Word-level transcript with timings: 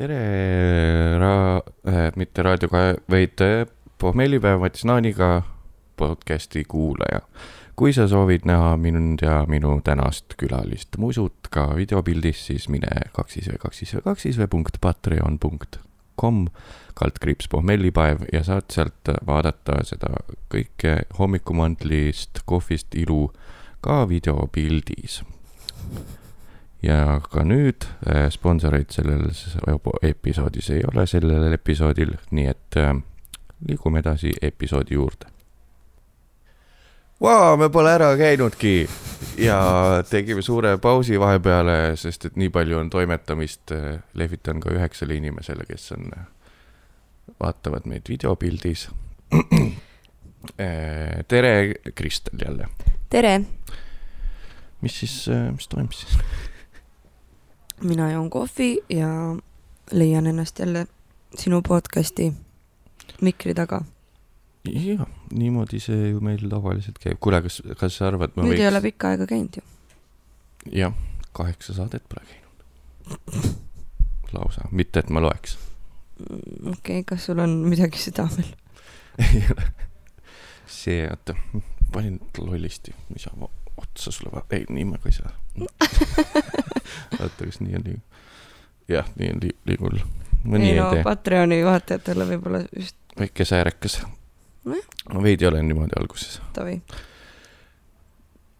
tere, 0.00 1.18
ra- 1.18 1.62
äh,, 1.84 2.12
mitte 2.16 2.42
raadio, 2.42 2.68
vaid 3.10 3.40
äh, 3.44 3.66
pohmellipäev 3.98 4.60
Mats 4.60 4.84
Naaniga 4.84 5.42
podcasti 5.96 6.64
kuulaja. 6.64 7.20
kui 7.76 7.92
sa 7.92 8.06
soovid 8.08 8.44
näha 8.44 8.76
mind 8.76 9.22
ja 9.22 9.44
minu 9.48 9.80
tänast 9.84 10.34
külalist 10.36 10.96
Musut 11.00 11.48
ka 11.50 11.70
videopildis, 11.76 12.46
siis 12.46 12.68
mine 12.68 12.88
kaksis 13.12 13.48
või 13.48 13.60
kaksis 13.60 13.94
või 13.94 14.02
kaksis 14.04 14.38
või 14.40 14.48
punkt 14.52 14.80
patreon 14.80 15.38
punkt 15.38 15.78
kom, 16.16 16.46
kaldkriips 16.94 17.48
pohmellipäev 17.48 18.24
ja 18.32 18.44
saad 18.44 18.68
sealt 18.72 19.12
vaadata 19.26 19.82
seda 19.84 20.12
kõike 20.52 20.96
hommikumandlist, 21.18 22.40
kohvist 22.44 22.96
ilu 22.96 23.26
ka 23.84 24.08
videopildis 24.08 25.20
ja 26.82 27.20
ka 27.32 27.44
nüüd 27.44 27.84
äh, 28.08 28.28
sponsoreid 28.32 28.92
sellel 28.94 29.28
episoodis 30.02 30.70
ei 30.74 30.84
ole 30.88 31.06
sellel 31.10 31.52
episoodil, 31.52 32.14
nii 32.30 32.46
et 32.48 32.80
äh, 32.80 32.94
liigume 33.68 34.00
edasi 34.00 34.32
episoodi 34.42 34.96
juurde. 34.96 35.28
Vau, 37.20 37.56
me 37.60 37.68
pole 37.68 37.92
ära 37.92 38.14
käinudki 38.16 38.88
ja 39.44 39.60
tegime 40.08 40.40
suure 40.42 40.78
pausi 40.80 41.18
vahepeale, 41.20 41.92
sest 42.00 42.30
et 42.30 42.38
nii 42.40 42.48
palju 42.48 42.78
on 42.78 42.88
toimetamist. 42.90 43.74
lehvitan 44.16 44.60
ka 44.60 44.72
üheksale 44.72 45.18
inimesele, 45.20 45.66
kes 45.68 45.92
on, 45.92 46.08
vaatavad 47.40 47.84
meid 47.84 48.08
videopildis. 48.08 48.88
tere, 51.28 51.52
Kristel 51.94 52.40
jälle. 52.40 52.68
tere. 53.10 53.40
mis 54.80 55.00
siis, 55.00 55.26
mis 55.28 55.68
toimub 55.68 55.92
siis? 55.92 56.16
Mina 57.82 58.10
joon 58.12 58.30
kohvi 58.30 58.78
ja 58.88 59.08
leian 59.90 60.26
ennast 60.26 60.58
jälle 60.58 60.86
sinu 61.38 61.62
podcast'i 61.62 62.32
mikri 63.20 63.54
taga 63.54 63.80
jah, 64.64 65.06
niimoodi 65.32 65.80
see 65.80 66.10
ju 66.10 66.20
meil 66.24 66.42
tavaliselt 66.50 66.98
käib. 67.00 67.18
kuule, 67.20 67.42
kas, 67.42 67.60
kas 67.78 67.96
sa 67.96 68.08
arvad, 68.10 68.34
ma 68.36 68.44
nüüd 68.44 68.54
võiks... 68.54 68.64
ei 68.64 68.68
ole 68.68 68.82
pikka 68.84 69.14
aega 69.14 69.26
käinud 69.30 69.60
ju. 69.60 69.64
jah, 70.82 70.96
kaheksa 71.36 71.76
saadet 71.78 72.04
pole 72.08 72.24
käinud. 72.28 73.50
lausa, 74.36 74.68
mitte 74.70 75.02
et 75.02 75.10
ma 75.10 75.22
loeks. 75.24 75.56
okei 76.20 76.72
okay,, 76.74 77.04
kas 77.14 77.30
sul 77.30 77.40
on 77.42 77.56
midagi 77.70 78.00
südamel? 78.02 78.52
ei 79.24 79.42
ole. 79.54 79.70
see, 80.70 81.06
oota, 81.08 81.34
panin 81.92 82.20
lollisti, 82.38 82.94
mis 83.14 83.26
sa 83.26 83.34
otsa 83.80 84.12
sulle 84.14 84.32
va-, 84.34 84.46
ei, 84.56 84.64
nii 84.68 84.86
ma 84.92 85.00
ka 85.02 85.10
ei 85.10 85.16
saa. 85.18 85.34
oota, 87.20 87.44
kas 87.44 87.60
nii 87.60 87.76
on 87.80 87.84
liig-? 87.88 88.22
jah, 88.90 89.10
nii 89.18 89.34
on 89.34 89.44
li-, 89.44 89.56
liigul. 89.66 90.00
ei 90.60 90.72
no 90.78 90.94
Patreoni 91.04 91.60
vaatajatele 91.66 92.26
võib-olla 92.34 92.64
just. 92.70 92.96
väike 93.18 93.44
säärekas 93.44 94.00
ma 95.14 95.22
veidi 95.22 95.46
olen 95.46 95.68
niimoodi 95.68 96.00
alguses. 96.00 96.40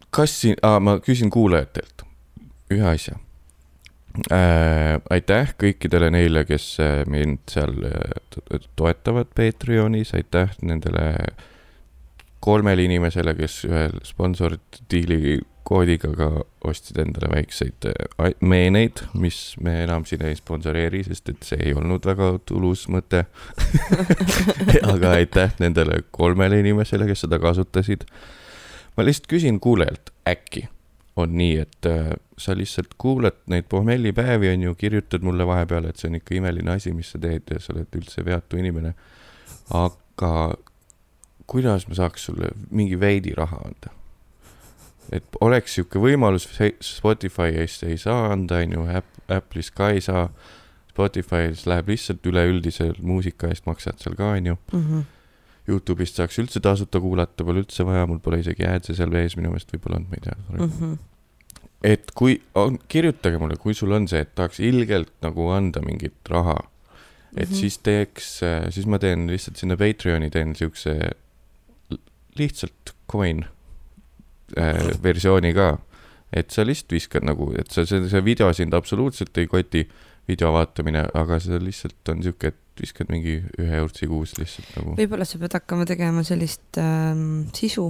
kas 0.09 0.41
siin 0.41 0.55
ah,, 0.61 0.79
ma 0.79 0.99
küsin 0.99 1.29
kuulajatelt 1.29 2.05
ühe 2.71 2.87
asja 2.87 3.15
äh,. 4.31 5.01
aitäh 5.09 5.53
kõikidele 5.63 6.11
neile, 6.11 6.45
kes 6.45 6.73
äh, 6.83 7.01
mind 7.07 7.45
seal 7.51 7.77
äh, 7.87 8.59
toetavad 8.75 9.31
Patreonis, 9.35 10.13
aitäh 10.17 10.55
nendele 10.61 11.13
kolmele 12.41 12.85
inimesele, 12.87 13.35
kes 13.37 13.61
ühel 13.69 13.99
sponsordiili 14.07 15.39
koodiga 15.67 16.09
ka 16.17 16.27
ostsid 16.67 16.97
endale 17.03 17.29
väikseid 17.31 17.87
äh, 17.91 18.31
meeneid, 18.41 19.03
mis 19.13 19.55
me 19.61 19.77
enam 19.85 20.05
siin 20.09 20.25
ei 20.25 20.35
sponsoreeri, 20.35 21.03
sest 21.05 21.29
et 21.31 21.47
see 21.47 21.61
ei 21.69 21.75
olnud 21.77 22.05
väga 22.07 22.33
tulus 22.49 22.87
mõte 22.91 23.23
aga 24.93 25.15
aitäh 25.19 25.55
nendele 25.61 26.01
kolmele 26.11 26.59
inimesele, 26.63 27.07
kes 27.09 27.25
seda 27.27 27.39
kasutasid. 27.41 28.07
ma 28.97 29.05
lihtsalt 29.05 29.29
küsin 29.31 29.61
kuulajalt, 29.63 30.11
äkki 30.27 30.67
on 31.21 31.37
nii, 31.37 31.55
et 31.61 31.87
äh, 31.89 32.11
sa 32.41 32.55
lihtsalt 32.57 32.97
kuulad 32.97 33.37
neid 33.51 33.69
pohmellipäevi, 33.69 34.49
on 34.55 34.67
ju, 34.69 34.75
kirjutad 34.75 35.23
mulle 35.23 35.47
vahepeal, 35.47 35.87
et 35.89 36.01
see 36.01 36.09
on 36.09 36.17
ikka 36.17 36.35
imeline 36.39 36.73
asi, 36.73 36.93
mis 36.95 37.13
sa 37.13 37.21
teed 37.21 37.53
ja 37.53 37.61
sa 37.61 37.75
oled 37.75 37.99
üldse 37.99 38.25
veatu 38.25 38.59
inimene. 38.59 38.95
aga 39.77 40.31
kuidas 41.51 41.87
ma 41.89 41.97
saaks 41.97 42.29
sulle 42.29 42.53
mingi 42.71 42.99
veidi 42.99 43.35
raha 43.37 43.59
anda? 43.67 43.91
et 45.11 45.37
oleks 45.43 45.75
sihuke 45.75 45.99
võimalus, 46.01 46.47
Spotify 46.85 47.55
eest 47.61 47.83
ei 47.87 47.97
saa 47.99 48.31
anda, 48.31 48.61
on 48.63 48.75
ju, 48.77 48.85
Apple'is 49.31 49.71
ka 49.75 49.91
ei 49.95 50.03
saa. 50.03 50.29
Spotify's 50.91 51.63
läheb 51.69 51.87
lihtsalt 51.87 52.25
üleüldise 52.27 52.89
muusika 52.99 53.47
eest 53.51 53.63
maksad 53.67 54.01
seal 54.03 54.17
ka, 54.19 54.33
on 54.35 54.51
ju 54.51 54.55
mm. 54.55 54.81
-hmm. 54.81 55.03
Youtube'ist 55.69 56.17
saaks 56.19 56.39
üldse 56.41 56.59
tasuta 56.59 56.99
kuulata, 56.99 57.45
pole 57.47 57.61
üldse 57.63 57.85
vaja, 57.87 58.07
mul 58.09 58.19
pole 58.19 58.41
isegi 58.41 58.65
ad'e 58.67 58.95
seal 58.97 59.11
vees 59.13 59.37
minu 59.37 59.53
meelest 59.53 59.71
võib-olla 59.71 60.01
olnud, 60.01 60.09
ma 60.09 60.19
ei 60.19 60.25
tea 60.25 60.35
mm. 60.49 60.71
-hmm. 60.79 60.97
et 61.93 62.11
kui, 62.11 62.41
kirjutage 62.87 63.39
mulle, 63.39 63.55
kui 63.55 63.73
sul 63.73 63.95
on 63.95 64.07
see, 64.07 64.19
et 64.19 64.35
tahaks 64.35 64.59
ilgelt 64.59 65.13
nagu 65.21 65.47
anda 65.55 65.81
mingit 65.85 66.17
raha, 66.29 66.57
et 67.37 67.49
mm 67.49 67.53
-hmm. 67.53 67.59
siis 67.59 67.77
teeks, 67.77 68.41
siis 68.69 68.85
ma 68.85 68.99
teen 68.99 69.29
lihtsalt 69.31 69.55
sinna 69.55 69.77
Patreon'i 69.77 70.29
teen 70.29 70.55
siukse 70.55 70.99
lihtsalt 72.39 72.93
coin 73.11 73.43
äh, 74.57 74.91
versiooni 75.03 75.53
ka. 75.53 75.77
et 76.33 76.51
sa 76.51 76.63
lihtsalt 76.63 76.95
viskad 76.95 77.25
nagu, 77.27 77.49
et 77.59 77.71
sa, 77.71 77.83
see, 77.85 78.07
see 78.07 78.23
video 78.23 78.53
sind 78.55 78.73
absoluutselt 78.73 79.37
ei 79.37 79.49
koti, 79.51 79.83
video 80.29 80.53
vaatamine, 80.55 81.03
aga 81.17 81.39
see 81.43 81.59
lihtsalt 81.59 82.13
on 82.13 82.23
sihuke, 82.23 82.53
et 82.53 82.81
viskad 82.81 83.11
mingi 83.11 83.41
ühe 83.59 83.81
eurtsi 83.81 84.07
kuus 84.07 84.37
lihtsalt 84.39 84.71
nagu. 84.77 84.95
võib-olla 84.99 85.27
sa 85.27 85.41
pead 85.41 85.59
hakkama 85.59 85.87
tegema 85.89 86.23
sellist 86.27 86.79
ähm, 86.79 87.51
sisu, 87.57 87.89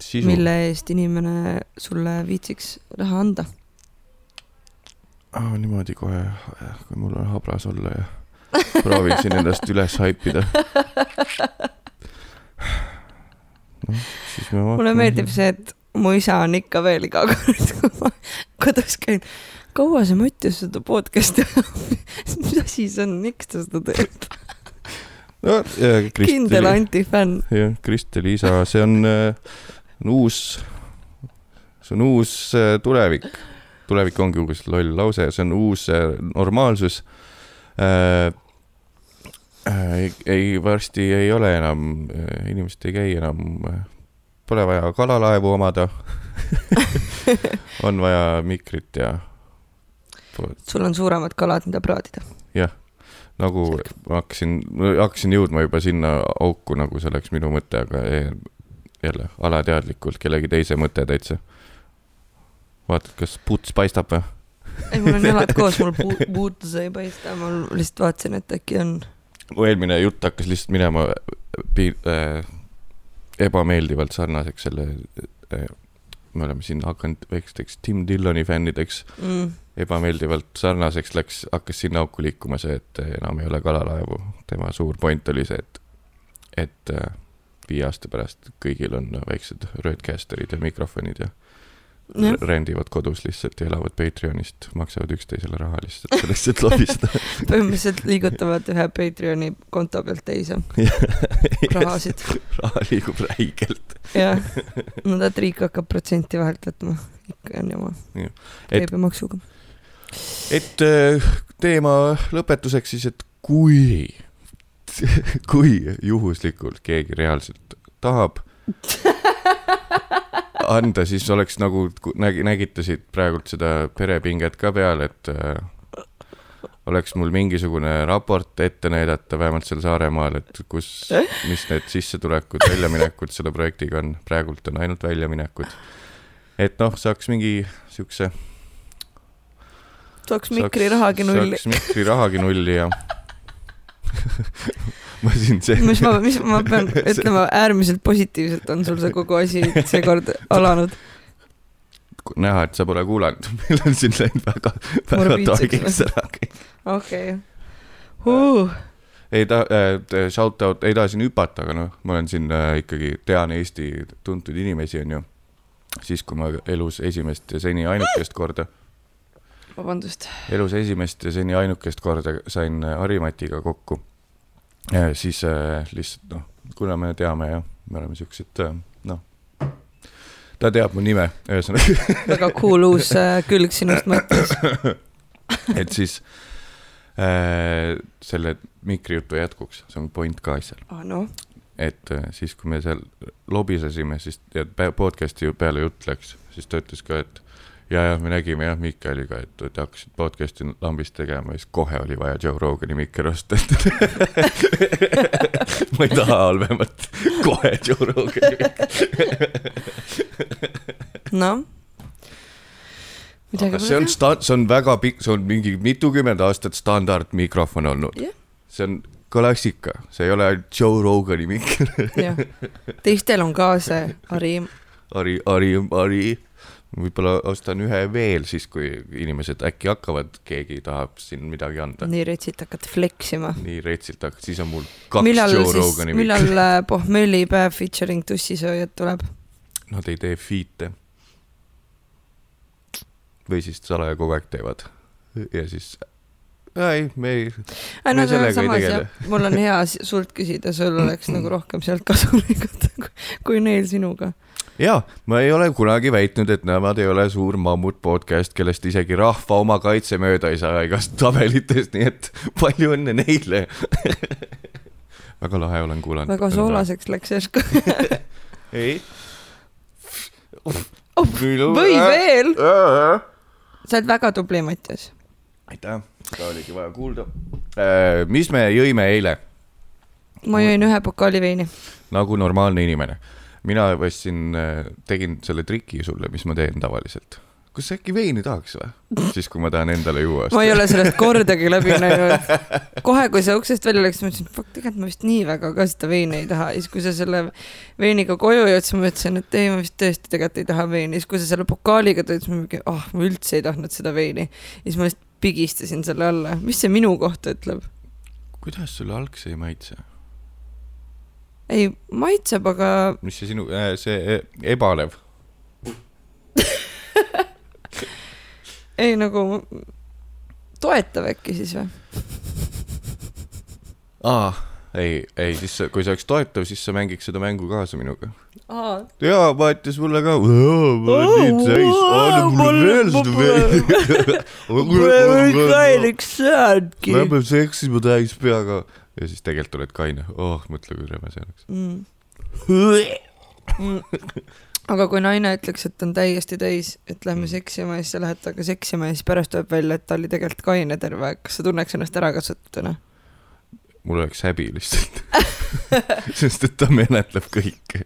sisu., 0.00 0.26
mille 0.26 0.56
eest 0.66 0.90
inimene 0.94 1.60
sulle 1.78 2.18
viitsiks 2.26 2.76
raha 2.98 3.22
anda 3.22 3.46
ah,. 5.32 5.54
niimoodi 5.54 5.94
kohe, 5.98 6.24
kui 6.88 6.98
mul 6.98 7.14
on 7.20 7.30
habras 7.36 7.66
olla 7.70 7.94
ja 7.94 8.04
proovin 8.82 9.18
siin 9.22 9.36
ennast 9.38 9.68
üles 9.70 9.98
haipida. 10.02 10.42
mulle 14.52 14.94
meeldib 14.98 15.30
see, 15.32 15.52
et 15.54 15.74
mu 15.98 16.14
isa 16.16 16.38
on 16.44 16.56
ikka 16.58 16.82
veel 16.84 17.08
iga 17.08 17.24
kord, 17.28 17.72
kui 17.80 17.92
ma 18.00 18.10
kodus 18.62 18.98
käin. 19.02 19.22
kaua 19.76 20.04
see 20.08 20.18
Mattias 20.18 20.60
seda 20.64 20.82
podcast'i 20.84 21.44
ajab? 21.46 21.72
mis 22.42 22.56
asi 22.62 22.88
see 22.88 23.04
on, 23.04 23.18
miks 23.24 23.50
ta 23.50 23.62
seda 23.64 23.82
teeb? 23.90 24.28
no 25.46 25.60
Kristeli. 25.64 26.30
kindel 26.32 26.70
antifänn. 26.70 27.38
jah, 27.54 27.76
Kristeli 27.84 28.36
isa, 28.38 28.60
see 28.68 28.82
on 28.84 28.98
äh, 29.08 29.54
uus, 30.08 30.58
see 31.82 31.96
on 31.98 32.08
uus 32.08 32.34
äh, 32.58 32.76
tulevik. 32.82 33.28
tulevik 33.88 34.18
ongi 34.20 34.42
umbes 34.42 34.66
loll 34.68 34.92
lause, 34.98 35.30
see 35.32 35.46
on 35.46 35.54
uus 35.56 35.88
äh, 35.92 36.12
normaalsus 36.34 37.02
äh, 37.80 38.34
ei, 39.66 40.12
ei, 40.26 40.62
varsti 40.62 41.12
ei 41.14 41.32
ole 41.32 41.56
enam, 41.56 42.08
äh, 42.10 42.50
inimesed 42.50 42.88
ei 42.88 42.92
käi 42.92 43.14
enam 43.16 43.64
äh, 43.68 43.80
Pole 44.48 44.64
vaja 44.66 44.92
kalalaevu 44.96 45.50
omada 45.52 45.88
on 47.86 48.00
vaja 48.00 48.42
mikrit 48.42 48.96
ja. 48.96 49.18
sul 50.68 50.84
on 50.84 50.94
suuremad 50.94 51.34
kalad, 51.36 51.66
mida 51.66 51.80
praadida. 51.84 52.22
jah, 52.54 52.72
nagu 53.38 53.66
ma 54.08 54.22
hakkasin, 54.22 54.62
hakkasin 55.00 55.36
jõudma 55.36 55.66
juba 55.66 55.80
sinna 55.84 56.14
auku, 56.40 56.78
nagu 56.80 57.00
see 57.00 57.12
oleks 57.12 57.34
minu 57.34 57.52
mõte, 57.52 57.84
aga 57.84 58.02
jälle 59.02 59.28
alateadlikult 59.38 60.18
kellegi 60.18 60.48
teise 60.48 60.76
mõte 60.80 61.04
täitsa. 61.06 61.38
vaatad, 62.88 63.12
kas 63.20 63.38
puts 63.44 63.76
paistab 63.76 64.10
või? 64.14 64.22
ei, 64.92 65.00
mul 65.00 65.18
on 65.18 65.28
jalad 65.28 65.52
koos, 65.58 65.78
mul 65.82 65.92
puutus 66.34 66.74
ei 66.80 66.90
paista, 66.90 67.36
ma 67.36 67.50
lihtsalt 67.70 68.06
vaatasin, 68.06 68.40
et 68.40 68.58
äkki 68.58 68.80
on. 68.82 68.98
Mu 69.56 69.64
eelmine 69.68 70.00
jutt 70.00 70.24
hakkas 70.24 70.48
lihtsalt 70.50 70.74
minema 70.76 71.06
piir- 71.76 72.08
äh,, 72.08 72.46
ebameeldivalt 73.38 74.12
sarnaseks 74.12 74.66
selle, 74.68 74.88
äh, 75.54 75.66
me 76.34 76.44
oleme 76.44 76.62
siin 76.62 76.82
hakanud 76.84 77.28
väikesteks 77.30 77.78
Tim 77.82 78.06
Dilloni 78.08 78.44
fännideks 78.44 79.04
mm., 79.22 79.52
ebameeldivalt 79.76 80.58
sarnaseks 80.58 81.14
läks, 81.14 81.46
hakkas 81.52 81.80
sinna 81.80 82.02
auku 82.04 82.22
liikuma 82.22 82.58
see, 82.58 82.76
et 82.80 83.02
enam 83.20 83.38
ei 83.40 83.46
ole 83.46 83.60
kalalaevu. 83.62 84.20
tema 84.46 84.72
suur 84.72 84.96
point 85.00 85.28
oli 85.28 85.44
see, 85.48 85.58
et, 85.58 85.80
et 86.56 86.94
äh, 86.94 87.12
viie 87.68 87.84
aasta 87.86 88.08
pärast 88.08 88.50
kõigil 88.64 88.96
on 88.96 89.10
väiksed 89.28 89.68
Rodecasterid 89.84 90.52
ja 90.52 90.58
mikrofonid 90.58 91.20
ja 91.20 91.28
rendivad 92.40 92.88
kodus 92.90 93.24
lihtsalt 93.24 93.60
ja 93.60 93.66
elavad 93.66 93.92
Patreonist, 93.96 94.68
maksavad 94.74 95.10
üksteisele 95.12 95.56
raha 95.60 95.80
lihtsalt 95.82 96.14
selleks, 96.22 96.44
et 96.48 96.62
lobiseda 96.64 97.10
põhimõtteliselt 97.50 98.00
liigutavad 98.08 98.70
ühe 98.72 98.86
Patreoni 98.96 99.50
konto 99.74 100.02
pealt 100.06 100.24
teise 100.24 100.56
rahasid. 101.76 102.24
raha 102.62 102.84
liigub 102.90 103.20
räigelt. 103.28 103.98
jah, 104.16 104.40
no 105.04 105.20
tead, 105.20 105.42
riik 105.44 105.62
hakkab 105.66 105.90
protsenti 105.92 106.40
vahelt 106.40 106.70
võtma, 106.70 106.96
ikka 107.28 107.62
on 107.62 107.72
jama 107.76 107.92
ja.. 108.16 108.32
käibemaksuga. 108.72 109.40
et 110.56 110.86
äh, 110.88 111.30
teema 111.60 111.94
lõpetuseks 112.32 112.96
siis, 112.96 113.08
et 113.12 113.26
kui, 113.44 114.08
kui 115.52 115.82
juhuslikult 116.02 116.80
keegi 116.88 117.20
reaalselt 117.20 117.76
tahab 118.00 118.40
anda, 120.66 121.04
siis 121.06 121.30
oleks 121.30 121.58
nagu 121.62 121.88
nägi, 122.18 122.44
nägite 122.46 122.82
siit 122.86 123.06
praegult 123.14 123.50
seda 123.50 123.88
perepinget 123.94 124.56
ka 124.60 124.72
peal, 124.74 125.04
et 125.06 125.30
äh, 125.32 125.58
oleks 126.88 127.14
mul 127.18 127.30
mingisugune 127.34 127.92
raport 128.08 128.60
ette 128.64 128.90
näidata, 128.92 129.38
vähemalt 129.38 129.68
seal 129.68 129.82
Saaremaal, 129.84 130.40
et 130.40 130.62
kus, 130.68 130.88
mis 131.48 131.66
need 131.70 131.88
sissetulekud, 131.92 132.64
väljaminekud 132.64 133.32
selle 133.34 133.52
projektiga 133.54 134.00
on, 134.02 134.14
praegult 134.28 134.68
on 134.72 134.80
ainult 134.82 135.04
väljaminekud. 135.04 135.66
et 136.58 136.78
noh, 136.82 136.96
saaks 136.98 137.28
mingi 137.28 137.66
siukse. 137.92 138.30
saaks 140.28 140.50
mikri 140.54 140.88
rahagi 140.92 141.28
nulli. 141.28 141.60
saaks 141.60 141.68
mikri 141.74 142.08
rahagi 142.08 142.42
nulli 142.42 142.74
ja 142.80 142.88
ma 145.22 145.34
siin 145.34 145.62
see. 145.64 145.78
mis 145.84 146.02
ma, 146.04 146.16
mis 146.22 146.40
ma 146.44 146.62
pean 146.70 146.90
ütlema, 147.02 147.46
äärmiselt 147.52 148.02
positiivselt 148.06 148.70
on 148.74 148.84
sul 148.86 148.98
see 149.02 149.14
kogu 149.14 149.38
asi 149.40 149.64
seekord 149.84 150.34
alanud 150.50 150.96
näha, 152.36 152.66
et 152.68 152.74
sa 152.76 152.84
pole 152.88 153.04
kuulanud, 153.08 153.48
meil 153.62 153.84
on 153.86 153.94
siin 153.96 154.12
läinud 154.18 154.44
väga, 154.48 154.74
väga 155.12 155.38
targiks 155.48 156.02
ära 156.04 156.26
kõik. 156.34 156.58
okei 156.96 157.38
huh.. 158.24 158.70
ei 159.32 159.46
ta 159.46 159.62
äh,, 159.72 160.28
shout 160.30 160.62
out, 160.62 160.84
ei 160.84 160.94
taha 160.94 161.08
siin 161.08 161.24
hüpata, 161.26 161.64
aga 161.64 161.76
noh, 161.76 161.94
ma 162.02 162.16
olen 162.16 162.28
siin 162.28 162.50
äh, 162.52 162.78
ikkagi, 162.82 163.14
tean 163.28 163.52
Eesti 163.54 163.90
tuntud 164.24 164.56
inimesi, 164.56 165.00
onju. 165.04 165.22
siis, 166.02 166.22
kui 166.22 166.38
ma 166.38 166.50
elus 166.66 167.00
esimest 167.00 167.56
ja 167.56 167.60
seni 167.60 167.86
ainukest 167.86 168.36
korda. 168.36 168.66
vabandust. 169.76 170.28
elus 170.52 170.74
esimest 170.74 171.24
ja 171.24 171.32
seni 171.32 171.54
ainukest 171.54 172.00
korda 172.04 172.40
sain 172.46 172.82
äh, 172.84 172.98
Harimatiga 172.98 173.62
kokku. 173.62 174.02
Siis 175.12 175.44
äh, 175.44 175.88
lihtsalt 175.92 176.30
noh, 176.32 176.44
kuna 176.76 176.96
me 176.96 177.14
teame 177.14 177.50
ja 177.50 177.62
me 177.90 177.98
oleme 177.98 178.16
siuksed 178.18 178.62
äh, 178.64 178.76
noh 179.04 179.20
ta 180.58 180.70
teab 180.74 180.94
mu 180.96 181.02
nime, 181.04 181.28
ühesõnaga. 181.48 182.06
väga 182.32 182.50
cool 182.56 182.86
uus 182.88 183.12
äh, 183.16 183.40
külg 183.48 183.74
sinust 183.74 184.08
mõttes. 184.10 184.52
et 185.80 185.92
siis 185.94 186.18
äh, 187.18 187.94
selle 188.24 188.56
mikrijutu 188.88 189.38
jätkuks, 189.38 189.84
see 189.88 190.00
on 190.02 190.08
point 190.14 190.40
ka 190.44 190.58
asjal 190.58 190.80
ah,. 190.88 191.04
No. 191.06 191.26
et 191.78 192.10
äh, 192.14 192.26
siis, 192.34 192.56
kui 192.58 192.70
me 192.72 192.80
seal 192.82 193.02
lobisesime, 193.50 194.18
siis 194.22 194.40
podcast'i 194.96 195.50
peale 195.58 195.86
jutt 195.86 196.08
läks, 196.10 196.34
siis 196.54 196.66
ta 196.66 196.82
ütles 196.82 197.04
ka, 197.06 197.22
et 197.22 197.42
ja, 197.90 198.02
ja 198.02 198.18
me 198.18 198.28
nägime 198.28 198.64
jah 198.64 198.78
Miikaliga, 198.78 199.40
et 199.42 199.56
te 199.56 199.80
hakkasite 199.80 200.12
podcast'i 200.16 200.66
lambist 200.80 201.14
tegema 201.16 201.52
ja 201.54 201.58
siis 201.58 201.68
kohe 201.70 201.98
oli 202.02 202.18
vaja 202.18 202.36
Joe 202.42 202.58
Rogani 202.58 202.94
mikker 202.98 203.28
osta, 203.30 203.56
et 203.56 203.70
ma 205.98 206.04
ei 206.04 206.12
taha 206.12 206.38
halvemat, 206.44 207.08
kohe 207.44 207.72
Joe 207.88 208.10
Rogani 208.12 208.56
mikker. 208.62 208.88
noh. 211.42 211.64
aga 213.62 213.78
see 213.82 213.96
on 213.96 214.08
sta-, 214.08 214.36
see 214.40 214.56
on 214.56 214.66
väga 214.68 214.98
pikk, 215.04 215.22
see 215.24 215.32
on 215.36 215.46
mingi 215.48 215.76
mitukümmend 215.80 216.40
aastat 216.44 216.76
standardmikrofon 216.76 217.88
olnud 217.94 218.20
yeah.. 218.20 218.34
see 218.68 218.84
on 218.84 219.00
klassika, 219.32 219.92
see 220.10 220.28
ei 220.28 220.32
ole 220.32 220.50
Joe 220.80 221.02
Rogani 221.02 221.48
mikker. 221.48 221.88
jah, 222.16 222.36
teistel 223.02 223.44
on 223.44 223.56
ka 223.56 223.78
see 223.80 224.04
Ari. 224.36 224.58
Ari, 225.16 225.38
Ari, 225.46 225.72
Ari 225.96 226.47
võib-olla 226.96 227.34
ostan 227.48 227.82
ühe 227.84 228.00
veel 228.12 228.46
siis, 228.48 228.66
kui 228.70 228.88
inimesed 229.20 229.60
äkki 229.68 229.90
hakkavad, 229.90 230.40
keegi 230.48 230.80
tahab 230.84 231.18
siin 231.20 231.44
midagi 231.50 231.82
anda. 231.84 232.08
nii 232.08 232.24
retsilt 232.28 232.64
hakkad 232.64 232.88
flex 232.88 233.34
ima. 233.36 233.52
nii 233.60 233.82
retsilt 233.84 234.24
hakkad, 234.24 234.44
siis 234.44 234.60
on 234.64 234.70
mul 234.72 234.86
kaks 235.12 235.26
millal 235.26 235.52
Joe 235.52 235.74
Rogani. 235.76 236.16
millal 236.16 236.48
äh, 236.54 236.78
pohmellipäev 236.88 237.76
featuring 237.76 238.24
tussisööjad 238.28 238.94
tuleb? 238.96 239.24
Nad 239.92 240.08
ei 240.08 240.16
tee 240.20 240.36
feat'e. 240.40 240.92
või 243.48 243.64
siis 243.64 243.80
salaja 243.84 244.16
kogu 244.16 244.36
aeg 244.36 244.48
teevad 244.52 244.88
ja 245.52 245.68
siis 245.68 245.96
ei, 246.78 247.10
me 247.16 247.30
ei. 247.36 247.48
no 248.14 248.24
mul 249.28 249.44
on 249.44 249.60
hea 249.60 249.78
sult 250.10 250.32
küsida, 250.36 250.72
sul 250.72 250.96
oleks 251.04 251.28
nagu 251.34 251.52
rohkem 251.52 251.84
sealt 251.84 252.04
kasu 252.08 252.32
lõigata 252.40 252.88
kui 253.44 253.60
neil 253.60 253.86
sinuga 253.88 254.32
ja 254.78 255.02
ma 255.26 255.40
ei 255.40 255.52
ole 255.52 255.70
kunagi 255.74 256.12
väitnud, 256.12 256.50
et 256.50 256.64
nemad 256.64 256.98
ei 256.98 257.06
ole 257.10 257.28
suur 257.30 257.56
mammut 257.56 258.00
podcast, 258.02 258.54
kellest 258.54 258.86
isegi 258.86 259.16
rahva 259.18 259.60
oma 259.62 259.78
kaitse 259.82 260.18
mööda 260.18 260.52
ei 260.52 260.58
saa 260.60 260.82
igast 260.86 261.16
tabelitest, 261.20 261.94
nii 261.94 262.08
et 262.12 262.30
palju 262.60 262.94
õnne 262.96 263.16
neile 263.18 263.66
väga 265.42 265.60
lahe 265.60 265.82
olen 265.86 266.02
kuulanud. 266.02 266.30
väga 266.30 266.50
soolaseks 266.54 267.08
läks 267.08 267.34
järsku 267.34 267.62
ei 268.84 269.00
või 271.18 271.96
veel. 271.98 272.54
sa 272.54 273.98
oled 273.98 274.06
väga 274.08 274.32
tubli, 274.32 274.62
Mattias. 274.62 275.10
aitäh, 275.66 276.00
seda 276.30 276.48
oligi 276.52 276.74
vaja 276.74 276.90
kuulda. 276.94 277.26
Äh, 277.78 278.24
mis 278.28 278.50
me 278.54 278.68
jõime 278.70 279.08
eile? 279.14 279.38
ma 280.46 280.62
jõin 280.62 280.86
ühe 280.86 281.00
pokaali 281.02 281.40
veini. 281.42 281.68
nagu 282.14 282.36
normaalne 282.36 282.84
inimene 282.86 283.18
mina 283.66 283.90
ostsin, 283.96 284.54
äh, 284.54 284.86
tegin 285.08 285.38
selle 285.44 285.64
triki 285.66 286.02
sulle, 286.06 286.30
mis 286.32 286.46
ma 286.48 286.56
teen 286.58 286.80
tavaliselt. 286.82 287.40
kas 287.78 287.92
sa 287.92 287.94
äkki 287.94 288.10
veini 288.10 288.42
tahaks 288.42 288.72
või? 288.74 288.88
siis, 289.36 289.46
kui 289.50 289.62
ma 289.62 289.70
tahan 289.70 289.92
endale 289.94 290.24
juua. 290.24 290.48
ma 290.54 290.64
ei 290.66 290.72
ole 290.74 290.86
sellest 290.90 291.14
kordagi 291.20 291.70
läbi 291.70 291.94
näinud. 292.02 292.48
kohe, 293.08 293.28
kui 293.34 293.44
sa 293.46 293.54
uksest 293.58 293.86
välja 293.86 294.02
läksid, 294.02 294.24
ma 294.24 294.32
mõtlesin, 294.32 294.50
fuck, 294.56 294.72
tegelikult 294.74 295.02
ma 295.04 295.10
vist 295.10 295.28
nii 295.28 295.44
väga 295.46 295.70
ka 295.76 295.86
seda 295.90 296.10
veini 296.10 296.42
ei 296.42 296.50
taha. 296.50 296.72
siis, 296.78 296.90
kui 296.92 297.04
sa 297.04 297.14
selle 297.14 297.44
veiniga 298.00 298.38
koju 298.40 298.66
jõud, 298.66 298.82
siis 298.82 298.96
ma 298.98 299.04
mõtlesin, 299.06 299.40
et 299.42 299.60
ei, 299.60 299.70
ma 299.74 299.78
vist 299.82 299.98
tõesti 300.00 300.34
tegelikult 300.34 300.64
ei 300.64 300.68
taha 300.72 300.88
veini. 300.90 301.20
siis, 301.20 301.30
kui 301.30 301.42
sa 301.42 301.52
selle 301.52 301.68
pokaaliga 301.68 302.26
tulid, 302.26 302.44
siis 302.44 302.54
ma 302.54 302.60
mingi, 302.64 302.82
ah 302.84 302.98
oh,, 302.98 303.08
ma 303.14 303.30
üldse 303.30 303.60
ei 303.60 303.66
tahtnud 303.66 303.94
seda 303.94 304.14
veini. 304.16 304.50
siis 304.82 304.98
ma 304.98 305.06
lihtsalt 305.06 305.26
pigistasin 305.40 306.04
selle 306.04 306.26
alla. 306.26 306.56
mis 306.62 306.80
see 306.82 306.90
minu 306.92 307.14
kohta 307.18 307.54
ütleb? 307.54 307.84
kuidas 308.58 308.96
sulle 308.98 309.14
algse 309.14 309.50
ei 309.52 309.56
maitse? 309.56 309.96
Ei, 311.68 311.90
maitseb, 312.12 312.66
aga. 312.66 313.16
mis 313.22 313.40
see 313.40 313.48
sinu 313.52 313.68
äh,, 313.68 313.92
see 314.00 314.16
e, 314.16 314.40
ebalev 314.74 315.18
ei 319.04 319.16
nagu 319.20 319.60
toetav 320.82 321.24
äkki 321.32 321.52
siis 321.58 321.72
või? 321.76 321.86
aa, 324.26 324.50
ei, 324.98 325.26
ei, 325.36 325.54
siis 325.60 325.74
kui 325.92 326.02
see 326.04 326.12
oleks 326.14 326.26
toetav, 326.28 326.62
siis 326.68 326.80
sa 326.84 326.90
mängiks 326.96 327.24
seda 327.28 327.38
mängu 327.42 327.64
kaasa 327.70 327.94
minuga. 328.00 328.26
aa. 328.68 328.96
jaa, 329.22 329.48
vaatas 329.58 329.96
mulle 330.02 330.20
ka. 330.24 330.32
ma 330.40 330.48
olen 331.18 331.56
nii 331.58 331.66
täis, 331.68 331.98
anna 332.08 332.42
mulle 332.54 332.82
veel 332.88 333.08
seda 333.14 333.30
veidi. 333.38 333.80
mul 334.68 335.04
ei 335.10 335.24
ole 335.28 335.44
kaineks 335.74 336.26
saanudki. 336.40 337.10
ma 337.14 337.20
pean 337.34 337.44
seksima 337.52 337.98
täis 338.08 338.32
peaga 338.40 338.76
ja 339.20 339.28
siis 339.28 339.42
tegelikult 339.44 339.80
oled 339.80 339.92
kaine, 339.96 340.24
oh, 340.36 340.64
mõtle, 340.72 340.96
kui 340.98 341.08
rõve 341.10 341.32
see 341.34 341.44
oleks 341.44 341.64
mm. 341.68 341.96
aga 344.92 345.08
kui 345.10 345.20
naine 345.24 345.52
ütleks, 345.58 345.86
et 345.88 346.06
on 346.06 346.14
täiesti 346.16 346.58
täis, 346.60 346.94
et 347.10 347.26
lähme 347.28 347.44
mm. 347.44 347.52
seksima 347.52 347.98
ja 347.98 348.04
siis 348.04 348.14
sa 348.16 348.22
lähed 348.24 348.40
temaga 348.44 348.66
seksima 348.70 349.10
ja 349.10 349.16
siis 349.16 349.26
pärast 349.28 349.52
tuleb 349.54 349.70
välja, 349.74 349.98
et 349.98 350.06
ta 350.08 350.18
oli 350.18 350.30
tegelikult 350.32 350.64
kaine 350.70 350.98
terve 351.00 351.28
aeg, 351.28 351.42
kas 351.44 351.60
sa 351.60 351.66
tunneks 351.66 351.98
ennast 351.98 352.18
ära 352.20 352.32
kasutatuna? 352.36 352.94
mul 354.08 354.22
oleks 354.22 354.44
häbi 354.46 354.70
lihtsalt 354.76 355.22
sest 356.40 356.64
et 356.64 356.78
ta 356.80 356.88
menetleb 356.92 357.50
kõike 357.52 358.04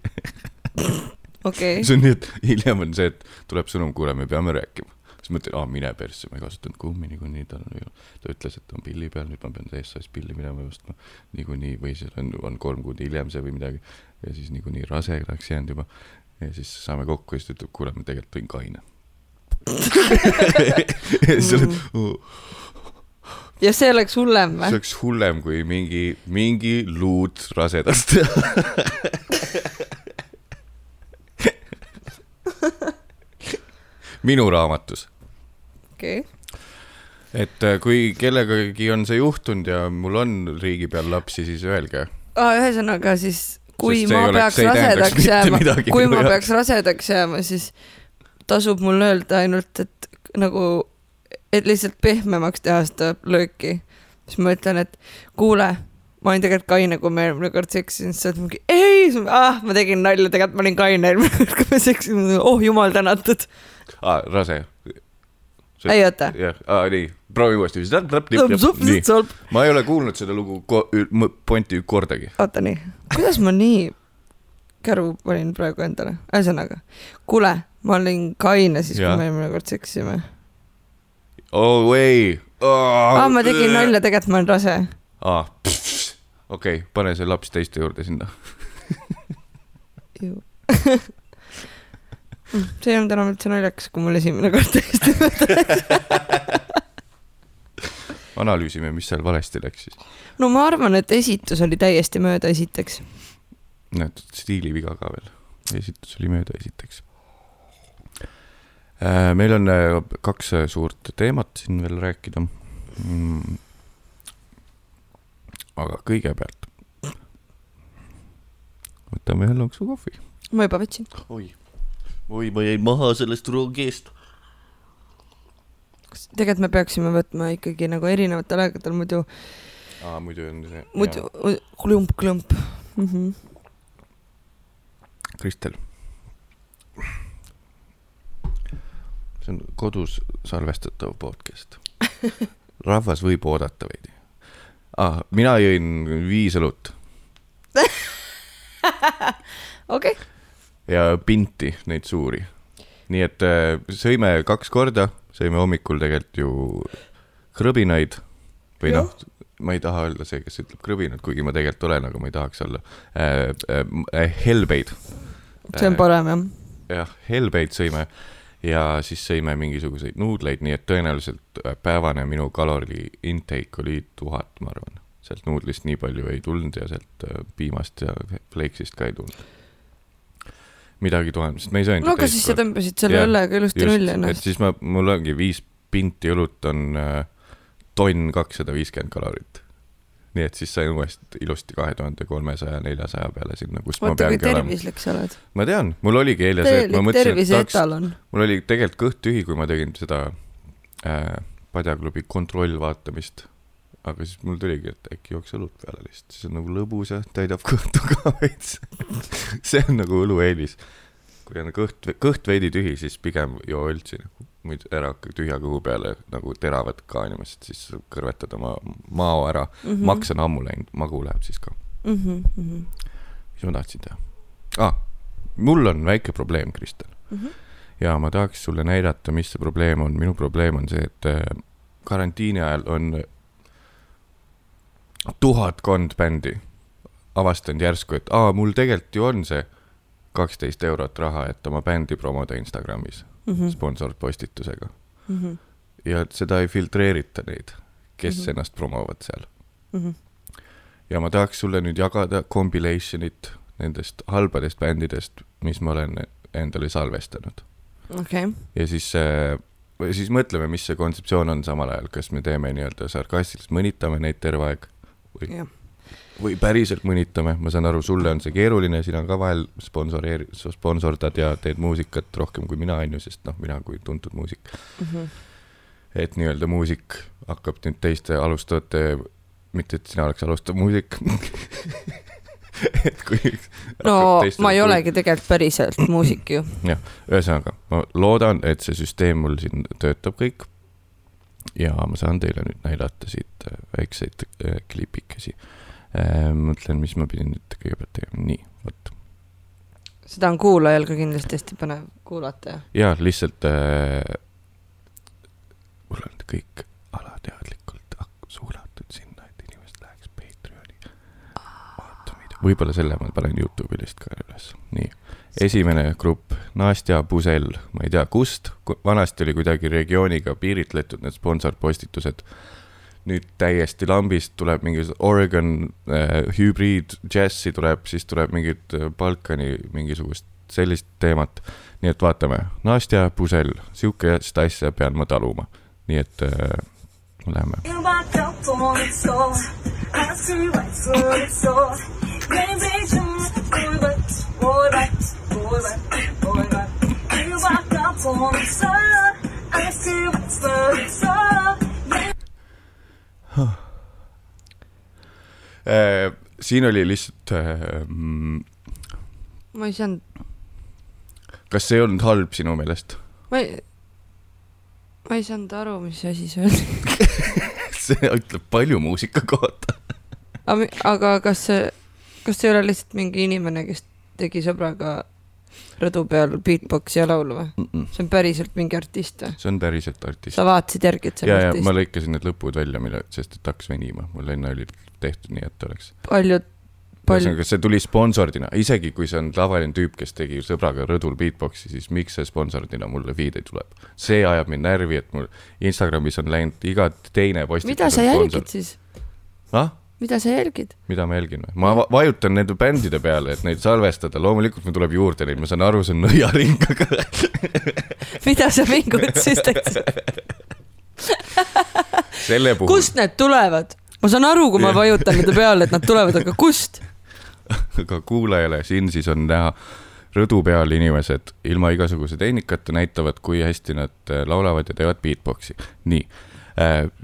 okay.. 1.49 1.83
see 1.85 1.95
on 1.97 2.03
nii, 2.07 2.17
et 2.17 2.31
hiljem 2.49 2.87
on 2.87 2.97
see, 2.97 3.13
et 3.13 3.25
tuleb 3.51 3.71
sõnum, 3.71 3.95
kuule, 3.97 4.17
me 4.19 4.27
peame 4.31 4.57
rääkima 4.57 4.91
siis 5.33 5.39
mõtlen, 5.39 5.57
aa 5.59 5.67
mine 5.67 5.93
persse, 5.99 6.29
ma 6.31 6.39
ei 6.39 6.45
kasutanud 6.45 6.79
kummi 6.81 7.09
niikuinii, 7.09 7.45
tal 7.49 7.65
on 7.65 7.93
ta 8.23 8.33
ütles, 8.33 8.57
et 8.59 8.73
on 8.77 8.85
pilli 8.85 9.09
peal, 9.13 9.27
nüüd 9.31 9.43
ma 9.43 9.51
pean 9.55 9.69
TSA-s 9.71 10.09
pilli 10.13 10.35
minema 10.37 10.67
ostma 10.67 10.95
niikuinii 11.37 11.79
või 11.83 11.95
siis 11.99 12.13
on, 12.21 12.33
on 12.43 12.59
kolm 12.63 12.83
kuud 12.85 13.01
hiljem 13.01 13.31
see 13.33 13.43
või 13.45 13.53
midagi. 13.57 13.81
ja 14.27 14.35
siis 14.35 14.51
niikuinii 14.55 14.85
rasedaks 14.91 15.51
jäänud 15.51 15.69
juba 15.75 15.85
ja 16.41 16.53
siis 16.55 16.85
saame 16.85 17.07
kokku 17.07 17.35
ja 17.35 17.39
siis 17.41 17.49
ta 17.49 17.55
ütleb, 17.57 17.73
kuule, 17.73 17.93
ma 17.97 18.05
tegelikult 18.07 18.35
tõin 18.37 18.49
kaine 18.51 18.81
ja 21.29 21.35
siis 21.39 21.53
oled 21.57 21.73
oh. 21.95 22.15
ja 23.63 23.73
see 23.77 23.91
oleks 23.95 24.17
hullem 24.19 24.51
või? 24.59 24.69
see 24.69 24.77
oleks 24.81 24.95
hullem 25.03 25.43
kui 25.45 25.59
mingi, 25.67 26.05
mingi 26.27 26.85
luud 26.89 27.37
rasedast 27.57 28.09
minu 34.23 34.51
raamatus 34.51 35.12
okei 36.03 36.23
okay 36.23 36.43
et 37.33 37.65
äh, 37.65 37.79
kui 37.81 38.13
kellegagi 38.19 38.91
on 38.93 39.07
see 39.09 39.17
juhtunud 39.17 39.69
ja 39.69 39.87
mul 39.89 40.19
on 40.21 40.33
riigi 40.61 40.89
peal 40.93 41.09
lapsi, 41.13 41.47
siis 41.49 41.65
öelge 41.65 42.05
ah,. 42.05 42.57
ühesõnaga 42.61 43.15
siis, 43.21 43.61
kui 43.81 44.05
ma 44.11 44.27
oleks, 44.29 44.59
peaks 44.59 44.69
rasedaks 44.69 45.29
jääma, 45.29 45.61
kui 45.89 46.09
ma 46.13 46.25
peaks 46.27 46.51
rasedaks 46.53 47.13
jääma, 47.15 47.41
siis 47.47 47.71
tasub 48.51 48.83
mul 48.85 49.01
öelda 49.01 49.41
ainult, 49.47 49.81
et 49.81 50.11
nagu 50.37 50.67
et 51.53 51.69
lihtsalt 51.69 51.97
pehmemaks 52.05 52.65
teha 52.65 52.83
seda 52.89 53.15
lööki, 53.29 53.79
siis 54.27 54.43
ma 54.43 54.53
ütlen, 54.57 54.83
et 54.85 55.01
kuule 55.39 55.71
ma 56.23 56.33
olin 56.33 56.45
tegelikult 56.45 56.71
kaine, 56.71 56.99
kui 57.03 57.11
me 57.11 57.27
eelmine 57.27 57.51
kord 57.55 57.73
seksisime, 57.73 58.13
siis 58.13 58.23
sa 58.23 58.31
oled 58.31 58.45
mingi 58.45 58.61
ei, 58.71 59.09
ah, 59.27 59.63
ma 59.65 59.75
tegin 59.77 60.05
nalja, 60.05 60.29
tegelikult 60.31 60.61
ma 60.61 60.67
olin 60.67 60.79
kaine 60.79 61.13
eelmine 61.13 61.33
kord, 61.39 61.57
kui 61.59 61.71
me 61.73 61.81
seksisime, 61.83 62.37
oh 62.39 62.61
jumal 62.63 62.95
tänatud 62.95 63.49
ah,. 64.03 64.21
rase. 64.29 64.63
Ei 65.91 66.05
oota. 66.05 66.33
jah, 66.39 66.55
ah, 66.67 66.85
nii, 66.91 67.11
proovi 67.35 67.57
uuesti. 67.57 67.81
ma 69.51 69.65
ei 69.65 69.71
ole 69.71 69.83
kuulnud 69.83 70.17
seda 70.17 70.35
lugu 70.35 70.65
pointi 71.47 71.83
kordagi. 71.87 72.31
oota 72.39 72.61
nii, 72.61 72.79
kuidas 73.15 73.39
ma 73.39 73.53
nii 73.53 73.91
käru 74.83 75.15
panin 75.25 75.55
praegu 75.55 75.83
endale, 75.83 76.17
ühesõnaga, 76.35 76.81
kuule, 77.27 77.55
ma 77.83 77.97
olin 77.99 78.35
kaine 78.39 78.83
siis, 78.83 78.99
kui 79.01 79.17
me 79.17 79.29
eelmine 79.29 79.51
kord 79.51 79.67
seksisime. 79.67 80.21
oh 81.53 81.95
ei 81.97 82.41
oh,. 82.61 83.19
aa, 83.19 83.29
ma 83.29 83.43
tegin 83.47 83.73
nalja, 83.75 84.01
tegelikult 84.01 84.33
ma 84.33 84.43
olen 84.43 84.49
rase. 84.55 84.77
aa 85.25 85.39
ah,, 85.39 85.51
okei 86.49 86.77
okay,, 86.83 86.87
pane 86.95 87.15
see 87.19 87.27
laps 87.27 87.51
teiste 87.51 87.81
juurde 87.81 88.05
sinna 88.05 88.31
see 92.53 92.93
ei 92.93 92.99
olnud 92.99 93.15
enam 93.17 93.33
üldse 93.33 93.53
naljakas, 93.53 93.89
kui 93.93 94.05
mul 94.05 94.19
esimene 94.21 94.53
kord 94.55 94.71
täiesti 94.75 95.15
mööda 95.19 95.49
läks 95.57 96.71
analüüsime, 98.43 98.91
mis 98.97 99.07
seal 99.11 99.23
valesti 99.25 99.61
läks 99.63 99.87
siis. 99.87 99.99
no 100.43 100.49
ma 100.53 100.67
arvan, 100.67 100.97
et 100.99 101.13
esitus 101.15 101.61
oli 101.65 101.79
täiesti 101.81 102.23
mööda, 102.23 102.51
esiteks. 102.53 103.01
näed, 103.99 104.23
stiiliviga 104.35 104.97
ka 105.01 105.13
veel. 105.15 105.33
esitus 105.79 106.17
oli 106.21 106.33
mööda, 106.33 106.57
esiteks. 106.59 107.03
Äh, 109.03 109.33
meil 109.39 109.57
on 109.59 109.71
äh, 109.71 109.99
kaks 110.23 110.53
äh, 110.59 110.67
suurt 110.71 111.13
teemat 111.19 111.65
siin 111.65 111.83
veel 111.83 112.01
rääkida 112.03 112.45
mm 112.47 113.61
aga 115.81 115.99
kõigepealt 116.09 116.69
võtame 119.13 119.49
ühe 119.49 119.57
lonksu 119.57 119.87
kohvi. 119.89 120.15
ma 120.53 120.67
juba 120.67 120.81
võtsin. 120.83 121.09
oi, 121.33 121.49
oi, 122.29 122.51
ma 122.51 122.63
jäin 122.63 122.83
maha 122.85 123.13
sellest 123.15 123.49
rongist. 123.49 124.11
kas 126.13 126.29
tegelikult 126.37 126.67
me 126.67 126.69
peaksime 126.73 127.13
võtma 127.15 127.53
ikkagi 127.57 127.89
nagu 127.91 128.07
erinevatel 128.07 128.67
aegadel, 128.67 128.97
muidu. 128.97 129.23
aa, 130.05 130.21
muidu 130.21 130.49
on 130.49 130.65
see. 130.71 130.85
muidu 130.95 131.29
klõmp-klõmp 131.83 132.55
mm. 132.97 133.07
-hmm. 133.07 133.33
Kristel. 135.41 135.75
see 139.43 139.55
on 139.55 139.63
kodus 139.77 140.21
salvestatav 140.47 141.17
podcast 141.19 141.79
rahvas 142.89 143.23
võib 143.27 143.47
oodata 143.51 143.89
veidi 143.91 144.13
ah,. 144.99 145.23
mina 145.31 145.57
jõin 145.59 146.05
viis 146.29 146.55
õlut 146.61 146.93
okei 149.89 150.13
okay.. 150.13 150.32
Ja 150.93 151.19
pinti, 151.27 151.73
neid 151.91 152.09
suuri. 152.09 152.43
nii 153.13 153.25
et 153.25 153.45
äh, 153.45 153.79
sõime 153.93 154.35
kaks 154.49 154.71
korda, 154.73 155.09
sõime 155.37 155.61
hommikul 155.61 156.01
tegelikult 156.01 156.39
ju 156.41 156.53
krõbinaid 157.57 158.17
või 158.83 158.95
noh, 158.97 159.11
ma 159.63 159.77
ei 159.77 159.83
taha 159.83 160.07
öelda 160.09 160.27
see, 160.29 160.43
kes 160.45 160.63
ütleb 160.65 160.81
krõbinad, 160.85 161.23
kuigi 161.25 161.45
ma 161.45 161.55
tegelikult 161.55 161.89
olen, 161.91 162.09
aga 162.09 162.21
ma 162.21 162.31
ei 162.31 162.35
tahaks 162.35 162.65
olla 162.67 162.83
äh,. 163.17 163.51
Äh, 164.15 164.39
helbeid. 164.47 164.95
see 165.77 165.91
on 165.91 165.99
parem 165.99 166.31
jah. 166.31 166.47
jah, 167.03 167.17
helbeid 167.29 167.77
sõime 167.77 168.07
ja 168.63 168.83
siis 169.03 169.23
sõime 169.27 169.55
mingisuguseid 169.59 170.19
nuudleid, 170.21 170.63
nii 170.63 170.77
et 170.77 170.85
tõenäoliselt 170.89 171.63
äh, 171.63 171.77
päevane 171.83 172.25
minu 172.29 172.49
kalori 172.55 173.09
intake 173.23 173.83
oli 173.83 174.03
tuhat, 174.17 174.53
ma 174.61 174.75
arvan. 174.75 175.01
sealt 175.23 175.47
nuudlist 175.47 175.85
nii 175.87 175.97
palju 175.97 176.27
ei 176.33 176.41
tulnud 176.43 176.77
ja 176.77 176.89
sealt 176.91 177.27
äh, 177.29 177.43
piimast 177.57 178.03
ja 178.03 178.15
fleiksist 178.55 178.99
ka 178.99 179.11
ei 179.11 179.19
tulnud. 179.19 179.45
Midagi 181.03 181.35
tuhat, 181.35 181.59
sest 181.61 181.75
me 181.75 181.83
ei 181.83 181.89
söönud. 181.89 182.07
no 182.07 182.17
aga 182.17 182.31
siis 182.31 182.47
sa 182.49 182.57
tõmbasid 182.59 183.05
selle 183.05 183.25
õllega 183.27 183.59
ilusti 183.61 183.89
nulli 183.89 184.15
ennast. 184.15 184.41
et 184.41 184.51
siis 184.51 184.63
ma, 184.63 184.73
mul 184.81 185.15
ongi 185.17 185.37
viis 185.39 185.63
pinti 185.93 186.33
õlut 186.33 186.71
on 186.71 186.97
äh, 186.97 187.19
tonn 187.99 188.33
kakssada 188.35 188.75
viiskümmend 188.77 189.13
kalorit 189.13 189.63
nii 190.33 190.47
et 190.49 190.57
siis 190.57 190.73
sain 190.75 190.91
uuesti 190.93 191.41
ilusti 191.45 191.77
kahe 191.77 191.95
tuhande 191.95 192.25
kolmesaja, 192.29 192.81
neljasaja 192.85 193.29
peale 193.35 193.57
sinna, 193.59 193.83
kus 193.85 194.01
Vaata, 194.01 194.13
ma 194.13 194.19
peangi 194.21 194.39
olema. 194.47 194.63
tervislik 194.63 195.01
sa 195.03 195.13
oled. 195.13 195.37
ma 195.59 195.67
tean, 195.69 195.95
mul 196.07 196.21
oligi 196.23 196.47
eile 196.49 196.65
see, 196.67 196.85
et 196.87 196.95
ma 196.95 197.03
mõtlesin, 197.05 197.41
et 197.59 197.73
tahaks, 197.73 198.13
mul 198.33 198.47
oli 198.47 198.61
tegelikult 198.65 199.01
kõht 199.03 199.21
tühi, 199.29 199.45
kui 199.49 199.59
ma 199.59 199.69
tegin 199.69 199.93
seda 199.99 200.25
äh, 201.05 201.35
Padjaklubi 201.73 202.25
kontrollvaatamist. 202.29 203.47
Aga 204.05 204.27
siis 204.27 204.43
mul 204.43 204.59
tuligi, 204.59 204.93
et 204.93 205.13
äkki 205.15 205.37
jooks 205.37 205.55
õlut 205.59 205.75
peale 205.83 206.03
lihtsalt, 206.07 206.35
siis 206.35 206.49
on 206.49 206.57
nagu 206.59 206.75
lõbus 206.75 207.13
ja 207.15 207.21
täidab 207.37 207.63
kõhtu 207.67 208.03
ka 208.09 208.33
veits 208.41 208.79
see 209.63 209.83
on 209.89 210.01
nagu 210.03 210.23
õlu 210.25 210.41
eelis. 210.43 210.77
kui 211.47 211.61
on 211.63 211.71
kõht, 211.75 212.11
kõht 212.23 212.49
veidi 212.49 212.71
tühi, 212.75 212.97
siis 212.99 213.19
pigem 213.23 213.59
joo 213.69 213.85
õltsi 213.91 214.19
nagu 214.23 214.49
muidu 214.67 214.91
ära 214.95 215.13
tühja 215.35 215.59
kõhu 215.63 215.81
peale 215.83 216.15
nagu 216.33 216.55
teravat 216.55 217.03
ka 217.11 217.27
inimesed, 217.27 217.67
siis 217.67 217.81
kõrvetad 218.13 218.55
oma 218.59 218.77
mao 219.11 219.47
ära 219.49 219.67
mm. 219.67 219.89
-hmm. 219.91 220.05
maks 220.11 220.31
on 220.35 220.43
ammu 220.45 220.63
läinud, 220.67 220.93
magu 220.93 221.23
läheb 221.25 221.43
siis 221.43 221.59
ka 221.59 221.75
mm. 222.05 222.45
-hmm. 222.57 222.85
mis 223.55 223.65
ma 223.67 223.73
tahtsin 223.73 224.01
teha 224.01 224.17
ah,? 224.79 224.95
mul 225.57 225.87
on 225.87 226.05
väike 226.05 226.33
probleem, 226.33 226.73
Kristel 226.73 227.11
mm. 227.31 227.39
-hmm. 227.39 227.53
ja 228.01 228.19
ma 228.19 228.31
tahaks 228.31 228.65
sulle 228.65 228.85
näidata, 228.85 229.33
mis 229.33 229.53
see 229.53 229.59
probleem 229.59 230.01
on. 230.01 230.19
minu 230.19 230.35
probleem 230.35 230.77
on 230.77 230.89
see, 230.89 231.03
et 231.03 231.27
äh, 231.27 231.63
karantiini 232.05 232.61
ajal 232.61 232.83
on 232.87 233.25
tuhatkond 235.41 236.17
bändi 236.17 236.57
avastanud 237.35 237.81
järsku, 237.81 238.15
et 238.15 238.31
aa, 238.31 238.53
mul 238.53 238.75
tegelikult 238.77 239.17
ju 239.17 239.25
on 239.25 239.45
see 239.45 239.63
kaksteist 240.37 240.85
eurot 240.85 241.19
raha, 241.19 241.47
et 241.53 241.67
oma 241.67 241.83
bändi 241.83 242.17
promoda 242.17 242.57
Instagramis 242.57 243.25
mm 243.47 243.55
-hmm. 243.55 243.71
sponsorpostitusega 243.71 244.89
mm. 245.29 245.39
-hmm. 245.39 245.57
ja 246.05 246.27
seda 246.31 246.61
ei 246.61 246.69
filtreerita 246.69 247.43
neid, 247.47 247.73
kes 248.17 248.37
mm 248.37 248.45
-hmm. 248.45 248.51
ennast 248.51 248.75
promovad 248.75 249.17
seal 249.21 249.47
mm. 249.93 250.11
-hmm. 250.11 250.15
ja 251.11 251.21
ma 251.21 251.31
tahaks 251.31 251.61
sulle 251.61 251.81
nüüd 251.81 251.99
jagada 251.99 252.43
compilation'it 252.43 253.53
nendest 253.79 254.23
halbadest 254.27 254.79
bändidest, 254.79 255.33
mis 255.65 255.81
ma 255.81 255.91
olen 255.91 256.17
endale 256.55 256.89
salvestanud. 256.89 257.61
okei 258.11 258.45
okay.. 258.45 258.53
ja 258.75 258.87
siis 258.87 259.13
äh, 259.17 259.59
siis 260.11 260.31
mõtleme, 260.31 260.67
mis 260.67 260.87
see 260.87 260.97
kontseptsioon 260.97 261.49
on 261.49 261.65
samal 261.65 261.89
ajal, 261.89 262.09
kas 262.13 262.31
me 262.33 262.43
teeme 262.43 262.73
nii-öelda 262.73 263.09
sarkastiliselt, 263.09 263.71
mõnitame 263.71 264.19
neid 264.19 264.41
terve 264.41 264.65
aeg 264.65 264.87
või 265.43 265.55
yeah 265.61 265.79
või 266.43 266.57
päriselt 266.61 267.05
mõnitame, 267.07 267.55
ma 267.61 267.71
saan 267.71 267.87
aru, 267.89 268.03
sulle 268.03 268.31
on 268.33 268.41
see 268.43 268.55
keeruline, 268.55 269.03
sina 269.05 269.23
ka 269.29 269.37
vahel 269.39 269.67
sponsoreeri-, 269.83 270.49
sponsordad 270.75 271.39
ja 271.39 271.53
teed 271.61 271.81
muusikat 271.83 272.41
rohkem 272.41 272.67
kui 272.71 272.81
mina, 272.81 272.97
on 273.03 273.17
ju, 273.17 273.23
sest 273.23 273.43
noh, 273.49 273.57
mina 273.63 273.79
kui 273.85 274.01
tuntud 274.05 274.35
muusik 274.37 274.73
mm. 274.73 275.07
-hmm. 275.07 275.29
et 276.25 276.37
nii-öelda 276.37 276.67
muusik 276.67 277.21
hakkab 277.49 277.83
nüüd 277.85 278.01
teiste 278.01 278.37
alustavate, 278.37 279.19
mitte 279.73 279.97
et 279.97 280.07
sina 280.07 280.27
oleks 280.27 280.43
alustav 280.43 280.77
muusik 280.77 281.19
et 283.07 283.23
kui 283.29 283.53
no 284.05 284.43
ma 284.65 284.73
ei 284.73 284.83
olegi 284.83 285.13
tegelikult 285.13 285.49
päriselt 285.49 285.99
muusik 286.09 286.51
ju. 286.51 286.65
jah, 286.91 287.01
ühesõnaga, 287.31 287.77
ma 287.93 288.03
loodan, 288.15 288.63
et 288.67 288.85
see 288.85 288.97
süsteem 288.97 289.45
mul 289.45 289.59
siin 289.63 289.87
töötab 290.03 290.39
kõik. 290.41 290.67
Ja 291.79 291.95
ma 292.07 292.19
saan 292.21 292.41
teile 292.41 292.65
nüüd 292.67 292.83
näidata 292.85 293.31
siit 293.31 293.69
väikseid 293.97 294.47
äh, 294.65 294.81
klipikesi 294.89 295.55
Äh, 296.13 296.51
mõtlen, 296.53 296.99
mis 297.01 297.15
ma 297.17 297.25
pidin 297.25 297.55
nüüd 297.55 297.75
kõigepealt 297.81 298.11
tegema, 298.19 298.45
nii, 298.51 298.59
vot. 298.85 299.13
seda 300.29 300.51
on 300.53 300.59
kuulajal 300.61 301.07
ka 301.09 301.17
kindlasti 301.17 301.57
hästi 301.57 301.79
põnev 301.81 302.03
kuulata. 302.29 302.75
ja 302.93 303.15
lihtsalt 303.17 303.65
äh, 303.65 304.21
mul 306.13 306.21
on 306.29 306.37
kõik 306.53 306.85
alateadlikult 307.17 308.19
suunatud 308.53 309.09
sinna, 309.09 309.49
et 309.49 309.65
inimesed 309.71 310.05
läheks 310.05 310.29
Patreoni 310.37 311.01
vaatama 311.97 312.61
võib-olla 312.61 312.93
selle 312.93 313.17
ma 313.17 313.33
panen 313.33 313.57
Youtube'i 313.57 314.03
lihtsalt 314.05 314.27
ka 314.27 314.37
üles, 314.45 314.69
nii. 314.93 315.09
Esimene 315.61 316.15
grupp, 316.19 316.53
Nastja 316.75 317.23
Pusel, 317.23 317.69
ma 317.93 318.05
ei 318.05 318.11
tea, 318.11 318.25
kust, 318.27 318.73
vanasti 319.05 319.45
oli 319.45 319.55
kuidagi 319.55 319.91
regiooniga 319.93 320.55
piiritletud 320.55 321.23
need 321.23 321.37
sponsorpostitused. 321.37 322.45
Nüüd 323.29 323.45
täiesti 323.59 324.07
lambist 324.11 324.57
tuleb 324.59 324.83
mingi 324.83 325.05
Oregon 325.23 325.93
äh, 326.11 326.41
hübriid 326.57 327.15
džässi 327.29 327.71
tuleb, 327.73 328.09
siis 328.11 328.27
tuleb 328.27 328.51
mingit 328.55 328.97
äh, 328.99 329.13
Balkani 329.19 329.77
mingisugust 329.93 330.47
sellist 330.73 331.07
teemat. 331.23 331.63
nii 332.03 332.11
et 332.11 332.23
vaatame, 332.23 332.59
Nastja 332.83 333.31
Pusel, 333.31 333.71
sihukest 333.93 334.59
asja 334.59 334.91
pean 334.93 335.15
ma 335.15 335.27
taluma, 335.27 335.69
nii 336.11 336.19
et 336.19 336.43
äh, 336.43 336.51
läheme. 337.47 337.79
You 345.83 347.59
rock 347.59 347.93
up 347.93 348.27
on 348.27 348.55
sir. 348.67 349.35
I 349.73 349.91
see 349.91 350.29
what's 350.29 350.59
the 350.63 350.75
sir. 351.09 351.77
siin 356.61 356.85
oli 356.87 357.09
lihtsalt 357.09 357.51
eh, 357.51 358.07
mm, 358.07 358.65
ma 359.73 359.87
ei 359.87 359.93
saanud. 359.93 360.21
kas 361.71 361.89
see 361.89 361.99
ei 361.99 362.05
olnud 362.05 362.23
halb 362.23 362.55
sinu 362.55 362.77
meelest? 362.79 363.17
ma 363.51 363.59
ei, 363.59 363.81
ma 365.27 365.41
ei 365.41 365.43
saanud 365.43 365.75
aru, 365.81 365.97
mis 366.05 366.23
asi 366.31 366.47
see 366.53 366.63
oli 366.69 366.83
see 368.07 368.31
ütleb 368.31 368.71
palju 368.71 369.03
muusika 369.03 369.43
kohta 369.43 369.99
aga 371.11 371.35
kas 371.43 371.67
see, 371.67 371.91
kas 372.47 372.63
see 372.63 372.71
ei 372.71 372.77
ole 372.77 372.87
lihtsalt 372.87 373.19
mingi 373.19 373.49
inimene, 373.51 373.83
kes 373.91 374.07
tegi 374.39 374.63
sõbraga 374.63 375.25
rõdu 376.03 376.25
peal 376.31 376.59
beatbox'i 376.65 377.21
ja 377.21 377.29
laulu 377.31 377.59
või? 377.61 378.03
see 378.13 378.25
on 378.25 378.33
päriselt 378.33 378.77
mingi 378.79 378.99
artist 378.99 379.47
või? 379.47 379.55
see 379.63 379.71
on 379.73 379.81
päriselt 379.83 380.29
artist 380.29 380.59
sa. 380.59 380.67
vaatasid 380.69 381.09
järgi, 381.09 381.33
et 381.33 381.43
see 381.43 381.49
on 381.49 381.53
ja 381.53 381.71
artist 381.71 381.87
ma? 381.87 381.97
lõikasin 381.97 382.37
need 382.37 382.47
lõpud 382.49 382.79
välja, 382.81 383.03
mille, 383.03 383.25
sest 383.35 383.59
et 383.59 383.73
hakkas 383.73 383.93
venima, 383.93 384.29
mul 384.35 384.53
enne 384.55 384.75
oli 384.77 384.87
tehtud 385.23 385.55
nii, 385.55 385.67
et 385.71 385.89
oleks. 385.89 386.13
paljud, 386.29 386.69
ühesõnaga, 387.31 387.67
see 387.67 387.81
tuli 387.83 388.01
sponsordina, 388.03 388.69
isegi 388.75 389.13
kui 389.15 389.29
see 389.31 389.39
on 389.39 389.53
tavaline 389.55 389.95
tüüp, 389.97 390.17
kes 390.19 390.35
tegi 390.37 390.59
sõbraga 390.67 391.07
rõdul 391.09 391.37
beatbox'i, 391.39 391.93
siis 391.93 392.11
miks 392.15 392.39
see 392.39 392.49
sponsordina 392.49 393.09
mulle 393.11 393.35
feed'i 393.39 393.63
tuleb? 393.69 393.97
see 394.19 394.43
ajab 394.47 394.73
mind 394.73 394.87
närvi, 394.89 395.23
et 395.23 395.33
mul 395.37 395.49
Instagramis 395.81 396.41
on 396.43 396.51
läinud 396.53 396.87
iga 396.89 397.11
teine 397.33 397.67
postitus. 397.71 397.93
mida 397.95 398.11
sa 398.11 398.27
jälgid? 398.27 398.67
siis? 398.75 398.97
ah, 399.73 399.95
mida 400.23 400.39
sa 400.43 400.53
jälgid? 400.55 400.95
mida 401.11 401.27
ma 401.29 401.39
jälgin 401.39 401.65
või? 401.67 401.75
ma 401.85 401.95
va- 401.99 402.09
vajutan 402.13 402.55
nende 402.59 402.77
bändide 402.79 403.21
peale, 403.23 403.57
et 403.57 403.65
neid 403.67 403.83
salvestada, 403.83 404.43
loomulikult 404.43 404.87
mul 404.87 404.97
tuleb 404.97 405.17
juurde 405.19 405.49
neid, 405.49 405.61
ma 405.63 405.71
saan 405.71 405.85
aru, 405.87 406.03
see 406.07 406.17
on 406.17 406.27
nõiaring, 406.27 406.87
aga 406.95 407.09
mida 408.49 408.71
sa 408.75 408.87
vingut 408.89 409.41
siis 409.43 409.63
teed? 409.65 410.03
selle 412.49 412.77
puhul, 412.79 412.91
kust 412.95 413.19
need 413.19 413.35
tulevad? 413.41 413.97
ma 414.23 414.31
saan 414.31 414.47
aru, 414.47 414.71
kui 414.75 414.83
ma 414.83 414.95
vajutan 414.97 415.41
nende 415.41 415.57
peale, 415.57 415.89
et 415.89 415.95
nad 415.95 416.07
tulevad, 416.07 416.39
aga 416.43 416.55
kust? 416.59 417.03
aga 418.03 418.23
kuulajale 418.27 418.83
siin 418.87 419.11
siis 419.13 419.29
on 419.33 419.47
näha 419.51 419.73
rõdu 420.37 420.63
peal 420.65 420.95
inimesed 420.97 421.53
ilma 421.69 421.91
igasuguse 421.93 422.39
tehnikata 422.41 422.95
näitavad, 422.97 423.43
kui 423.45 423.61
hästi 423.65 423.99
nad 423.99 424.33
äh, 424.33 424.47
laulavad 424.49 424.89
ja 424.89 424.97
teevad 424.97 425.21
beatbox'i. 425.25 425.77
nii, 426.09 426.23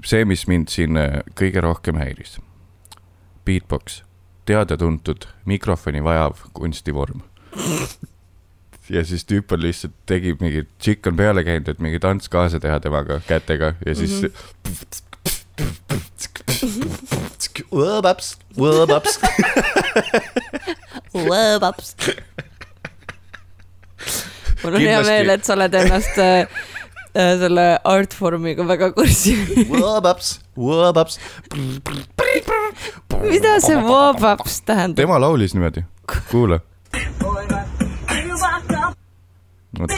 see, 0.05 0.25
mis 0.29 0.45
mind 0.47 0.69
siin 0.69 0.99
äh, 0.99 1.21
kõige 1.39 1.63
rohkem 1.65 1.97
häiris. 1.97 2.37
Beatbox, 3.49 4.03
teada-tuntud 4.45 5.25
mikrofoni 5.49 6.03
vajav 6.05 6.45
kunstivorm. 6.53 7.23
ja 8.93 9.01
siis 9.05 9.25
tüüp 9.25 9.53
on 9.55 9.63
lihtsalt, 9.63 9.95
tegi 10.09 10.35
mingi, 10.41 10.65
tšikk 10.77 11.09
on 11.09 11.17
peale 11.17 11.43
käinud, 11.47 11.67
et 11.71 11.81
mingi 11.81 11.99
tants 12.03 12.29
kaasa 12.29 12.61
teha 12.61 12.79
temaga 12.83 13.21
kätega 13.27 13.73
ja 13.85 13.95
siis 13.97 14.21
mm. 14.21 14.27
-hmm. 14.29 15.05
Võõbaps, 17.69 18.35
võõbaps. 18.55 19.17
mul 24.63 24.73
on 24.73 24.81
hea 24.81 24.97
Kindlasti. 24.97 25.11
meel, 25.11 25.29
et 25.33 25.45
sa 25.45 25.55
oled 25.57 25.73
ennast 25.81 26.19
äh, 26.23 26.47
äh, 27.13 27.33
selle 27.41 27.65
artformiga 27.83 28.65
väga 28.67 28.91
kursi. 28.95 29.35
Võõbaps, 29.69 30.39
võõbaps. 30.59 31.19
mida 33.23 33.59
see 33.63 33.77
wop-ups 33.83 34.61
tähendab? 34.67 34.99
tema 35.01 35.19
laulis 35.21 35.55
niimoodi, 35.55 35.85
kuula. 36.31 36.59
oota, 39.79 39.95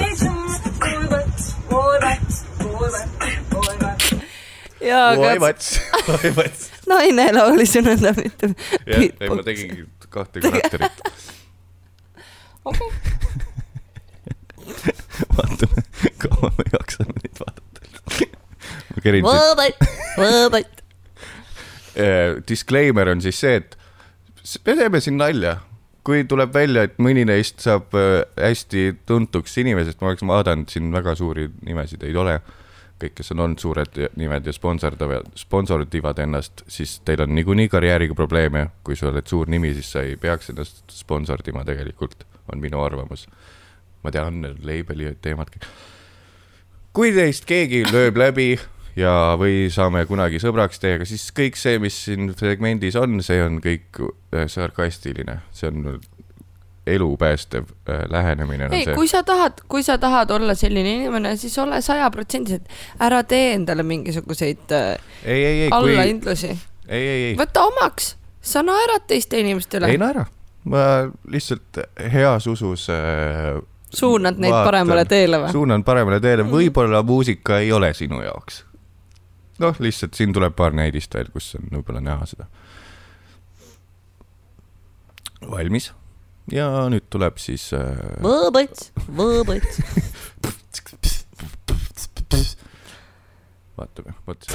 jaa, 4.81 5.09
aga 5.11 6.45
naine 6.91 7.27
laulis 7.35 7.75
ju 7.75 7.83
nõnda, 7.85 8.13
mitte 8.17 8.51
jah, 8.85 9.01
ei 9.01 9.29
ma 9.29 9.43
tegingi 9.45 9.85
kahte 10.11 10.43
karakterit. 10.43 11.03
vaatame, 15.37 15.85
kaua 16.21 16.51
me 16.57 16.67
jaksame 16.73 17.17
neid 17.17 17.43
vaadata. 17.43 17.79
ma 18.95 19.05
kerin 19.05 19.29
siit. 19.29 20.00
Võõbait. 20.17 20.81
Disclaimer 22.49 23.11
on 23.11 23.21
siis 23.23 23.39
see, 23.41 23.59
et 23.59 23.77
me 24.65 24.75
teeme 24.75 25.01
siin 25.03 25.19
nalja. 25.19 25.57
kui 26.01 26.23
tuleb 26.25 26.49
välja, 26.49 26.87
et 26.87 26.95
mõni 26.97 27.21
neist 27.29 27.59
saab 27.61 27.93
äh, 27.93 28.23
hästi 28.41 28.87
tuntuks 29.05 29.53
inimesest, 29.61 29.99
ma 30.01 30.09
oleks 30.09 30.23
vaadanud 30.25 30.71
siin 30.73 30.87
väga 30.89 31.13
suuri 31.19 31.45
nimesid 31.61 32.01
ei 32.07 32.15
ole. 32.17 32.39
kõik, 33.01 33.13
kes 33.17 33.31
on 33.33 33.43
olnud 33.45 33.61
suured 33.61 33.99
nimed 34.17 34.45
ja 34.45 34.53
sponsordavad, 34.53 35.29
sponsordivad 35.37 36.19
ennast, 36.21 36.61
siis 36.69 36.99
teil 37.05 37.21
on 37.21 37.35
niikuinii 37.35 37.69
karjääriga 37.69 38.17
probleeme. 38.17 38.69
kui 38.83 38.95
sa 38.95 39.11
oled 39.11 39.27
suur 39.27 39.49
nimi, 39.49 39.73
siis 39.77 39.91
sa 39.91 40.01
ei 40.01 40.17
peaks 40.17 40.49
ennast 40.49 40.83
sponsordima 40.89 41.65
tegelikult, 41.65 42.25
on 42.51 42.59
minu 42.59 42.81
arvamus. 42.81 43.27
ma 44.03 44.11
tean, 44.11 44.41
label'i 44.41 45.15
teemad. 45.21 45.53
kui 46.93 47.13
teist 47.13 47.45
keegi 47.45 47.85
lööb 47.93 48.17
läbi 48.17 48.55
ja, 48.95 49.35
või 49.39 49.67
saame 49.71 50.05
kunagi 50.09 50.39
sõbraks 50.43 50.79
teiega, 50.81 51.05
siis 51.07 51.29
kõik 51.35 51.55
see, 51.59 51.79
mis 51.79 51.97
siin 52.05 52.33
segmendis 52.39 52.95
on, 52.99 53.21
see 53.23 53.41
on 53.43 53.59
kõik 53.63 54.01
äh, 54.03 54.47
sarkastiline, 54.51 55.39
see 55.55 55.69
on 55.71 55.99
elu 56.91 57.07
päästev 57.21 57.67
äh, 57.89 58.03
lähenemine 58.09 58.67
ei, 58.73 58.87
kui 58.95 59.07
sa 59.07 59.21
tahad, 59.23 59.61
kui 59.69 59.83
sa 59.85 59.97
tahad 60.01 60.31
olla 60.33 60.55
selline 60.57 60.95
inimene, 60.97 61.35
siis 61.37 61.53
ole 61.61 61.77
sajaprotsendiliselt, 61.81 62.67
ära 62.99 63.21
tee 63.23 63.53
endale 63.53 63.83
mingisuguseid 63.85 64.73
äh, 64.73 64.95
ei, 65.23 65.43
ei, 65.45 65.45
ei, 65.45 65.69
kui, 65.69 65.91
ei, 65.91 65.97
allahindlusi. 65.97 66.47
ei, 66.87 67.01
ei, 67.07 67.23
ei, 67.29 67.35
võta 67.39 67.67
omaks, 67.69 68.15
sa 68.41 68.63
naerad 68.65 69.05
teiste 69.07 69.39
inimeste 69.39 69.77
üle 69.77 69.91
ei, 69.93 70.01
naera, 70.01 70.25
ma 70.65 70.87
lihtsalt 71.31 71.83
heas 72.11 72.49
usus 72.49 72.87
äh, 72.89 73.61
suunad 73.93 74.41
neid 74.41 74.51
vaatan. 74.53 74.67
paremale 74.71 75.05
teele 75.05 75.39
või? 75.45 75.53
suunan 75.53 75.83
paremale 75.85 76.19
teele, 76.19 76.43
Mhm. 76.43 76.51
võib-olla 76.57 77.03
muusika 77.05 77.59
ei 77.61 77.71
ole 77.71 77.93
sinu 77.93 78.21
jaoks. 78.25 78.63
noh, 79.61 79.77
lihtsalt 79.79 80.17
siin 80.17 80.33
tuleb 80.35 80.55
paar 80.57 80.75
näidist 80.77 81.13
veel, 81.17 81.31
kus 81.33 81.53
on 81.59 81.69
võib-olla 81.71 82.01
näha 82.03 82.27
seda. 82.29 82.49
valmis 85.51 85.91
ja 86.51 86.67
nüüd 86.91 87.07
tuleb 87.09 87.39
siis 87.41 87.71
äh,. 87.77 88.21
võõbõts, 88.21 88.91
võõbõts. 89.09 89.81
vaatame, 93.81 94.13
vot. 94.27 94.45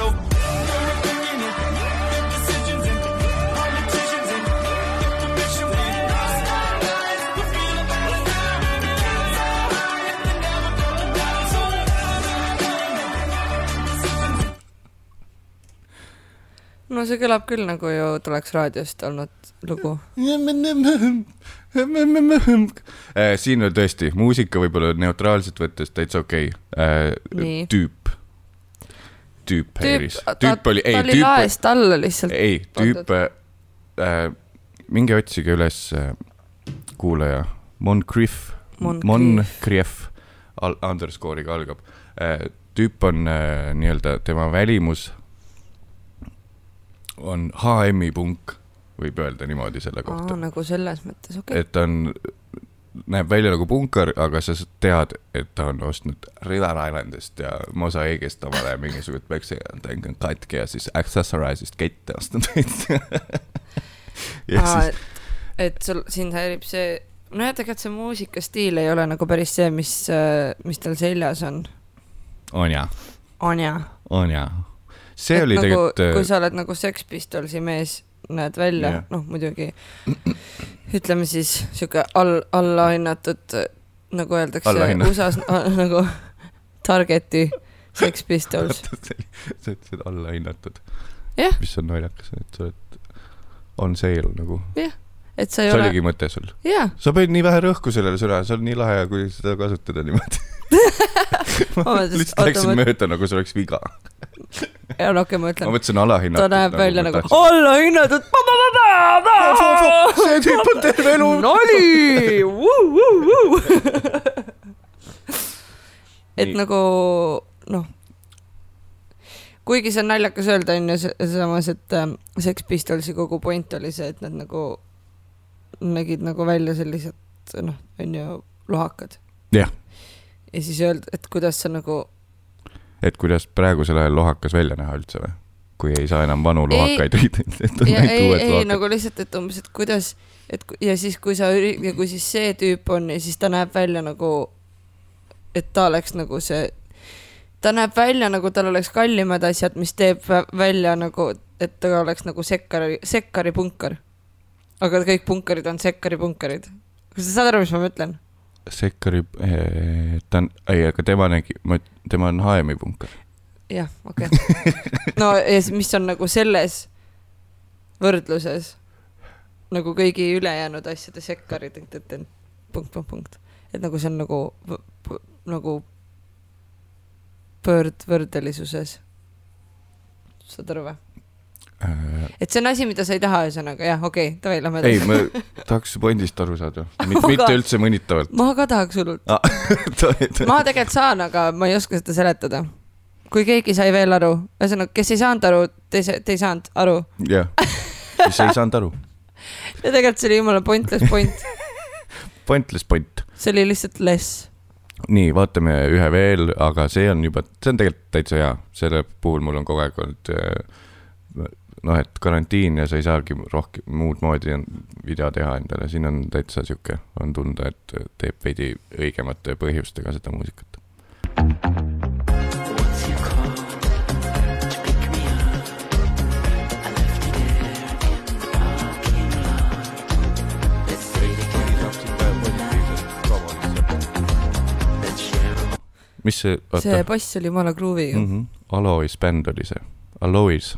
No 16.93 17.05
see 17.07 17.19
kõlab 17.21 17.47
küll 17.49 17.67
nagu 17.67 17.91
ju 17.91 18.11
tuleks 18.25 18.55
raadiost 18.55 19.03
olnud 19.07 19.51
lugu. 19.67 19.97
Äh, 23.17 23.35
siin 23.41 23.67
on 23.67 23.75
tõesti 23.75 24.13
muusika 24.17 24.63
võib-olla 24.63 24.93
neutraalselt 24.99 25.59
võttes 25.61 25.93
täitsa 25.95 26.23
okei 26.23 26.51
okay. 26.53 27.17
Nii.. 27.37 27.67
tüüp, 27.73 28.13
tüüp 29.49 29.83
häiris, 29.83 30.21
ta, 30.25 30.37
tüüp 30.41 30.71
oli, 30.73 30.85
ta 30.85 30.93
ei 30.93 31.01
oli 31.03 31.17
tüüp, 31.19 31.27
laest 31.27 31.69
alla 31.69 31.99
lihtsalt. 32.01 32.37
ei 32.37 32.63
tüüp 32.79 33.13
äh,, 33.17 34.31
minge 34.89 35.19
otsige 35.19 35.57
üles 35.57 35.81
äh, 35.97 36.13
kuulaja, 36.97 37.45
Moncrief, 37.79 38.55
Moncrief. 38.81 39.11
Moncrief, 39.11 39.99
underscore'iga 40.63 41.59
algab 41.59 41.83
äh,. 42.21 42.49
tüüp 42.77 43.05
on 43.09 43.27
äh, 43.29 43.75
nii-öelda 43.77 44.19
tema 44.25 44.49
välimus 44.53 45.11
on 47.21 47.51
HM-i 47.63 48.13
punk, 48.13 48.57
võib 49.01 49.19
öelda 49.21 49.47
niimoodi 49.49 49.81
selle 49.85 50.03
kohta 50.07 50.37
nagu 50.41 50.65
selles 50.65 51.03
mõttes, 51.05 51.39
okei 51.39 51.53
okay.. 51.53 51.65
et 51.65 51.73
ta 51.73 51.85
on, 51.87 52.13
näeb 53.13 53.31
välja 53.31 53.53
nagu 53.53 53.67
punkar, 53.69 54.13
aga 54.17 54.41
sa 54.45 54.55
tead, 54.81 55.17
et 55.37 55.49
ta 55.55 55.69
on 55.73 55.83
ostnud 55.87 56.29
River 56.49 56.81
Islandist 56.87 57.41
ja 57.43 57.53
Mosaigist 57.75 58.45
omale 58.45 58.77
mingisugust 58.81 59.29
on 59.31 60.17
katki 60.21 60.57
ja 60.57 60.67
siis 60.67 60.89
Accessorize'ist 60.95 61.77
kette 61.77 62.17
ostnud. 62.19 62.49
ja 64.53 64.63
Aa, 64.63 64.83
siis, 64.83 64.97
et 65.59 65.83
sul, 65.83 66.03
sind 66.09 66.37
häirib 66.37 66.65
see, 66.67 66.97
nojah, 67.31 67.55
tegelikult 67.57 67.85
see 67.85 67.93
muusikastiil 67.93 68.81
ei 68.81 68.91
ole 68.93 69.07
nagu 69.07 69.29
päris 69.29 69.57
see, 69.59 69.71
mis, 69.71 69.93
mis 70.65 70.81
tal 70.83 70.97
seljas 70.97 71.45
on. 71.47 71.65
on 72.53 72.71
ja, 72.73 72.89
on 73.41 73.61
ja. 73.61 73.81
on 74.11 74.31
ja. 74.31 74.49
See 75.17 75.41
oli 75.43 75.57
nagu, 75.59 75.67
tegelikult 75.67 76.05
äh, 76.05 76.13
kui 76.17 76.29
sa 76.29 76.41
oled 76.41 76.59
nagu 76.59 76.77
Sex 76.79 77.07
Pistolsi 77.09 77.63
mees, 77.65 77.99
näed 78.29 78.59
välja 78.61 78.93
yeah., 78.99 79.07
noh 79.13 79.25
muidugi 79.27 79.71
ütleme 80.97 81.27
siis 81.27 81.53
sihuke 81.75 82.05
all, 82.15 82.41
allahinnatud, 82.55 83.57
nagu 84.17 84.39
öeldakse. 84.39 84.75
USA-s 85.09 85.41
nagu 85.77 86.05
target'i 86.87 87.49
Sex 87.97 88.23
Pistols. 88.29 88.83
sa 88.85 89.73
ütlesid 89.73 90.05
allahinnatud 90.05 90.79
Jah. 91.37 91.57
mis 91.61 91.79
on 91.79 91.91
naljakas, 91.91 92.31
et 92.37 92.57
sa 92.57 92.69
oled 92.69 93.01
on 93.79 93.97
sale 93.97 94.31
nagu. 94.37 94.61
jah, 94.77 94.93
et 95.37 95.53
sa 95.53 95.65
ei 95.65 95.71
see 95.71 95.77
ole, 95.77 95.89
oligi 95.89 96.05
mõte 96.05 96.29
sul. 96.33 96.49
jaa, 96.65 96.89
sa 97.01 97.13
panid 97.17 97.35
nii 97.35 97.45
vähe 97.45 97.65
rõhku 97.67 97.93
sellele 97.93 98.21
sõnale, 98.21 98.47
see 98.49 98.57
on 98.57 98.65
nii 98.65 98.77
lahe, 98.79 99.03
kui 99.11 99.27
seda 99.33 99.57
kasutada 99.61 100.05
niimoodi. 100.07 100.45
ma 101.79 101.99
lihtsalt 102.09 102.49
läksin 102.49 102.73
mööda, 102.79 103.09
nagu 103.11 103.29
see 103.29 103.39
oleks 103.39 103.55
viga. 103.57 103.81
Ja 104.99 105.13
no 105.13 105.21
okei, 105.27 105.39
ma 105.39 105.49
ma 105.49 105.53
ütlen, 105.55 105.73
mõtlesin 105.75 105.99
alahinnatud. 106.01 106.43
ta 106.43 106.49
näeb 106.53 106.77
välja 106.79 107.03
nagu 107.07 107.23
allahinnatud. 107.39 108.23
see 110.21 110.39
tüüp 110.47 110.71
on 110.73 110.81
terve 110.85 111.13
elu. 111.17 111.29
nali, 111.45 111.85
et 116.37 116.49
Nii. 116.49 116.57
nagu 116.59 116.81
noh, 117.73 117.87
kuigi 119.67 119.93
see 119.93 120.03
on 120.05 120.11
naljakas 120.13 120.51
öelda, 120.53 120.77
onju, 120.81 120.99
samas, 121.33 121.71
et 121.73 121.97
äh, 121.97 122.09
Sex 122.39 122.67
Pistolsi 122.69 123.15
kogu 123.17 123.41
point 123.43 123.79
oli 123.79 123.93
see, 123.95 124.11
et 124.15 124.21
nad 124.25 124.35
nagu 124.37 124.67
nägid 125.81 126.25
nagu 126.25 126.47
välja 126.49 126.77
sellised 126.79 127.57
noh, 127.63 127.79
onju, 128.01 128.43
lohakad. 128.73 129.19
Jah.. 129.55 129.71
ja 130.53 130.63
siis 130.63 130.81
öelda, 130.83 131.07
et 131.15 131.27
kuidas 131.33 131.61
sa 131.63 131.69
nagu 131.73 132.05
et 133.03 133.17
kuidas 133.17 133.47
praegusel 133.47 133.99
ajal 133.99 134.17
lohakas 134.17 134.55
välja 134.57 134.77
näha 134.79 134.97
üldse 134.97 135.21
või? 135.23 135.33
kui 135.79 135.93
ei 135.99 136.09
saa 136.09 136.23
enam 136.25 136.45
vanu 136.45 136.63
Ei. 136.65 136.73
lohakaid 136.73 137.15
riided, 137.19 137.57
et 137.61 137.81
on 137.81 137.89
ei, 137.89 138.23
uued 138.29 138.41
ei 138.41 138.49
lohakad. 138.49 138.69
nagu 138.71 138.89
lihtsalt, 138.89 139.21
et 139.21 139.35
umbes, 139.35 139.59
et 139.61 139.69
kuidas, 139.77 140.15
et 140.51 140.65
ja 140.81 140.97
siis, 140.97 141.19
kui 141.21 141.37
sa 141.37 141.51
ja 141.53 141.93
kui 141.99 142.09
siis 142.09 142.25
see 142.33 142.55
tüüp 142.57 142.89
on 142.97 143.11
ja 143.13 143.21
siis 143.21 143.37
ta 143.37 143.51
näeb 143.53 143.75
välja 143.75 144.01
nagu, 144.03 144.31
et 145.55 145.69
ta 145.77 145.87
oleks 145.91 146.17
nagu 146.17 146.41
see, 146.41 146.71
ta 147.61 147.75
näeb 147.77 147.93
välja 147.97 148.31
nagu 148.33 148.51
tal 148.51 148.71
oleks 148.73 148.89
kallimad 148.95 149.45
asjad, 149.45 149.77
mis 149.77 149.93
teeb 149.93 150.25
vä- 150.25 150.47
välja 150.57 150.97
nagu, 150.97 151.31
et 151.61 151.77
ta 151.81 151.93
oleks 152.01 152.25
nagu 152.25 152.43
sekkari, 152.43 152.99
sekkari 153.05 153.53
punkar. 153.53 153.97
aga 154.81 155.01
kõik 155.05 155.25
punkarid 155.29 155.67
on 155.67 155.79
sekkari 155.79 156.17
punkarid. 156.17 156.67
kas 157.15 157.25
sa 157.29 157.33
saad 157.41 157.53
aru, 157.53 157.61
mis 157.65 157.73
ma 157.73 157.85
mõtlen? 157.85 158.17
Sekkari, 158.71 159.23
ta 160.31 160.39
on, 160.39 160.51
ei, 160.73 160.87
aga 160.89 161.03
tema 161.07 161.29
nägi, 161.31 161.55
tema 162.11 162.33
on 162.33 162.43
HM-i 162.43 162.77
punkar. 162.81 163.11
jah, 163.71 163.91
okei 164.05 164.27
okay.. 164.27 164.73
no 165.21 165.33
ja 165.37 165.61
mis 165.75 165.95
on 165.95 166.07
nagu 166.11 166.29
selles 166.31 166.89
võrdluses 168.03 168.75
nagu 169.75 169.95
kõigi 169.99 170.29
ülejäänud 170.37 170.87
asjade 170.87 171.23
et 171.99 172.13
punkt, 172.73 172.93
punkt, 172.93 173.09
punkt. 173.09 173.39
et 173.73 173.83
nagu 173.83 173.99
see 173.99 174.11
on 174.11 174.19
nagu, 174.21 174.41
nagu 175.47 175.81
pöörd, 177.67 178.07
võrdelisuses. 178.07 179.01
saad 180.47 180.71
aru 180.71 180.87
või? 180.91 181.06
Et 182.41 182.49
see 182.51 182.61
on 182.63 182.71
asi, 182.71 182.87
mida 182.89 183.05
sa 183.05 183.13
ei 183.17 183.21
taha, 183.21 183.43
ühesõnaga 183.51 183.85
jah, 183.85 184.01
okei 184.09 184.31
okay,, 184.39 184.39
davai, 184.41 184.61
lähme 184.65 184.81
ei, 184.89 185.01
ma 185.05 185.19
tahaks 185.69 185.97
pointist 186.01 186.41
aru 186.41 186.57
saada, 186.57 186.87
mitte 187.11 187.35
Aga- 187.35 187.51
üldse 187.53 187.81
mõnitavalt. 187.83 188.33
ma 188.37 188.49
ka 188.57 188.65
tahaks 188.71 188.97
hullult. 188.97 189.23
ma 190.51 190.63
tegelikult 190.65 190.95
saan, 190.95 191.21
aga 191.27 191.51
ma 191.53 191.69
ei 191.69 191.77
oska 191.77 192.01
seda 192.01 192.17
seletada. 192.17 192.63
kui 193.33 193.45
keegi 193.45 193.75
sai 193.77 193.91
veel 193.93 194.17
aru, 194.17 194.33
ühesõnaga, 194.57 194.95
kes 194.97 195.13
ei 195.13 195.21
saanud 195.21 195.45
aru, 195.51 195.61
te, 195.93 196.01
te 196.01 196.33
ei 196.37 196.41
saanud 196.41 196.73
aru. 196.81 196.97
jah, 197.29 197.53
siis 197.61 198.41
ei 198.47 198.57
saanud 198.57 198.81
aru. 198.81 198.91
ja 199.85 199.93
tegelikult 199.93 200.23
see 200.23 200.31
oli 200.33 200.41
jumala 200.41 200.65
pointless 200.65 201.11
point, 201.13 201.47
Pointless 202.47 202.87
point. 202.89 203.25
see 203.35 203.53
oli 203.53 203.67
lihtsalt 203.69 204.01
less. 204.01 204.47
nii, 205.13 205.29
vaatame 205.37 205.77
ühe 205.93 206.09
veel, 206.15 206.49
aga 206.57 206.89
see 206.89 207.05
on 207.13 207.21
juba, 207.29 207.45
see 207.61 207.75
on 207.75 207.85
tegelikult 207.85 208.11
täitsa 208.17 208.41
hea, 208.41 208.51
selle 208.73 209.05
puhul 209.21 209.45
mul 209.45 209.61
on 209.61 209.69
kogu 209.69 209.85
aeg 209.85 209.99
olnud 210.01 210.33
äh, 210.33 211.51
noh, 211.83 211.99
et 211.99 212.19
karantiin 212.21 212.79
ja 212.79 212.87
sa 212.87 212.97
ei 212.97 213.05
saagi 213.07 213.37
rohkem 213.53 213.85
muud 213.87 214.23
moodi 214.23 214.57
video 215.07 215.31
teha 215.31 215.57
endale, 215.61 215.89
siin 215.89 216.07
on 216.09 216.25
täitsa 216.31 216.65
sihuke, 216.65 216.99
on 217.21 217.33
tunda, 217.37 217.69
et 217.69 217.97
teeb 218.19 218.41
veidi 218.45 218.73
õigemate 218.99 219.57
põhjustega 219.61 220.17
seda 220.17 220.35
muusikat. 220.35 220.81
Mis 236.27 236.41
see, 236.43 236.57
see 236.83 236.91
oota, 236.91 237.05
bass 237.07 237.37
oli 237.39 237.47
jumala 237.47 237.71
kruviga 237.75 238.19
mm. 238.19 238.27
-hmm. 238.27 238.47
Alois 238.75 239.15
bänd 239.19 239.47
oli 239.47 239.63
see, 239.65 239.79
Alois, 240.21 240.73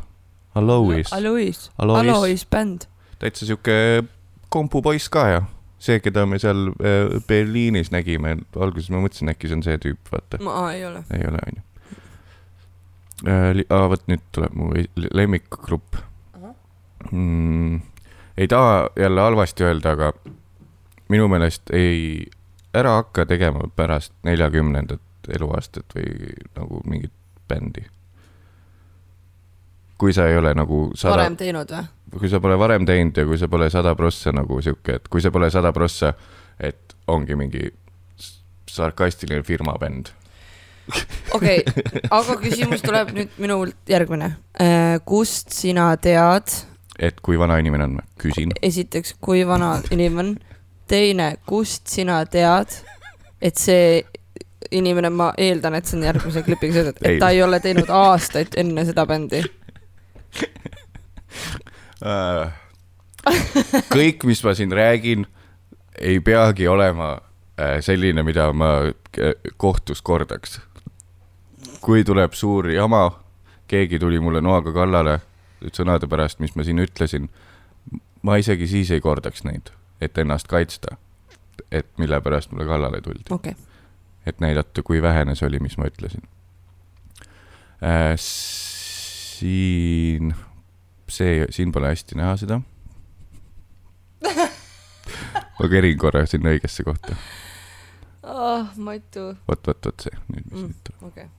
Alois, 0.59 1.69
Alois, 1.77 2.09
Alois. 2.09 2.45
Bänd. 2.49 2.87
täitsa 3.19 3.47
sihuke 3.47 4.03
kompupoiss 4.49 5.09
ka 5.13 5.27
ja 5.29 5.41
see, 5.79 5.99
keda 6.03 6.25
me 6.27 6.39
seal 6.41 6.69
äh, 6.83 7.15
Berliinis 7.27 7.91
nägime, 7.95 8.37
alguses 8.59 8.91
ma 8.93 9.01
mõtlesin, 9.03 9.31
äkki 9.31 9.49
see 9.49 9.59
on 9.59 9.65
see 9.65 9.79
tüüp, 9.81 10.11
vaata. 10.11 10.39
ei 10.73 10.85
ole. 10.85 11.03
ei 11.15 11.27
ole, 11.29 11.43
onju. 11.51 11.63
aa, 13.69 13.85
vot 13.91 14.03
nüüd 14.11 14.25
tuleb 14.35 14.55
mu 14.55 14.71
lemmikgrupp 14.95 15.99
mm,. 17.11 17.79
ei 18.37 18.47
taha 18.51 18.89
jälle 18.99 19.21
halvasti 19.21 19.67
öelda, 19.67 19.95
aga 19.95 20.13
minu 21.09 21.27
meelest 21.31 21.71
ei, 21.75 22.27
ära 22.73 22.99
hakka 22.99 23.25
tegema 23.29 23.67
pärast 23.75 24.13
neljakümnendat 24.27 25.31
eluaastat 25.35 25.95
või 25.95 26.35
nagu 26.55 26.81
mingit 26.89 27.13
bändi. 27.49 27.85
Kui 29.99 30.13
sa 30.15 30.27
ei 30.29 30.37
ole 30.39 30.53
nagu 30.57 30.89
sada 30.95 31.17
varem, 31.17 31.35
teinud 31.39 31.73
või? 31.75 31.87
kui 32.19 32.31
sa 32.31 32.39
pole 32.43 32.57
varem 32.59 32.85
teinud 32.87 33.17
ja 33.19 33.25
kui 33.27 33.37
sa 33.37 33.49
pole 33.51 33.69
sada 33.69 33.93
prossa 33.99 34.33
nagu 34.35 34.61
sihuke, 34.63 34.99
et 34.99 35.11
kui 35.11 35.21
sa 35.21 35.31
pole 35.31 35.49
sada 35.53 35.73
prossa, 35.75 36.13
et 36.59 36.95
ongi 37.11 37.35
mingi 37.39 37.67
sarkastiline 38.69 39.43
firma 39.43 39.75
bänd. 39.81 40.13
okei 41.35 41.61
okay, 41.61 41.83
aga 42.17 42.37
küsimus 42.41 42.83
tuleb 42.85 43.13
nüüd 43.13 43.37
minult 43.37 43.89
järgmine. 43.89 44.33
kust 45.05 45.53
sina 45.53 45.91
tead, 46.01 46.53
et 46.99 47.19
kui 47.21 47.39
vana 47.39 47.59
inimene 47.61 47.89
on, 47.89 47.99
küsin. 48.21 48.55
esiteks, 48.61 49.15
kui 49.21 49.45
vana 49.47 49.77
inimene 49.91 50.37
teine, 50.89 51.35
kust 51.45 51.87
sina 51.87 52.23
tead, 52.25 52.73
et 53.41 53.59
see 53.59 54.01
inimene, 54.75 55.09
ma 55.13 55.29
eeldan, 55.37 55.77
et 55.77 55.87
see 55.87 55.97
on 55.99 56.05
järgmise 56.07 56.43
klipiga 56.45 56.75
seotud, 56.79 57.05
et 57.05 57.19
ta 57.21 57.31
ei 57.33 57.41
ole 57.43 57.59
teinud 57.63 57.89
aastaid 57.93 58.57
enne 58.59 58.85
seda 58.87 59.05
bändi. 59.09 59.43
Äh, 61.99 62.51
kõik, 63.91 64.23
mis 64.23 64.39
ma 64.43 64.53
siin 64.55 64.71
räägin, 64.71 65.25
ei 65.99 66.21
peagi 66.23 66.67
olema 66.71 67.09
äh, 67.59 67.79
selline, 67.83 68.23
mida 68.23 68.45
ma 68.55 68.69
äh, 68.87 69.33
kohtus 69.57 70.01
kordaks. 70.01 70.61
kui 71.81 72.03
tuleb 72.03 72.33
suur 72.33 72.69
jama, 72.71 73.19
keegi 73.67 73.99
tuli 73.99 74.19
mulle 74.19 74.41
noaga 74.41 74.71
kallale 74.73 75.19
sõnade 75.75 76.07
pärast, 76.07 76.39
mis 76.39 76.55
ma 76.55 76.63
siin 76.63 76.79
ütlesin, 76.79 77.29
ma 78.23 78.35
isegi 78.39 78.67
siis 78.67 78.91
ei 78.91 79.01
kordaks 79.01 79.43
neid, 79.43 79.71
et 80.01 80.17
ennast 80.17 80.47
kaitsta. 80.47 80.97
et 81.71 81.87
mille 81.97 82.21
pärast 82.21 82.51
mulle 82.51 82.65
kallale 82.65 83.01
tuldi. 83.01 83.27
okay., 83.29 83.53
et 84.25 84.39
näidata, 84.39 84.83
kui 84.83 85.01
vähene 85.01 85.35
see 85.35 85.47
oli, 85.47 85.59
mis 85.59 85.77
ma 85.77 85.91
ütlesin 85.91 86.23
äh,. 87.83 88.15
siin, 89.39 90.33
see, 91.09 91.45
siin 91.55 91.71
pole 91.75 91.91
hästi 91.93 92.17
näha 92.19 92.35
seda. 92.41 92.59
ma 95.59 95.69
kerin 95.71 95.97
korra 95.99 96.25
sinna 96.29 96.53
õigesse 96.55 96.85
kohta. 96.87 97.15
oh,. 98.23 98.67
Matu, 98.77 99.31
vot, 99.47 99.67
vot, 99.67 99.85
vot 99.85 100.07
see, 100.07 100.15
nüüd 100.33 100.45
mis 100.51 100.59
Mm. 100.59 100.67
nüüd 100.71 100.81
tuleb. 100.89 101.03
okei 101.11 101.25
okay.. 101.25 101.35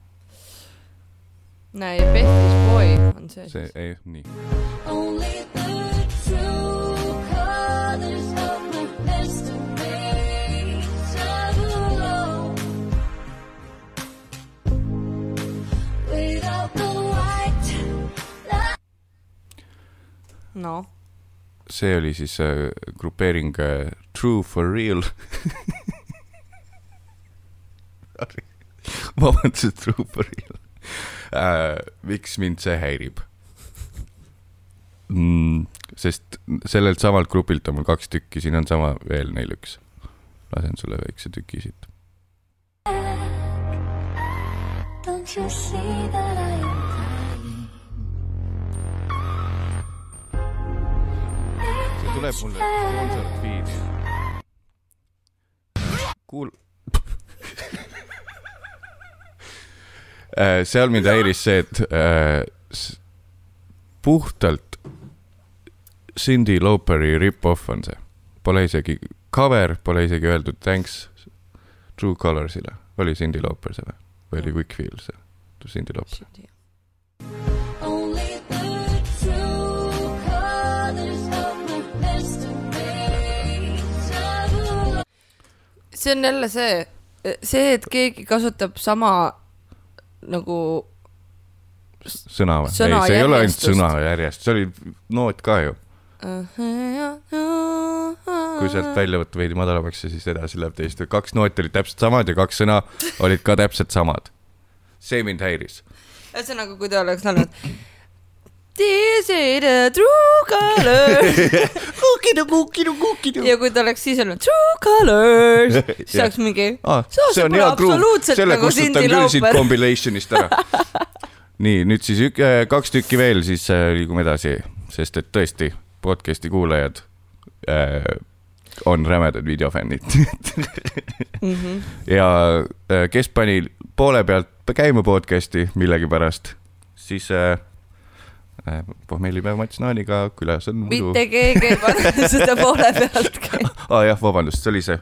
näe, 1.73 1.99
Bethis 2.15 2.57
Boy 2.71 2.97
on 3.15 3.29
see, 3.29 3.47
see, 3.49 3.69
ei, 3.75 3.95
nii. 4.05 4.23
noh, 20.53 20.85
see 21.69 21.95
oli 21.97 22.13
siis 22.13 22.39
äh, 22.39 22.69
grupeering 22.99 23.55
äh, 23.59 23.91
True 24.13 24.43
for 24.43 24.73
real. 24.73 25.03
vabandust, 29.21 29.77
True 29.81 30.05
for 30.05 30.25
real 30.25 30.57
äh,. 31.31 31.79
miks 32.03 32.37
mind 32.37 32.59
see 32.59 32.77
häirib 32.77 33.21
mm,? 35.07 35.67
sest 35.95 36.39
sellelt 36.65 36.99
samalt 36.99 37.29
grupilt 37.29 37.67
on 37.67 37.75
mul 37.79 37.87
kaks 37.87 38.09
tükki, 38.09 38.41
siin 38.41 38.55
on 38.55 38.67
sama 38.67 38.95
veel 39.09 39.33
neil 39.35 39.51
üks. 39.55 39.79
lasen 40.55 40.77
sulle 40.79 40.97
väikse 41.01 41.29
tüki 41.29 41.61
siit. 41.63 41.87
Don't 45.05 45.35
you 45.35 45.49
see 45.49 46.09
that 46.11 46.37
I 46.37 46.50
tuleb 52.13 52.35
mulle 52.41 52.59
feed. 53.41 53.67
kuul-. 56.27 56.51
seal 60.63 60.89
mind 60.89 61.05
häiris 61.05 61.43
see, 61.43 61.59
et 61.63 61.81
äh, 61.91 62.43
puhtalt 64.01 64.79
Cindy 66.19 66.59
Lauperi 66.59 67.17
rip-off 67.19 67.69
on 67.69 67.83
see. 67.83 67.97
Pole 68.43 68.63
isegi 68.67 68.97
cover, 69.35 69.75
pole 69.83 70.03
isegi 70.07 70.27
öeldud 70.27 70.59
thanks 70.59 71.09
True 71.99 72.15
Colors'ile. 72.15 72.75
oli 72.97 73.15
Cindy 73.15 73.39
Lauper 73.43 73.73
see 73.73 73.85
või? 73.87 73.97
või 74.31 74.41
oli 74.41 74.53
Wickfield 74.59 75.01
see? 75.05 75.17
Cindy 75.67 75.93
Lauper. 75.93 77.60
See 86.01 86.15
on 86.15 86.25
jälle 86.25 86.49
see, 86.49 86.85
see, 87.43 87.75
et 87.77 87.85
keegi 87.91 88.25
kasutab 88.29 88.79
sama 88.81 89.11
nagu 90.21 90.57
sõna 92.07 92.61
või? 92.63 92.71
Ei, 92.71 92.75
see 92.75 93.17
ei 93.19 93.25
ole 93.25 93.41
ainult 93.43 93.65
sõna 93.67 93.91
järjest, 94.01 94.45
see 94.45 94.53
oli 94.55 94.67
noot 95.17 95.41
ka 95.45 95.59
ju. 95.67 95.75
kui 98.61 98.69
sealt 98.69 98.91
välja 98.97 99.17
võtta 99.21 99.39
veidi 99.41 99.57
madalamaks 99.57 100.03
ja 100.05 100.11
siis 100.13 100.27
edasi 100.29 100.59
läheb 100.61 100.75
teist, 100.77 101.01
kaks 101.09 101.33
nooti 101.37 101.63
olid 101.63 101.73
täpselt 101.73 102.03
samad 102.05 102.29
ja 102.29 102.37
kaks 102.37 102.61
sõna 102.61 102.81
olid 103.25 103.41
ka 103.45 103.57
täpselt 103.57 103.93
samad. 103.93 104.29
see 104.99 105.23
mind 105.25 105.41
häiris. 105.41 105.81
ühesõnaga, 106.33 106.77
kui 106.77 106.89
ta 106.89 107.01
oleks 107.05 107.25
laulnud 107.25 107.49
This 108.77 109.29
is 109.29 109.59
the 109.61 109.91
true 109.93 110.41
color 110.47 111.19
kukidu, 112.01 112.45
kukidu, 112.45 112.93
kukidu. 112.95 113.43
ja 113.43 113.57
kui 113.59 113.71
ta 113.71 113.83
oleks 113.83 114.03
siis 114.03 114.19
olnud 114.23 114.39
true 114.39 114.77
colors, 114.83 115.75
siis 116.07 116.21
oleks 116.21 116.39
mingi 116.39 116.67
Ah, 116.83 117.03
See 117.11 117.43
on- 117.43 117.51
pole 117.51 117.65
absoluutselt 117.67 118.39
selle 118.39 118.55
nagu 118.55 118.69
kustutan 118.69 119.03
küll 119.03 119.27
siit 119.33 119.47
compilation'ist 119.57 120.35
ära. 120.39 120.63
nii, 121.65 121.83
nüüd 121.89 122.05
siis 122.05 122.21
ük, 122.29 122.39
kaks 122.71 122.95
tükki 122.95 123.19
veel, 123.19 123.43
siis 123.45 123.67
äh, 123.75 123.91
liigume 123.97 124.23
edasi, 124.23 124.55
sest 124.93 125.19
et 125.19 125.27
tõesti, 125.35 125.73
podcast'i 126.01 126.49
kuulajad 126.53 127.03
äh, 127.69 127.99
on 128.87 129.03
rämedad 129.05 129.45
videofännid 129.45 130.01
mm. 131.41 131.53
-hmm. 131.55 131.81
ja 132.07 132.29
äh, 132.91 133.09
kes 133.11 133.29
pani 133.29 133.65
poole 133.95 134.23
pealt 134.23 134.47
käima 134.75 135.03
podcast'i 135.03 135.67
millegipärast, 135.75 136.53
siis 136.95 137.31
äh, 137.31 137.51
äh, 137.51 137.59
pohmellipäev 139.07 139.57
Mats 139.57 139.79
Naaniga 139.81 140.23
külas 140.37 140.69
on 140.69 140.83
muidu. 140.85 141.11
mitte 141.11 141.27
keegi 141.31 141.73
ei 141.73 141.77
pane 141.81 142.13
seda 142.33 142.55
poole 142.59 142.93
pealt 142.97 143.37
käima. 143.41 143.73
aa 143.89 143.99
ah, 143.99 144.07
jah, 144.11 144.21
vabandust, 144.21 144.61
see 144.61 144.73
oli 144.73 144.83
see 144.85 144.99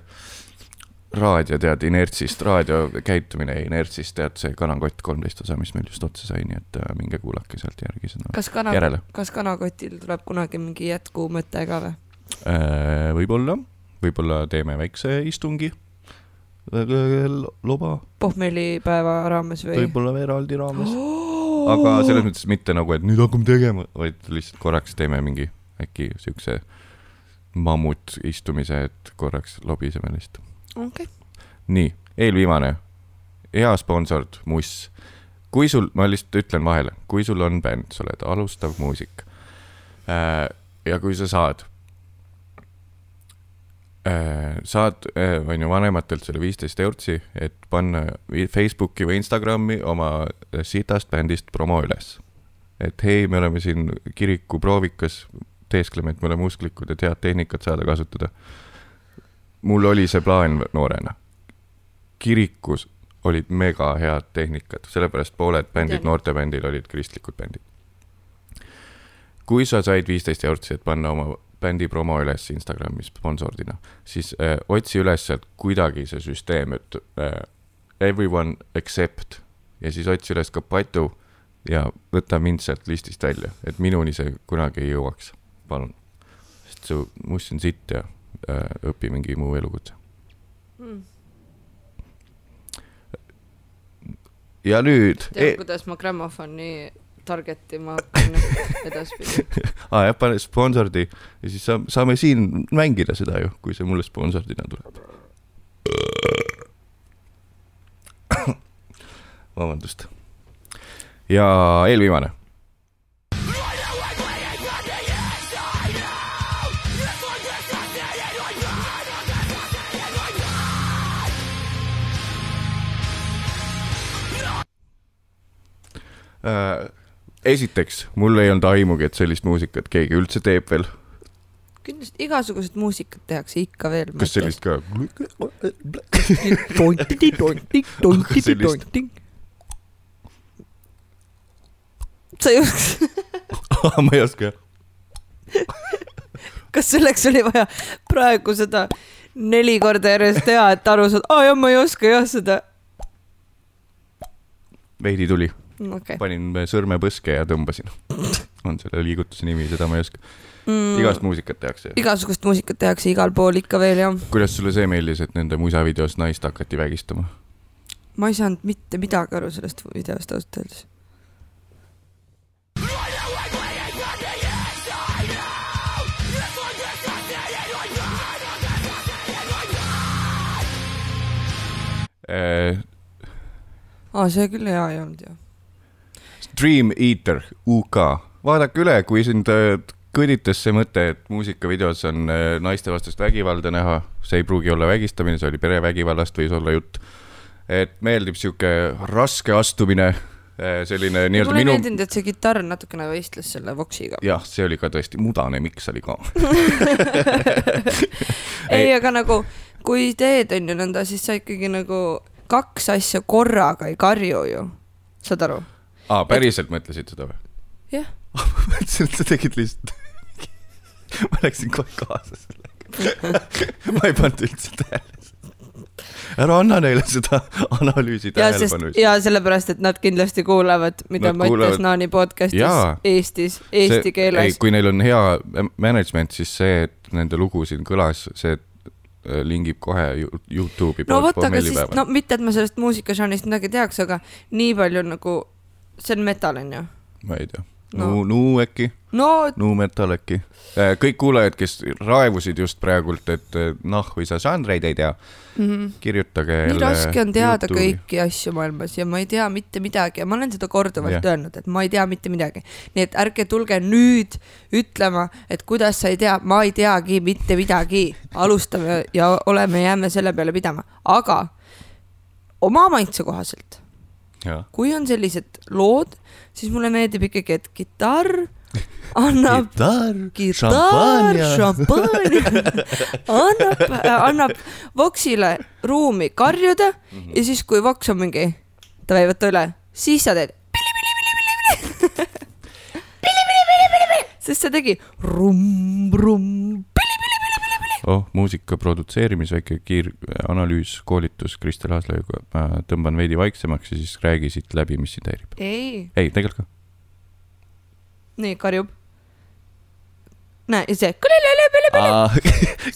raadio, 1.18 1.58
tead, 1.62 1.84
inertsist, 1.88 2.42
raadio 2.46 2.84
käitumine 3.06 3.56
inertsist, 3.66 4.14
tead 4.18 4.38
see 4.40 4.54
kanakott 4.58 5.02
kolmteist 5.06 5.42
osa, 5.42 5.58
mis 5.58 5.74
meil 5.74 5.88
just 5.90 6.04
otsa 6.06 6.30
sai, 6.30 6.44
nii 6.48 6.60
et 6.60 6.80
äh, 6.82 6.92
minge 7.00 7.20
kuulake 7.24 7.60
sealt 7.62 7.82
järgi 7.86 8.14
seda 8.14 8.34
kas 8.36 8.52
kana 8.54 8.74
järele., 8.76 9.02
kas 9.16 9.34
kanakotil 9.34 9.98
tuleb 10.02 10.26
kunagi 10.28 10.62
mingi 10.62 10.92
jätkumõte 10.92 11.66
ka 11.70 11.82
või? 11.86 11.94
äh,. 12.46 13.10
võib-olla, 13.18 13.58
võib-olla 14.06 14.44
teeme 14.52 14.78
väikse 14.80 15.20
istungi 15.30 15.72
äh, 15.74 17.26
loba, 17.64 17.98
pohmellipäeva 18.22 19.24
raames 19.34 19.66
või? 19.66 19.82
võib-olla 19.86 20.14
eraldi 20.22 20.62
raames, 20.62 20.94
aga 21.74 21.96
selles 22.08 22.26
mõttes 22.26 22.48
mitte 22.50 22.76
nagu, 22.76 22.94
et 22.96 23.06
nüüd 23.06 23.20
hakkame 23.22 23.48
tegema, 23.48 23.86
vaid 23.98 24.20
lihtsalt 24.32 24.62
korraks 24.64 24.96
teeme 25.00 25.22
mingi 25.26 25.50
äkki 25.82 26.10
siukse 26.20 26.60
mammutistumise, 27.56 28.84
et 28.90 29.14
korraks 29.20 29.58
lobiseme 29.66 30.14
lihtsalt. 30.14 30.44
okei, 30.76 31.08
nii, 31.68 31.94
eelviimane, 32.18 32.76
hea 33.54 33.74
sponsor, 33.78 34.26
Muss. 34.46 34.92
kui 35.52 35.70
sul, 35.70 35.90
ma 35.94 36.10
lihtsalt 36.10 36.44
ütlen 36.44 36.66
vahele, 36.66 36.94
kui 37.08 37.24
sul 37.24 37.42
on 37.42 37.62
bänd, 37.62 37.92
sa 37.96 38.04
oled 38.06 38.26
alustav 38.26 38.78
muusik 38.78 39.26
äh, 40.06 40.48
ja 40.86 41.00
kui 41.00 41.16
sa 41.16 41.28
saad 41.28 41.66
saad, 44.64 44.94
on 45.48 45.62
ju, 45.62 45.70
vanematelt 45.70 46.24
selle 46.24 46.40
viisteist 46.40 46.80
eurtsi, 46.80 47.22
et 47.36 47.56
panna 47.70 48.06
Facebooki 48.52 49.06
või 49.08 49.20
Instagrami 49.20 49.82
oma 49.84 50.28
sitast 50.64 51.10
bändist 51.12 51.52
promo 51.52 51.82
üles. 51.84 52.20
et 52.80 53.04
hei, 53.04 53.28
me 53.28 53.38
oleme 53.38 53.60
siin 53.60 53.92
kiriku 54.16 54.60
proovikas, 54.60 55.28
teeskleme, 55.70 56.12
et 56.12 56.22
me 56.22 56.28
oleme 56.28 56.44
usklikud, 56.44 56.92
et 56.92 57.02
head 57.02 57.20
tehnikat 57.22 57.62
saada 57.62 57.86
kasutada. 57.86 58.30
mul 59.62 59.86
oli 59.86 60.08
see 60.08 60.22
plaan 60.22 60.64
noorena. 60.74 61.14
kirikus 62.20 62.88
olid 63.24 63.46
mega 63.50 63.96
head 63.96 64.32
tehnikad, 64.34 64.88
sellepärast 64.88 65.38
pooled 65.38 65.66
bändid 65.74 66.04
noortebändil 66.04 66.66
olid 66.66 66.88
kristlikud 66.88 67.34
bändid. 67.38 67.62
kui 69.46 69.66
sa 69.66 69.82
said 69.82 70.08
viisteist 70.08 70.44
eurtsi, 70.44 70.74
et 70.74 70.84
panna 70.84 71.10
oma 71.10 71.36
bändi 71.62 71.88
promo 71.92 72.20
üles 72.22 72.50
Instagramis 72.54 73.12
sponsordina, 73.12 73.78
siis 74.06 74.34
äh, 74.42 74.58
otsi 74.70 75.02
üles 75.04 75.26
sealt 75.28 75.46
kuidagi 75.60 76.06
see 76.10 76.22
süsteem, 76.24 76.74
et 76.78 77.00
äh, 77.20 77.42
everyone 78.00 78.56
except 78.76 79.42
ja 79.82 79.92
siis 79.92 80.08
otsi 80.08 80.34
üles 80.34 80.52
ka 80.52 80.62
Patu 80.62 81.10
ja 81.70 81.86
võta 82.14 82.40
mind 82.40 82.64
sealt 82.64 82.88
listist 82.88 83.24
välja, 83.24 83.52
et 83.68 83.80
minuni 83.80 84.14
see 84.16 84.34
kunagi 84.48 84.86
ei 84.86 84.94
jõuaks, 84.94 85.34
palun. 85.68 85.94
sest 86.70 86.92
su 86.92 87.00
must 87.28 87.52
on 87.54 87.60
sitt 87.60 87.92
ja 87.92 88.04
äh, 88.50 88.68
õpi 88.92 89.12
mingi 89.12 89.36
muu 89.36 89.56
elukutse. 89.60 89.94
mm.. 90.78 91.02
ja 94.64 94.82
nüüd 94.86 95.28
tean, 95.34 95.58
kuidas 95.60 95.86
ma 95.88 96.00
grammofoni 96.00 96.72
target 97.30 97.74
ima 97.78 97.96
hakkan 97.98 98.34
edaspidi. 98.90 99.46
aa 99.92 100.04
jah, 100.10 100.16
pane 100.20 100.40
sponsordi 100.42 101.06
ja 101.06 101.50
siis 101.50 101.66
saame, 101.70 101.86
saame 101.94 102.16
siin 102.20 102.66
mängida 102.76 103.16
seda 103.18 103.40
ju, 103.44 103.54
kui 103.62 103.78
see 103.78 103.88
mulle 103.88 104.04
sponsordina 104.06 104.66
tuleb. 104.72 104.96
vabandust. 109.60 110.08
ja 111.30 111.48
eelviimane. 111.88 112.30
Esiteks, 127.46 128.08
mul 128.20 128.38
ei 128.42 128.52
olnud 128.52 128.64
aimugi, 128.68 129.04
et 129.08 129.16
sellist 129.16 129.46
muusikat 129.48 129.88
keegi 129.92 130.16
üldse 130.18 130.40
teeb 130.44 130.66
veel. 130.72 130.86
kindlasti 131.90 132.24
igasugused 132.26 132.76
muusikat 132.78 133.22
tehakse 133.28 133.60
ikka 133.64 133.90
veel. 133.90 134.12
kas 134.20 134.34
sellist 134.36 134.60
ka? 134.62 134.78
sa 142.40 142.50
ei 142.50 142.60
oska, 142.60 143.08
ma 144.06 144.12
ei 144.14 144.22
oska. 144.22 144.52
kas 146.72 146.92
selleks 146.92 147.26
oli 147.32 147.44
vaja 147.48 147.66
praegu 148.12 148.56
seda 148.56 148.88
neli 149.36 149.80
korda 149.80 150.10
järjest 150.16 150.44
teha, 150.46 150.72
et 150.76 150.88
aru 150.88 151.10
saada, 151.10 151.26
aa 151.32 151.48
jah, 151.48 151.58
ma 151.58 151.72
ei 151.72 151.78
oska 151.80 152.06
jah 152.08 152.28
seda. 152.28 152.62
veidi 155.04 155.28
tuli, 155.28 155.50
okei. 156.00 156.20
panin 156.22 156.52
sõrme 156.70 157.00
põske 157.02 157.40
ja 157.40 157.48
tõmbasin. 157.50 157.90
on 158.68 158.80
selle 158.82 159.04
liigutuse 159.06 159.48
nimi, 159.48 159.68
seda 159.72 159.88
ma 159.88 160.00
ei 160.00 160.06
oska. 160.06 160.22
Mm. 160.70 161.00
igast 161.02 161.24
muusikat 161.26 161.60
tehakse. 161.60 161.94
igasugust 161.98 162.46
muusikat 162.46 162.80
tehakse 162.80 163.10
igal 163.10 163.32
pool 163.34 163.58
ikka 163.62 163.80
veel 163.82 164.04
jah. 164.04 164.22
kuidas 164.30 164.56
sulle 164.58 164.76
see 164.76 164.88
meeldis, 164.88 165.24
et 165.26 165.36
nende 165.38 165.58
musavideos 165.58 166.20
naist 166.22 166.46
hakati 166.46 166.78
vägistama? 166.78 167.26
ma 168.20 168.30
ei 168.30 168.38
saanud 168.38 168.64
mitte 168.68 169.00
midagi 169.02 169.40
aru 169.40 169.52
sellest 169.52 169.86
videost 169.96 170.32
ausalt 170.36 170.64
öeldes. 170.64 170.88
Äh, 182.30 182.78
aa, 184.14 184.28
see 184.30 184.46
küll 184.54 184.68
hea 184.70 184.84
ei 184.92 185.00
olnud 185.02 185.24
ju. 185.26 185.32
Dream 186.60 186.92
Eater 186.92 187.40
UK, 187.68 187.98
vaadake 188.44 188.82
üle, 188.84 188.98
kui 189.08 189.22
sind 189.24 189.48
äh, 189.48 189.78
kõditas 190.16 190.60
see 190.60 190.74
mõte, 190.76 191.06
et 191.14 191.22
muusikavideos 191.32 192.02
on 192.10 192.28
äh, 192.34 192.58
naistevastast 192.64 193.22
vägivalda 193.22 193.72
näha, 193.72 194.02
see 194.28 194.42
ei 194.42 194.48
pruugi 194.48 194.74
olla 194.74 194.90
vägistamine, 194.90 195.40
see 195.40 195.48
oli 195.48 195.62
perevägivallast, 195.62 196.36
võis 196.42 196.56
olla 196.58 196.74
jutt. 196.76 197.00
et 197.70 197.96
meeldib 198.02 198.36
sihuke 198.36 198.74
raske 199.08 199.54
astumine, 199.56 200.10
selline 200.90 201.28
nii-öelda 201.32 201.54
mulle 201.54 201.62
ei 201.62 201.66
minu, 201.70 201.78
meeldinud, 201.78 202.04
et 202.04 202.18
see 202.18 202.26
kitarr 202.26 202.60
natukene 202.66 203.08
võistles 203.08 203.54
selle 203.56 203.78
Voxiga. 203.78 204.20
jah, 204.26 204.44
see 204.44 204.66
oli 204.68 204.76
ka 204.82 204.92
tõesti, 204.92 205.22
mudane 205.22 205.64
miks 205.64 205.88
oli 205.94 206.04
ka. 206.04 206.18
ei, 208.76 208.92
aga 208.98 209.16
nagu 209.22 209.46
kui 209.86 210.12
teed 210.20 210.52
on 210.60 210.74
ju 210.74 210.80
nõnda, 210.84 211.08
siis 211.08 211.24
sa 211.24 211.40
ikkagi 211.40 211.72
nagu 211.72 212.20
kaks 212.52 212.92
asja 212.98 213.24
korraga 213.24 213.88
ei 213.88 213.96
karju 213.96 214.48
ju, 214.52 214.70
saad 215.24 215.48
aru? 215.48 215.62
aa, 216.10 216.26
päriselt 216.30 216.72
mõtlesid 216.74 217.14
seda 217.14 217.30
või? 217.30 217.38
jah, 217.96 218.10
ma 218.36 218.46
mõtlesin, 218.76 219.10
et 219.10 219.18
sa 219.20 219.28
tegid 219.30 219.58
lihtsalt. 219.60 219.96
ma 221.32 221.42
läksin 221.46 221.72
kohe 221.74 221.90
kaasa 221.98 222.38
sellega. 222.38 222.70
ma 223.96 224.06
ei 224.10 224.14
pannud 224.18 224.46
üldse 224.48 224.76
tähele. 224.80 225.06
ära 226.40 226.56
anna 226.62 226.78
neile 226.84 227.02
seda 227.10 227.42
analüüsi 227.80 228.32
tähelepanu. 228.32 228.92
ja 228.98 229.16
sellepärast, 229.22 229.74
et 229.74 229.82
nad 229.84 229.98
kindlasti 230.02 230.44
kuulavad, 230.48 231.02
mida 231.10 231.34
Nad 231.34 231.42
Mattias 231.42 231.52
kuulavad- 231.56 231.84
Naani 231.84 232.08
podcast'is 232.14 232.60
Jaa. 232.62 232.98
Eestis, 233.04 233.60
eesti 233.72 234.14
keeles. 234.16 234.58
kui 234.62 234.72
neil 234.72 234.88
on 234.94 235.02
hea 235.04 235.20
management, 235.78 236.32
siis 236.38 236.54
see, 236.62 236.84
et 236.88 237.12
nende 237.14 237.38
lugu 237.38 237.66
siin 237.66 237.84
kõlas, 237.88 238.28
see 238.40 238.56
äh, 238.56 239.42
lingib 239.44 239.82
kohe 239.84 240.06
Youtube'i 240.54 241.10
no 241.10 241.22
vot, 241.26 241.42
aga 241.44 241.62
siis, 241.66 241.82
no 241.98 242.06
mitte, 242.10 242.38
et 242.38 242.46
ma 242.46 242.54
sellest 242.56 242.78
muusikažanrist 242.80 243.50
midagi 243.50 243.74
teaks, 243.76 244.00
aga 244.06 244.22
nii 244.56 244.74
palju 244.80 245.04
nagu, 245.10 245.36
see 246.00 246.18
on 246.18 246.24
metal 246.26 246.58
onju. 246.58 246.86
ma 247.24 247.36
ei 247.40 247.48
tea, 247.48 247.64
no. 247.94 248.10
nu-, 248.12 248.24
nu 248.24 248.62
äkki, 248.64 248.92
no 249.12 249.50
nu 249.58 249.74
metal 249.76 250.16
äkki. 250.16 250.42
kõik 251.02 251.18
kuulajad, 251.20 251.56
kes 251.60 251.80
raevusid 252.06 252.60
just 252.62 252.80
praegult, 252.80 253.30
et 253.34 253.58
äh, 253.58 253.74
nahhu 253.84 254.26
sa 254.26 254.38
žanreid 254.40 254.86
ei 254.86 254.96
tea, 254.96 255.14
mm 255.58 255.66
-hmm. 255.66 255.92
kirjutage 256.00 256.58
nii 256.68 256.80
raske 256.80 257.22
on 257.22 257.34
teada 257.34 257.68
YouTube'i. 257.68 257.98
kõiki 257.98 258.22
asju 258.24 258.54
maailmas 258.54 258.98
ja 258.98 259.06
ma 259.06 259.20
ei 259.20 259.26
tea 259.26 259.50
mitte 259.50 259.80
midagi 259.80 260.22
ja 260.22 260.26
ma 260.26 260.36
olen 260.36 260.52
seda 260.52 260.68
korduvalt 260.68 261.14
Jah. 261.14 261.26
öelnud, 261.26 261.58
et 261.58 261.68
ma 261.68 261.84
ei 261.84 261.90
tea 261.90 262.06
mitte 262.06 262.30
midagi. 262.30 262.64
nii 262.96 263.04
et 263.04 263.16
ärge 263.16 263.46
tulge 263.46 263.80
nüüd 263.80 264.40
ütlema, 264.74 265.30
et 265.50 265.64
kuidas 265.64 266.02
sa 266.02 266.08
ei 266.08 266.18
tea, 266.18 266.40
ma 266.44 266.64
ei 266.64 266.72
teagi 266.72 267.20
mitte 267.20 267.56
midagi. 267.56 268.16
alustame 268.36 269.04
ja 269.14 269.38
oleme, 269.46 269.82
jääme 269.82 270.10
selle 270.10 270.34
peale 270.34 270.52
pidama, 270.52 270.84
aga 271.06 271.48
oma 272.62 272.90
maitse 272.90 273.24
kohaselt, 273.24 273.82
kui 274.72 274.94
on 274.96 275.08
sellised 275.08 275.60
lood, 275.72 276.16
siis 276.54 276.72
mulle 276.72 276.90
meeldib 276.94 277.26
ikkagi, 277.28 277.60
et 277.60 277.70
kitarr 277.76 278.48
annab 279.20 279.72
kitarr, 280.38 281.40
šampanja, 281.58 282.44
annab, 283.42 283.84
annab 284.30 284.52
Voxile 284.98 285.58
ruumi 285.84 286.30
karjuda 286.30 286.92
mm 286.92 287.20
-hmm. 287.20 287.38
ja 287.38 287.44
siis, 287.44 287.64
kui 287.64 287.84
Vox 287.84 288.10
on 288.10 288.18
mingi, 288.18 288.56
davai, 289.08 289.28
võta 289.28 289.50
üle, 289.50 289.74
siis 289.94 290.24
sa 290.24 290.34
teed. 290.34 290.54
sest 294.40 294.62
see 294.62 294.72
tegi 294.74 294.98
rumm-rumm. 295.22 296.99
oh, 298.10 298.26
muusika 298.34 298.78
produtseerimis 298.78 299.52
väike 299.54 299.80
kiiranalüüs, 299.86 301.00
koolitus 301.06 301.58
Kristel 301.62 301.94
Aaslaiuga. 301.98 302.44
tõmban 302.90 303.18
veidi 303.20 303.38
vaiksemaks 303.38 303.92
ja 303.94 303.98
siis 303.98 304.18
räägi 304.24 304.52
siit 304.54 304.74
läbi, 304.78 304.98
mis 304.98 305.16
sind 305.18 305.30
häirib. 305.30 305.58
ei, 305.58 306.10
ei, 306.16 306.30
tegelikult 306.34 306.64
ka. 306.64 306.70
nii 308.46 308.56
karjub. 308.62 308.92
näe, 310.68 310.86
ja 310.88 310.96
see 310.96 311.14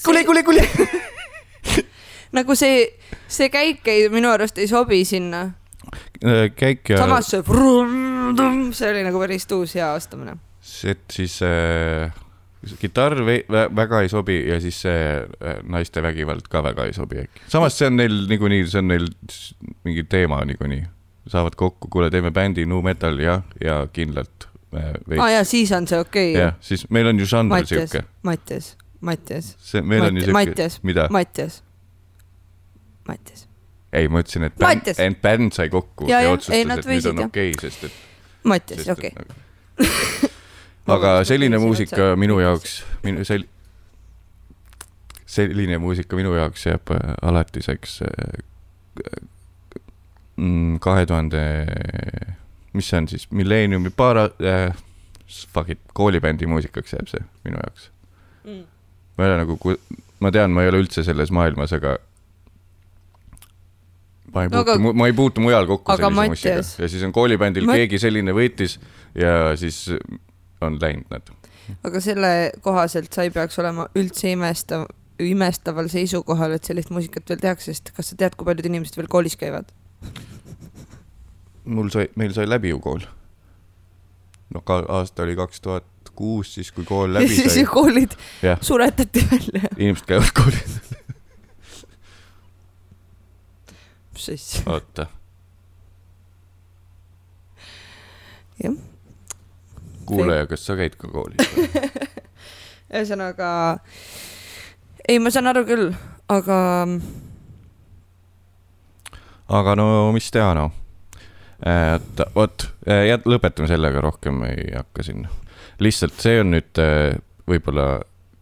kuule, 0.06 0.24
kuule, 0.26 0.44
kuule. 0.44 0.68
nagu 2.38 2.56
see, 2.56 2.88
see 3.28 3.50
käik 3.54 3.88
ei, 3.88 4.08
minu 4.14 4.32
arust 4.34 4.58
ei 4.58 4.68
sobi 4.72 5.04
sinna. 5.06 5.46
käik 6.58 6.90
ja 6.90 7.04
samas 7.04 7.30
see 7.34 7.44
see 8.74 8.90
oli 8.90 9.06
nagu 9.06 9.22
päris 9.22 9.48
tuus 9.48 9.76
hea 9.76 9.94
astumine. 9.94 10.38
see, 10.62 10.92
et 10.98 11.04
siis 11.12 11.42
äh, 11.46 12.23
kitarr 12.80 13.20
väga 13.76 14.02
ei 14.02 14.10
sobi 14.10 14.38
ja 14.48 14.60
siis 14.64 14.82
see 14.86 15.00
äh, 15.20 15.60
naiste 15.64 16.04
vägivald 16.04 16.48
ka 16.50 16.64
väga 16.64 16.88
ei 16.88 16.94
sobi 16.96 17.20
äkki. 17.24 17.44
samas 17.52 17.78
see 17.78 17.88
on 17.88 17.98
neil 18.00 18.24
niikuinii, 18.30 18.66
see 18.72 18.80
on 18.80 18.88
neil 18.92 19.08
mingi 19.84 20.04
teema 20.10 20.42
niikuinii. 20.46 20.84
saavad 21.28 21.56
kokku, 21.56 21.88
kuule, 21.88 22.10
teeme 22.12 22.32
bändi 22.32 22.66
Nu 22.66 22.82
Metal 22.82 23.20
jah, 23.20 23.44
ja 23.64 23.88
kindlalt 23.94 24.48
äh, 24.76 24.86
aa 24.86 24.94
veits. 25.10 25.32
jaa, 25.36 25.44
siis 25.44 25.72
on 25.72 25.88
see 25.88 26.00
okei 26.00 26.32
okay. 26.32 26.42
jah, 26.42 26.56
siis 26.62 26.90
meil 26.90 27.08
on 27.08 27.20
ju 27.20 27.26
žanr 27.26 27.50
Mattias 27.50 27.90
sihuke., 27.90 28.08
Mattias, 28.24 28.76
Mattias, 29.02 29.56
see, 29.60 29.82
meil 29.82 30.08
on 30.08 30.18
ju 30.18 30.28
sihuke 30.28 30.40
Mattias.? 30.40 30.80
Mattias, 31.10 31.64
Mattias, 33.08 33.48
ei, 33.94 34.08
ma 34.08 34.24
ütlesin, 34.24 34.48
et 34.50 34.56
bänd 34.60 34.70
Mattias., 34.70 35.00
ent 35.04 35.22
bänd 35.22 35.56
sai 35.56 35.70
kokku 35.70 36.08
Ja, 36.08 36.20
ja, 36.20 36.22
ja 36.22 36.30
ja, 36.30 36.38
otsustas, 36.38 36.60
et 36.60 36.92
nüüd 36.92 37.10
on 37.12 37.26
okei 37.28 37.52
okay,, 37.52 37.72
sest 37.72 37.90
et. 37.90 38.00
Mattias, 38.44 38.88
okei. 38.92 39.12
aga 40.88 41.24
selline 41.28 41.58
muusika 41.62 42.14
minu 42.20 42.40
jaoks, 42.44 42.82
minu 43.04 43.24
sel-, 43.28 43.48
selline 45.26 45.78
muusika 45.82 46.18
minu 46.20 46.34
jaoks 46.36 46.66
jääb 46.68 46.92
äh, 46.96 47.14
alatiseks 47.22 48.02
äh, 48.08 49.22
mm, 50.38 50.80
kahe 50.84 51.06
tuhande, 51.10 51.42
mis 52.74 52.90
see 52.90 53.00
on 53.02 53.08
siis, 53.12 53.28
milleeniumi 53.32 53.94
paar 53.96 54.18
äh,, 54.28 54.74
fuck 55.54 55.70
it, 55.74 55.80
koolibändi 55.94 56.46
muusikaks 56.50 56.94
jääb 56.98 57.08
see 57.12 57.24
minu 57.48 57.62
jaoks. 57.64 57.90
Mm. 58.44 58.64
ma 59.18 59.26
ei 59.26 59.32
ole 59.32 59.38
nagu, 59.46 59.76
ma 60.20 60.32
tean, 60.36 60.52
ma 60.52 60.66
ei 60.66 60.74
ole 60.74 60.82
üldse 60.84 61.04
selles 61.06 61.32
maailmas, 61.32 61.72
aga 61.78 61.96
ma 64.34 64.44
ei 64.44 64.50
No 64.50 64.64
puutu 64.64 64.72
aga..., 64.74 64.94
ma 65.00 65.08
ei 65.08 65.14
puutu 65.16 65.42
mujal 65.46 65.68
kokku 65.70 65.92
sellise 65.96 66.10
Mattias- 66.18 66.28
muusikaga 66.34 66.84
ja 66.84 66.90
siis 66.90 67.04
on 67.08 67.14
koolibändil 67.16 67.66
Ma- 67.70 67.78
keegi 67.78 68.00
selline 68.02 68.34
võttis 68.36 68.80
ja 69.16 69.54
siis 69.60 69.86
on 70.66 70.80
läinud 70.82 71.10
nad. 71.14 71.32
aga 71.84 72.02
selle 72.04 72.34
kohaselt 72.62 73.14
sa 73.14 73.26
ei 73.26 73.32
peaks 73.34 73.60
olema 73.62 73.88
üldse 74.00 74.34
imestav, 74.34 74.88
imestaval 75.24 75.90
seisukohal, 75.92 76.58
et 76.58 76.68
sellist 76.68 76.92
muusikat 76.94 77.30
veel 77.30 77.42
tehakse, 77.44 77.72
sest 77.72 77.94
kas 77.96 78.12
sa 78.12 78.20
tead, 78.20 78.38
kui 78.38 78.48
paljud 78.48 78.70
inimesed 78.70 78.98
veel 79.00 79.12
koolis 79.12 79.38
käivad? 79.40 79.72
mul 81.64 81.90
sai, 81.94 82.10
meil 82.20 82.34
sai 82.36 82.48
läbi 82.50 82.74
ju 82.74 82.80
kool. 82.84 83.06
no 84.54 84.62
ka 84.62 84.84
aasta 85.00 85.24
oli 85.24 85.36
kaks 85.40 85.62
tuhat 85.64 86.12
kuus, 86.16 86.54
siis 86.56 86.72
kui 86.72 86.86
kool 86.86 87.10
ja 87.10 87.22
läbi 87.22 87.36
siis 87.40 87.54
sai 87.54 87.64
ju, 87.64 87.72
koolid 87.72 88.18
jah, 88.44 88.62
suretati 88.62 89.26
välja. 89.32 89.70
inimesed 89.78 90.08
käivad 90.10 90.34
koolis, 90.38 90.80
mis 94.14 94.30
asja? 94.36 94.64
oota, 94.76 95.08
jah, 98.64 98.76
kuulaja, 100.08 100.48
kas 100.52 100.66
sa 100.68 100.78
käid 100.80 100.96
ka 101.00 101.10
koolis? 101.12 101.50
ühesõnaga, 102.94 103.50
ei, 105.08 105.20
ma 105.20 105.34
saan 105.34 105.50
aru 105.50 105.66
küll, 105.68 105.92
aga 106.32 106.58
aga 109.54 109.76
no 109.80 109.88
mis 110.16 110.30
teha, 110.34 110.54
noh. 110.58 110.72
et 111.68 112.24
vot, 112.36 112.68
jät-, 112.88 113.28
lõpetame 113.30 113.70
sellega, 113.72 114.02
rohkem 114.04 114.44
ei 114.48 114.72
hakka 114.76 115.06
siin. 115.06 115.28
lihtsalt 115.84 116.20
see 116.22 116.42
on 116.42 116.54
nüüd 116.54 116.82
äh, 116.82 117.16
võib-olla 117.50 117.88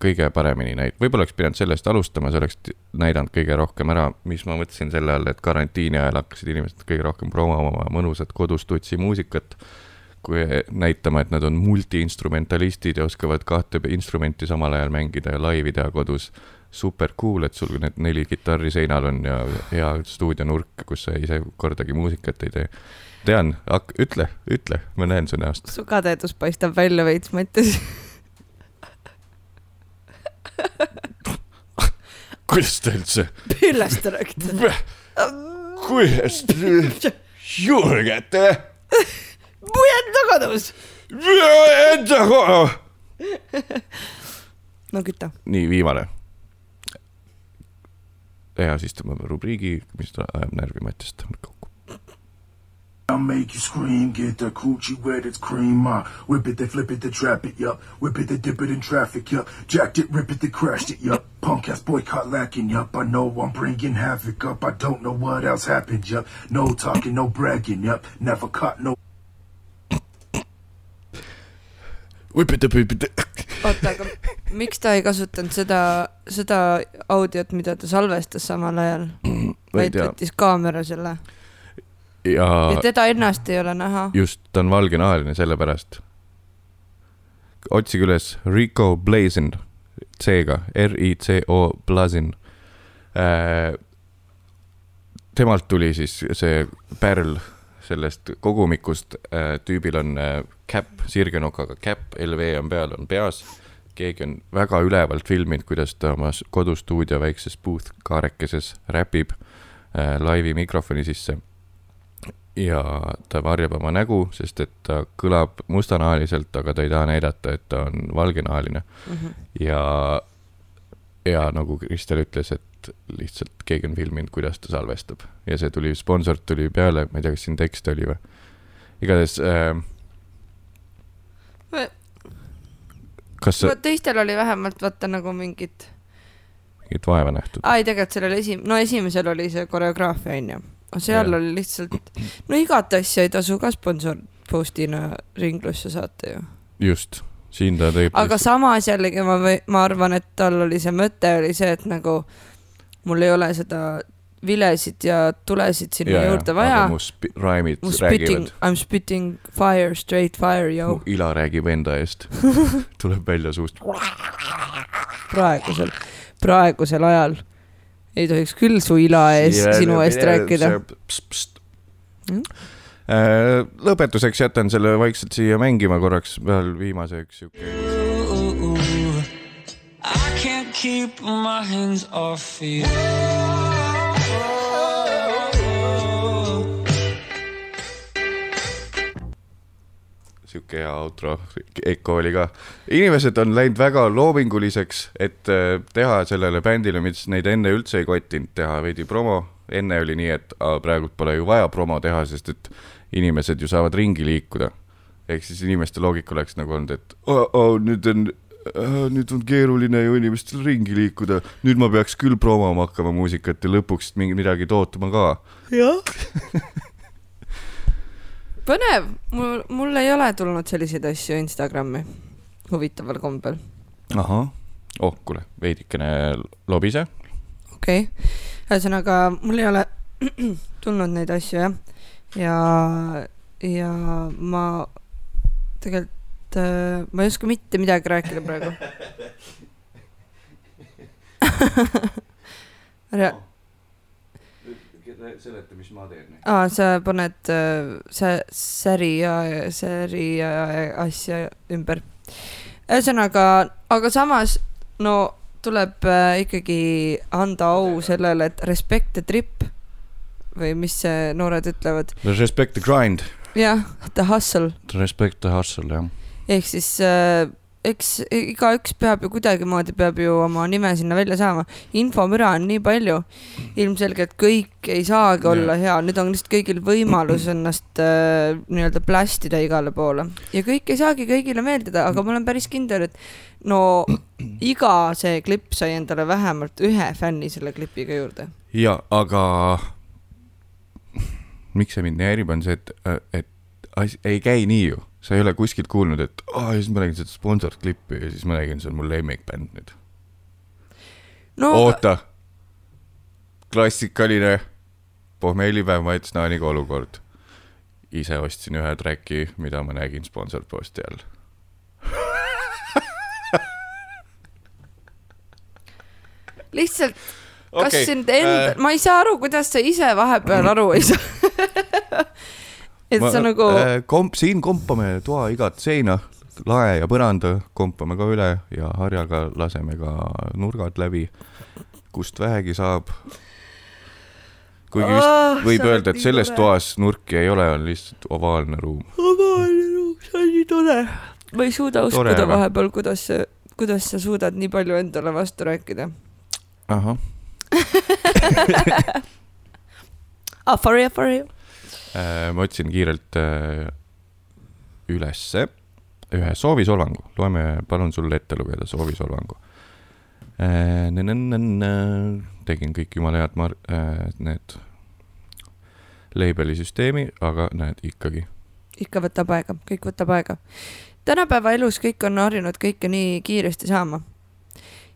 kõige 0.02 0.30
paremini 0.34 0.74
näid-, 0.78 0.98
võib-olla 1.02 1.26
oleks 1.26 1.36
pidanud 1.38 1.58
sellest 1.58 1.88
alustama, 1.88 2.32
see 2.32 2.42
oleks 2.42 2.58
näidanud 2.98 3.32
kõige 3.34 3.58
rohkem 3.60 3.94
ära, 3.94 4.10
mis 4.30 4.46
ma 4.50 4.58
mõtlesin 4.60 4.92
selle 4.94 5.16
all, 5.16 5.30
et 5.30 5.42
karantiini 5.44 6.00
ajal 6.02 6.22
hakkasid 6.22 6.54
inimesed 6.54 6.86
kõige 6.88 7.06
rohkem 7.06 7.34
promoma 7.34 7.70
oma 7.70 7.88
mõnusat 7.94 8.34
kodus 8.38 8.66
tutsi 8.70 8.98
muusikat. 9.02 9.58
Kui 10.24 10.46
näitama, 10.72 11.22
et 11.22 11.32
nad 11.34 11.44
on 11.44 11.58
multiinstrumentalistid 11.58 12.98
ja 12.98 13.06
oskavad 13.06 13.44
kahte 13.46 13.80
instrumenti 13.90 14.48
samal 14.48 14.74
ajal 14.78 14.90
mängida 14.94 15.34
ja 15.36 15.42
laivi 15.42 15.72
teha 15.74 15.92
kodus 15.92 16.32
super 16.72 17.14
cool, 17.22 17.44
et 17.44 17.54
sul 17.54 17.80
need 17.82 17.94
neli 18.00 18.26
kitarri 18.26 18.72
seinal 18.72 19.06
on 19.10 19.24
ja 19.26 19.40
hea 19.72 19.90
stuudionurk, 20.08 20.86
kus 20.88 21.04
sa 21.08 21.12
ise 21.20 21.42
kordagi 21.60 21.94
muusikat 21.94 22.44
ei 22.48 22.52
tee. 22.54 22.68
tean, 23.26 23.56
ütle, 24.00 24.28
ütle, 24.50 24.80
ma 24.96 25.06
näen 25.10 25.28
su 25.28 25.38
näost. 25.42 25.68
su 25.74 25.86
kadedus 25.86 26.34
paistab 26.34 26.76
välja 26.78 27.06
veits, 27.06 27.34
Mattias. 27.34 27.80
kuidas 32.48 32.80
te 32.82 32.90
üldse, 32.96 33.28
millest 33.62 34.02
te 34.04 34.10
räägite? 34.16 34.74
kuidas 35.88 36.44
te 36.48 37.12
julgete 37.58 38.72
enda 40.42 40.48
kodus. 40.48 40.74
enda 41.94 42.28
koha? 42.28 42.70
no 44.92 45.04
küta. 45.04 45.32
nii, 45.46 45.70
viimane. 45.70 46.08
ja 48.58 48.78
siis 48.78 48.94
tõmbame 48.94 49.26
rubriigi, 49.26 49.80
mis 49.98 50.12
ajab 50.18 50.52
närvi 50.54 50.84
Mattiast 50.86 51.24
kokku. 51.42 51.68
I'll 53.10 53.18
make 53.18 53.54
you 53.54 53.60
scream, 53.60 54.12
get 54.14 54.38
the 54.38 54.52
coochie 54.52 55.02
wet, 55.04 55.26
it's 55.26 55.38
cream. 55.38 55.86
Uh, 55.86 56.04
whip 56.28 56.48
it, 56.48 56.58
they 56.58 56.66
flip 56.66 56.92
it, 56.92 57.02
they 57.02 57.10
trap 57.10 57.46
it, 57.46 57.60
yup. 57.60 57.82
Whip 58.00 58.18
it, 58.20 58.30
they 58.30 58.38
dip 58.38 58.62
it 58.62 58.70
in 58.70 58.80
traffic, 58.80 59.32
yup. 59.32 59.50
Jacked 59.68 59.98
it, 60.00 60.10
rip 60.12 60.32
it, 60.32 60.40
they 60.40 60.48
crashed 60.48 60.92
it, 60.92 61.02
yup. 61.02 61.26
Punk 61.42 61.68
ass 61.68 61.82
boycott 61.82 62.30
lacking, 62.30 62.70
yup. 62.70 62.96
I 62.96 63.04
know 63.04 63.30
I'm 63.42 63.52
bringing 63.52 63.96
havoc 63.96 64.46
up. 64.46 64.64
I 64.64 64.72
don't 64.72 65.02
know 65.02 65.12
what 65.12 65.44
else 65.44 65.66
happened, 65.66 66.10
yup. 66.10 66.26
No 66.50 66.74
talking, 66.74 67.16
no 67.16 67.28
bragging, 67.28 67.84
yup. 67.84 68.06
Never 68.22 68.48
caught 68.48 68.82
no 68.82 68.96
oota, 73.64 73.90
aga 73.90 74.08
miks 74.52 74.80
ta 74.80 74.96
ei 74.98 75.04
kasutanud 75.04 75.52
seda, 75.56 75.82
seda 76.30 76.58
audiot, 77.10 77.52
mida 77.58 77.76
ta 77.76 77.88
salvestas 77.88 78.48
samal 78.48 78.78
ajal, 78.82 79.08
ei 79.28 79.54
vaid 79.74 80.00
võttis 80.00 80.34
kaamera 80.36 80.84
selle 80.88 81.18
ja 82.26 82.72
ja 82.76 82.82
teda 82.82 83.06
ennast 83.06 83.50
ei 83.50 83.60
ole 83.60 83.74
näha. 83.74 84.10
just, 84.14 84.42
ta 84.54 84.60
on 84.60 84.70
valgenahaline 84.70 85.34
sellepärast. 85.34 86.00
otsige 87.72 88.04
üles 88.06 88.38
Rico 88.46 88.98
Blazin, 88.98 89.52
C-ga, 90.24 90.60
R-I-C-O 90.76 91.72
Blazin. 91.86 92.34
temalt 95.36 95.68
tuli 95.68 95.94
siis 95.94 96.26
see 96.34 96.68
pärl 97.00 97.36
sellest 97.82 98.32
kogumikust, 98.40 99.16
tüübil 99.66 99.98
on 100.00 100.18
äh, 100.18 100.44
käpp, 100.72 101.04
sirgenokaga 101.12 101.76
käpp, 101.82 102.16
LV 102.20 102.54
on 102.60 102.72
peal, 102.72 102.96
on 102.98 103.08
peas. 103.08 103.44
keegi 103.96 104.24
on 104.24 104.38
väga 104.56 104.80
ülevalt 104.88 105.28
filminud, 105.28 105.66
kuidas 105.68 105.96
ta 106.00 106.14
oma 106.16 106.32
kodustuudio 106.50 107.20
väikses 107.20 107.58
booth 107.58 107.92
kaarekeses 108.08 108.74
räpib 108.88 109.34
äh, 109.36 110.16
laivi 110.20 110.54
mikrofoni 110.54 111.04
sisse 111.04 111.38
ja 112.56 112.84
ta 113.30 113.44
varjab 113.44 113.76
oma 113.80 113.92
nägu, 113.92 114.26
sest 114.36 114.60
et 114.64 114.74
ta 114.88 115.04
kõlab 115.20 115.64
mustanahaliselt, 115.72 116.56
aga 116.56 116.74
ta 116.74 116.84
ei 116.84 116.92
taha 116.92 117.08
näidata, 117.12 117.56
et 117.56 117.64
ta 117.70 117.86
on 117.88 118.10
valgenahaline 118.16 118.84
ja, 119.60 119.84
ja 121.26 121.46
nagu 121.56 121.78
Kristel 121.80 122.26
ütles, 122.26 122.52
et 122.52 122.92
lihtsalt 123.18 123.64
keegi 123.66 123.88
on 123.88 123.96
filminud, 123.96 124.32
kuidas 124.34 124.60
ta 124.60 124.74
salvestab 124.74 125.24
ja 125.48 125.58
see 125.58 125.70
tuli, 125.70 125.94
sponsor 125.96 126.40
tuli 126.46 126.70
peale, 126.70 127.08
ma 127.12 127.20
ei 127.20 127.28
tea, 127.28 127.36
kas 127.36 127.48
siin 127.48 127.60
tekst 127.60 127.88
oli 127.88 128.08
või. 128.10 128.20
igatahes 129.02 129.40
äh,. 129.40 129.76
Kas 133.42 133.64
sa 133.64 133.76
teistel 133.76 134.18
oli 134.22 134.36
vähemalt 134.38 134.82
vaata 134.82 135.10
nagu 135.12 135.34
mingid, 135.34 135.88
mingit 136.84 137.08
vaeva 137.08 137.32
nähtud? 137.36 137.64
ei 137.76 137.84
tegelikult 137.88 138.18
sellel 138.18 138.38
esim-, 138.38 138.64
no 138.68 138.78
esimesel 138.78 139.28
oli 139.34 139.50
see 139.50 139.66
koreograafia 139.72 140.38
onju, 140.38 140.62
seal 140.98 141.26
Jah. 141.26 141.40
oli 141.40 141.56
lihtsalt, 141.58 142.14
no 142.48 142.62
igat 142.62 142.94
asja 143.00 143.26
ei 143.26 143.34
tasu 143.34 143.60
ka 143.60 143.72
sponsor 143.72 144.22
post'ina 144.52 145.10
ringlusse 145.38 145.90
saata 145.90 146.36
ju. 146.36 146.46
just, 146.92 147.22
siin 147.50 147.78
ta 147.78 147.92
teeb. 147.96 148.16
aga 148.18 148.38
samas 148.38 148.88
jällegi 148.88 149.26
ma 149.26 149.40
ma 149.68 149.84
arvan, 149.84 150.18
et 150.20 150.32
tal 150.36 150.62
oli 150.68 150.80
see 150.80 150.94
mõte 150.96 151.38
oli 151.42 151.54
see, 151.58 151.72
et 151.78 151.86
nagu 151.90 152.22
mul 153.06 153.22
ei 153.22 153.32
ole 153.34 153.54
seda 153.58 154.02
vilesid 154.46 155.04
ja 155.06 155.34
tulesid 155.46 155.94
sinna 155.94 156.18
ja, 156.18 156.32
juurde 156.32 156.56
vaja. 156.56 156.88
mu 156.90 156.98
raimid 157.36 157.78
mu 157.82 157.92
spitting 157.92 158.48
räägivad,, 158.48 158.54
I 158.62 158.72
m 158.72 158.76
spitting 158.76 159.28
fire, 159.58 159.96
straight 159.96 160.38
fire, 160.38 160.72
mu 160.72 160.78
yo. 160.78 161.02
ila 161.06 161.34
räägib 161.38 161.68
enda 161.68 161.98
eest 162.02 162.28
tuleb 163.02 163.28
välja 163.28 163.54
suust. 163.54 163.80
praegusel, 165.32 165.94
praegusel 166.42 167.04
ajal 167.04 167.40
ei 168.16 168.28
tohiks 168.28 168.54
küll 168.60 168.82
su 168.84 168.98
ila 169.00 169.24
ees 169.40 169.62
sinu 169.78 170.02
eest 170.04 170.24
rääkida. 170.28 170.74
Mm. 172.32 172.44
Äh, 173.12 173.62
lõpetuseks 173.84 174.44
jätan 174.44 174.70
selle 174.72 174.94
vaikselt 175.00 175.36
siia 175.36 175.58
mängima 175.62 176.00
korraks 176.00 176.38
veel 176.46 176.74
viimase 176.80 177.24
üks 177.26 177.44
siuke. 177.44 177.60
I 180.02 180.32
can't 180.42 180.72
keep 180.74 181.22
my 181.22 181.62
hands 181.66 182.08
off 182.12 182.62
you. 182.62 183.71
Hea 190.80 190.92
outro, 190.92 191.38
Eiko 191.86 192.16
oli 192.22 192.32
ka. 192.36 192.48
inimesed 192.92 193.38
on 193.42 193.56
läinud 193.56 193.80
väga 193.80 194.08
loominguliseks, 194.10 195.10
et 195.20 195.50
äh, 195.50 195.80
teha 195.94 196.24
sellele 196.30 196.62
bändile, 196.62 197.02
mis 197.04 197.28
neid 197.32 197.48
enne 197.48 197.74
üldse 197.76 198.02
ei 198.02 198.08
kottinud, 198.08 198.54
teha 198.56 198.82
veidi 198.86 199.06
promo. 199.06 199.44
enne 199.72 200.02
oli 200.04 200.18
nii, 200.20 200.30
et 200.36 200.54
aa, 200.60 200.82
praegult 200.84 201.14
pole 201.18 201.38
ju 201.38 201.46
vaja 201.48 201.70
promo 201.72 202.00
teha, 202.04 202.26
sest 202.28 202.50
et 202.52 202.70
inimesed 203.16 203.62
ju 203.62 203.70
saavad 203.72 203.96
ringi 203.96 204.26
liikuda. 204.26 204.72
ehk 205.32 205.44
siis 205.48 205.62
inimeste 205.64 206.02
loogika 206.04 206.36
oleks 206.36 206.58
nagu 206.60 206.74
olnud, 206.76 206.92
et 206.92 207.16
oh, 207.26 207.46
oh, 207.54 207.78
nüüd 207.80 208.08
on, 208.12 208.26
nüüd 209.16 209.32
on 209.32 209.46
keeruline 209.48 210.04
ju 210.04 210.18
inimestel 210.20 210.66
ringi 210.66 210.96
liikuda, 210.98 211.40
nüüd 211.64 211.80
ma 211.80 211.88
peaks 211.94 212.18
küll 212.20 212.36
promoma 212.36 212.90
hakkama 212.90 213.14
muusikat 213.16 213.64
ja 213.64 213.72
lõpuks 213.72 214.12
mingi 214.20 214.36
midagi 214.36 214.68
tootma 214.68 215.12
ka. 215.14 215.28
jah. 215.72 216.82
põnev, 218.72 219.08
mul, 219.36 219.64
mul 219.76 220.00
ei 220.00 220.12
ole 220.14 220.30
tulnud 220.38 220.68
selliseid 220.70 221.06
asju 221.10 221.36
Instagrami, 221.42 222.06
huvitaval 222.72 223.20
kombel. 223.20 223.58
ahah, 224.16 224.48
oh 225.04 225.18
kuule, 225.26 225.44
veidikene 225.62 226.08
lobise 226.72 227.06
okei 227.76 228.06
okay., 228.06 228.32
ühesõnaga 228.70 229.16
mul 229.36 229.60
ei 229.60 229.68
ole 229.68 229.84
tulnud 230.84 231.12
neid 231.12 231.30
asju 231.36 231.60
jah, 231.60 231.74
ja, 232.40 232.56
ja 233.68 233.92
ma 234.38 234.66
tegelikult 235.84 236.60
äh,, 236.62 237.04
ma 237.12 237.24
ei 237.26 237.32
oska 237.34 237.48
mitte 237.50 237.80
midagi 237.82 238.12
rääkida 238.12 238.42
praegu. 238.46 238.72
Seleta, 245.22 245.76
mis 245.78 245.92
ma 245.94 246.08
teen. 246.10 246.40
aa, 246.50 246.66
sa 246.72 246.96
paned 247.06 247.52
äh, 247.54 248.00
see 248.10 248.40
säri 248.56 249.12
ja 249.20 249.36
säri 249.74 250.40
ja 250.40 250.50
asja 251.04 251.44
ümber. 251.72 252.02
ühesõnaga, 252.90 253.46
aga 253.94 254.12
samas 254.14 254.58
no 255.00 255.34
tuleb 255.62 256.08
äh, 256.10 256.42
ikkagi 256.46 256.82
anda 257.38 257.70
au 257.78 258.02
sellele, 258.02 258.50
et 258.50 258.66
respect 258.66 259.14
the 259.14 259.22
trip 259.22 259.68
või 260.58 260.74
mis 260.76 260.98
see 261.04 261.32
noored 261.38 261.70
ütlevad, 261.70 262.16
Respect 262.26 262.74
the 262.76 262.84
grind, 262.84 263.24
jah, 263.56 263.86
the 264.18 264.26
hustle 264.28 264.74
respect 264.98 265.40
the 265.46 265.54
hustle, 265.54 265.88
jah. 265.88 266.10
ehk 266.50 266.66
siis 266.68 266.96
äh, 267.06 267.46
eks 267.88 268.10
igaüks 268.30 268.94
peab 269.02 269.24
ju 269.26 269.32
kuidagimoodi 269.34 269.96
peab 269.98 270.20
ju 270.22 270.36
oma 270.44 270.68
nime 270.70 270.92
sinna 270.98 271.16
välja 271.18 271.38
saama. 271.38 271.66
infomüra 271.94 272.52
on 272.56 272.68
nii 272.70 272.80
palju, 272.84 273.22
ilmselgelt 273.76 274.36
kõik 274.42 274.90
ei 274.92 275.06
saagi 275.06 275.48
olla 275.50 275.78
hea, 275.82 275.98
nüüd 276.06 276.20
on 276.22 276.32
lihtsalt 276.34 276.52
kõigil 276.54 276.82
võimalus 276.86 277.48
ennast 277.52 278.02
äh, 278.02 278.58
nii-öelda 278.68 279.02
plästida 279.06 279.62
igale 279.62 279.94
poole 279.96 280.28
ja 280.54 280.66
kõik 280.66 280.94
ei 280.94 281.00
saagi 281.00 281.30
kõigile 281.30 281.66
meeldida, 281.66 282.06
aga 282.10 282.24
ma 282.24 282.36
olen 282.36 282.46
päris 282.46 282.70
kindel, 282.72 283.08
et 283.10 283.18
no 283.66 284.06
iga 284.74 284.96
see 285.18 285.42
klipp 285.46 285.74
sai 285.78 285.96
endale 285.98 286.28
vähemalt 286.30 286.86
ühe 286.86 287.10
fänni 287.18 287.50
selle 287.50 287.74
klipiga 287.74 288.22
juurde. 288.22 288.48
ja 288.74 289.00
aga 289.10 289.42
miks 291.74 291.96
see 291.96 292.06
mind 292.06 292.20
nii 292.20 292.30
häirib, 292.30 292.52
on 292.54 292.64
see, 292.66 292.78
et, 292.78 292.92
et 293.34 293.48
asi 293.98 294.20
ei 294.28 294.42
käi 294.44 294.66
nii 294.70 294.84
ju. 294.90 295.00
Sa 295.22 295.36
ei 295.36 295.42
ole 295.42 295.54
kuskilt 295.54 295.88
kuulnud, 295.88 296.20
et 296.20 296.42
aa, 296.54 296.74
ja 296.74 296.82
siis 296.82 296.90
ma 296.94 297.00
nägin 297.04 297.16
seda 297.20 297.30
sponsorklippi 297.30 298.16
ja 298.24 298.32
siis 298.32 298.46
ma 298.50 298.58
nägin, 298.58 298.82
see 298.82 298.90
on 298.92 298.98
mu 298.98 299.04
lemmikbänd 299.10 299.68
nüüd. 299.78 299.90
no 301.62 301.74
oota, 301.78 302.18
klassikaline 303.74 304.60
pohmeelipäev 305.40 306.02
Mats 306.06 306.34
Naaniga 306.34 306.66
olukord. 306.68 307.22
ise 308.12 308.40
ostsin 308.44 308.76
ühe 308.76 308.96
track'i, 309.00 309.50
mida 309.58 309.84
ma 309.88 309.94
nägin 309.96 310.24
sponsorposti 310.28 311.02
all. 311.08 311.20
lihtsalt, 316.76 317.16
kas 317.72 317.94
Okei, 317.94 318.06
sind 318.06 318.30
enda 318.30 318.66
äh, 318.66 318.72
äh,, 318.72 318.78
ma 318.78 318.92
ei 318.92 319.00
saa 319.00 319.20
aru, 319.22 319.38
kuidas 319.40 319.72
sa 319.72 319.80
ise 319.80 320.16
vahepeal 320.16 320.68
aru 320.74 320.92
ei 320.98 321.02
saa 321.08 321.20
et 323.12 323.22
sa 323.32 323.42
nagu 323.44 323.68
äh,, 323.76 324.02
komp-, 324.08 324.36
siin 324.40 324.62
kompame 324.64 325.20
toa 325.26 325.50
igat 325.54 325.80
seina, 325.84 326.18
lae 326.68 327.00
ja 327.02 327.08
põranda 327.12 327.58
kompame 327.78 328.16
ka 328.20 328.26
üle 328.32 328.50
ja 328.76 328.88
harjaga 329.00 329.40
laseme 329.60 329.94
ka 330.00 330.12
nurgad 330.60 330.96
läbi, 331.02 331.24
kust 332.16 332.40
vähegi 332.40 332.74
saab. 332.78 333.04
kuigi 334.92 335.08
vist 335.08 335.28
Ah, 335.28 335.56
võib 335.64 335.82
öelda, 335.88 336.10
et 336.12 336.20
selles 336.24 336.50
tore. 336.52 336.58
toas 336.58 336.98
nurki 337.00 337.36
ei 337.40 337.50
ole, 337.50 337.70
on 337.76 337.86
lihtsalt 337.88 338.26
ovaalne 338.30 338.78
ruum. 338.82 339.04
see 339.16 340.40
on 340.40 340.48
nii 340.52 340.66
tore. 340.68 341.08
ma 341.56 341.64
ei 341.64 341.72
suuda 341.72 342.04
uskuda 342.08 342.48
vahepeal, 342.48 342.90
kuidas 342.92 343.28
kuidas 343.78 344.04
sa 344.12 344.20
suudad 344.20 344.54
nii 344.54 344.70
palju 344.70 344.96
endale 345.00 345.34
vastu 345.34 345.64
rääkida. 345.66 346.10
ahah, 346.88 347.18
ah, 350.68 350.78
for 350.78 350.98
you, 351.00 351.10
for 351.10 351.28
you. 351.28 351.48
Äh, 352.16 352.52
ma 352.54 352.62
otsin 352.62 352.92
kiirelt 352.92 353.36
äh, 353.40 353.88
ülesse 355.10 355.68
ühe 356.32 356.56
soovisolvangu, 356.56 357.24
loeme, 357.38 357.64
palun 357.88 358.14
sulle 358.16 358.36
ette 358.40 358.56
lugeda 358.60 358.88
soovisolvangu. 358.88 359.58
tegin 362.66 362.94
kõik 362.96 363.16
jumala 363.18 363.42
head 363.42 363.56
mar-, 363.60 363.76
need 364.40 364.76
label'i 366.36 366.76
süsteemi, 366.76 367.26
aga 367.42 367.68
näed 367.74 368.00
ikkagi. 368.04 368.46
ikka 369.00 369.24
võtab 369.26 369.52
aega, 369.52 369.76
kõik 369.90 370.08
võtab 370.12 370.32
aega. 370.36 370.58
tänapäeva 371.26 371.74
elus 371.76 372.00
kõik 372.00 372.24
on 372.28 372.38
harjunud 372.38 372.78
kõike 372.80 373.10
nii 373.12 373.42
kiiresti 373.42 373.88
saama. 373.88 374.22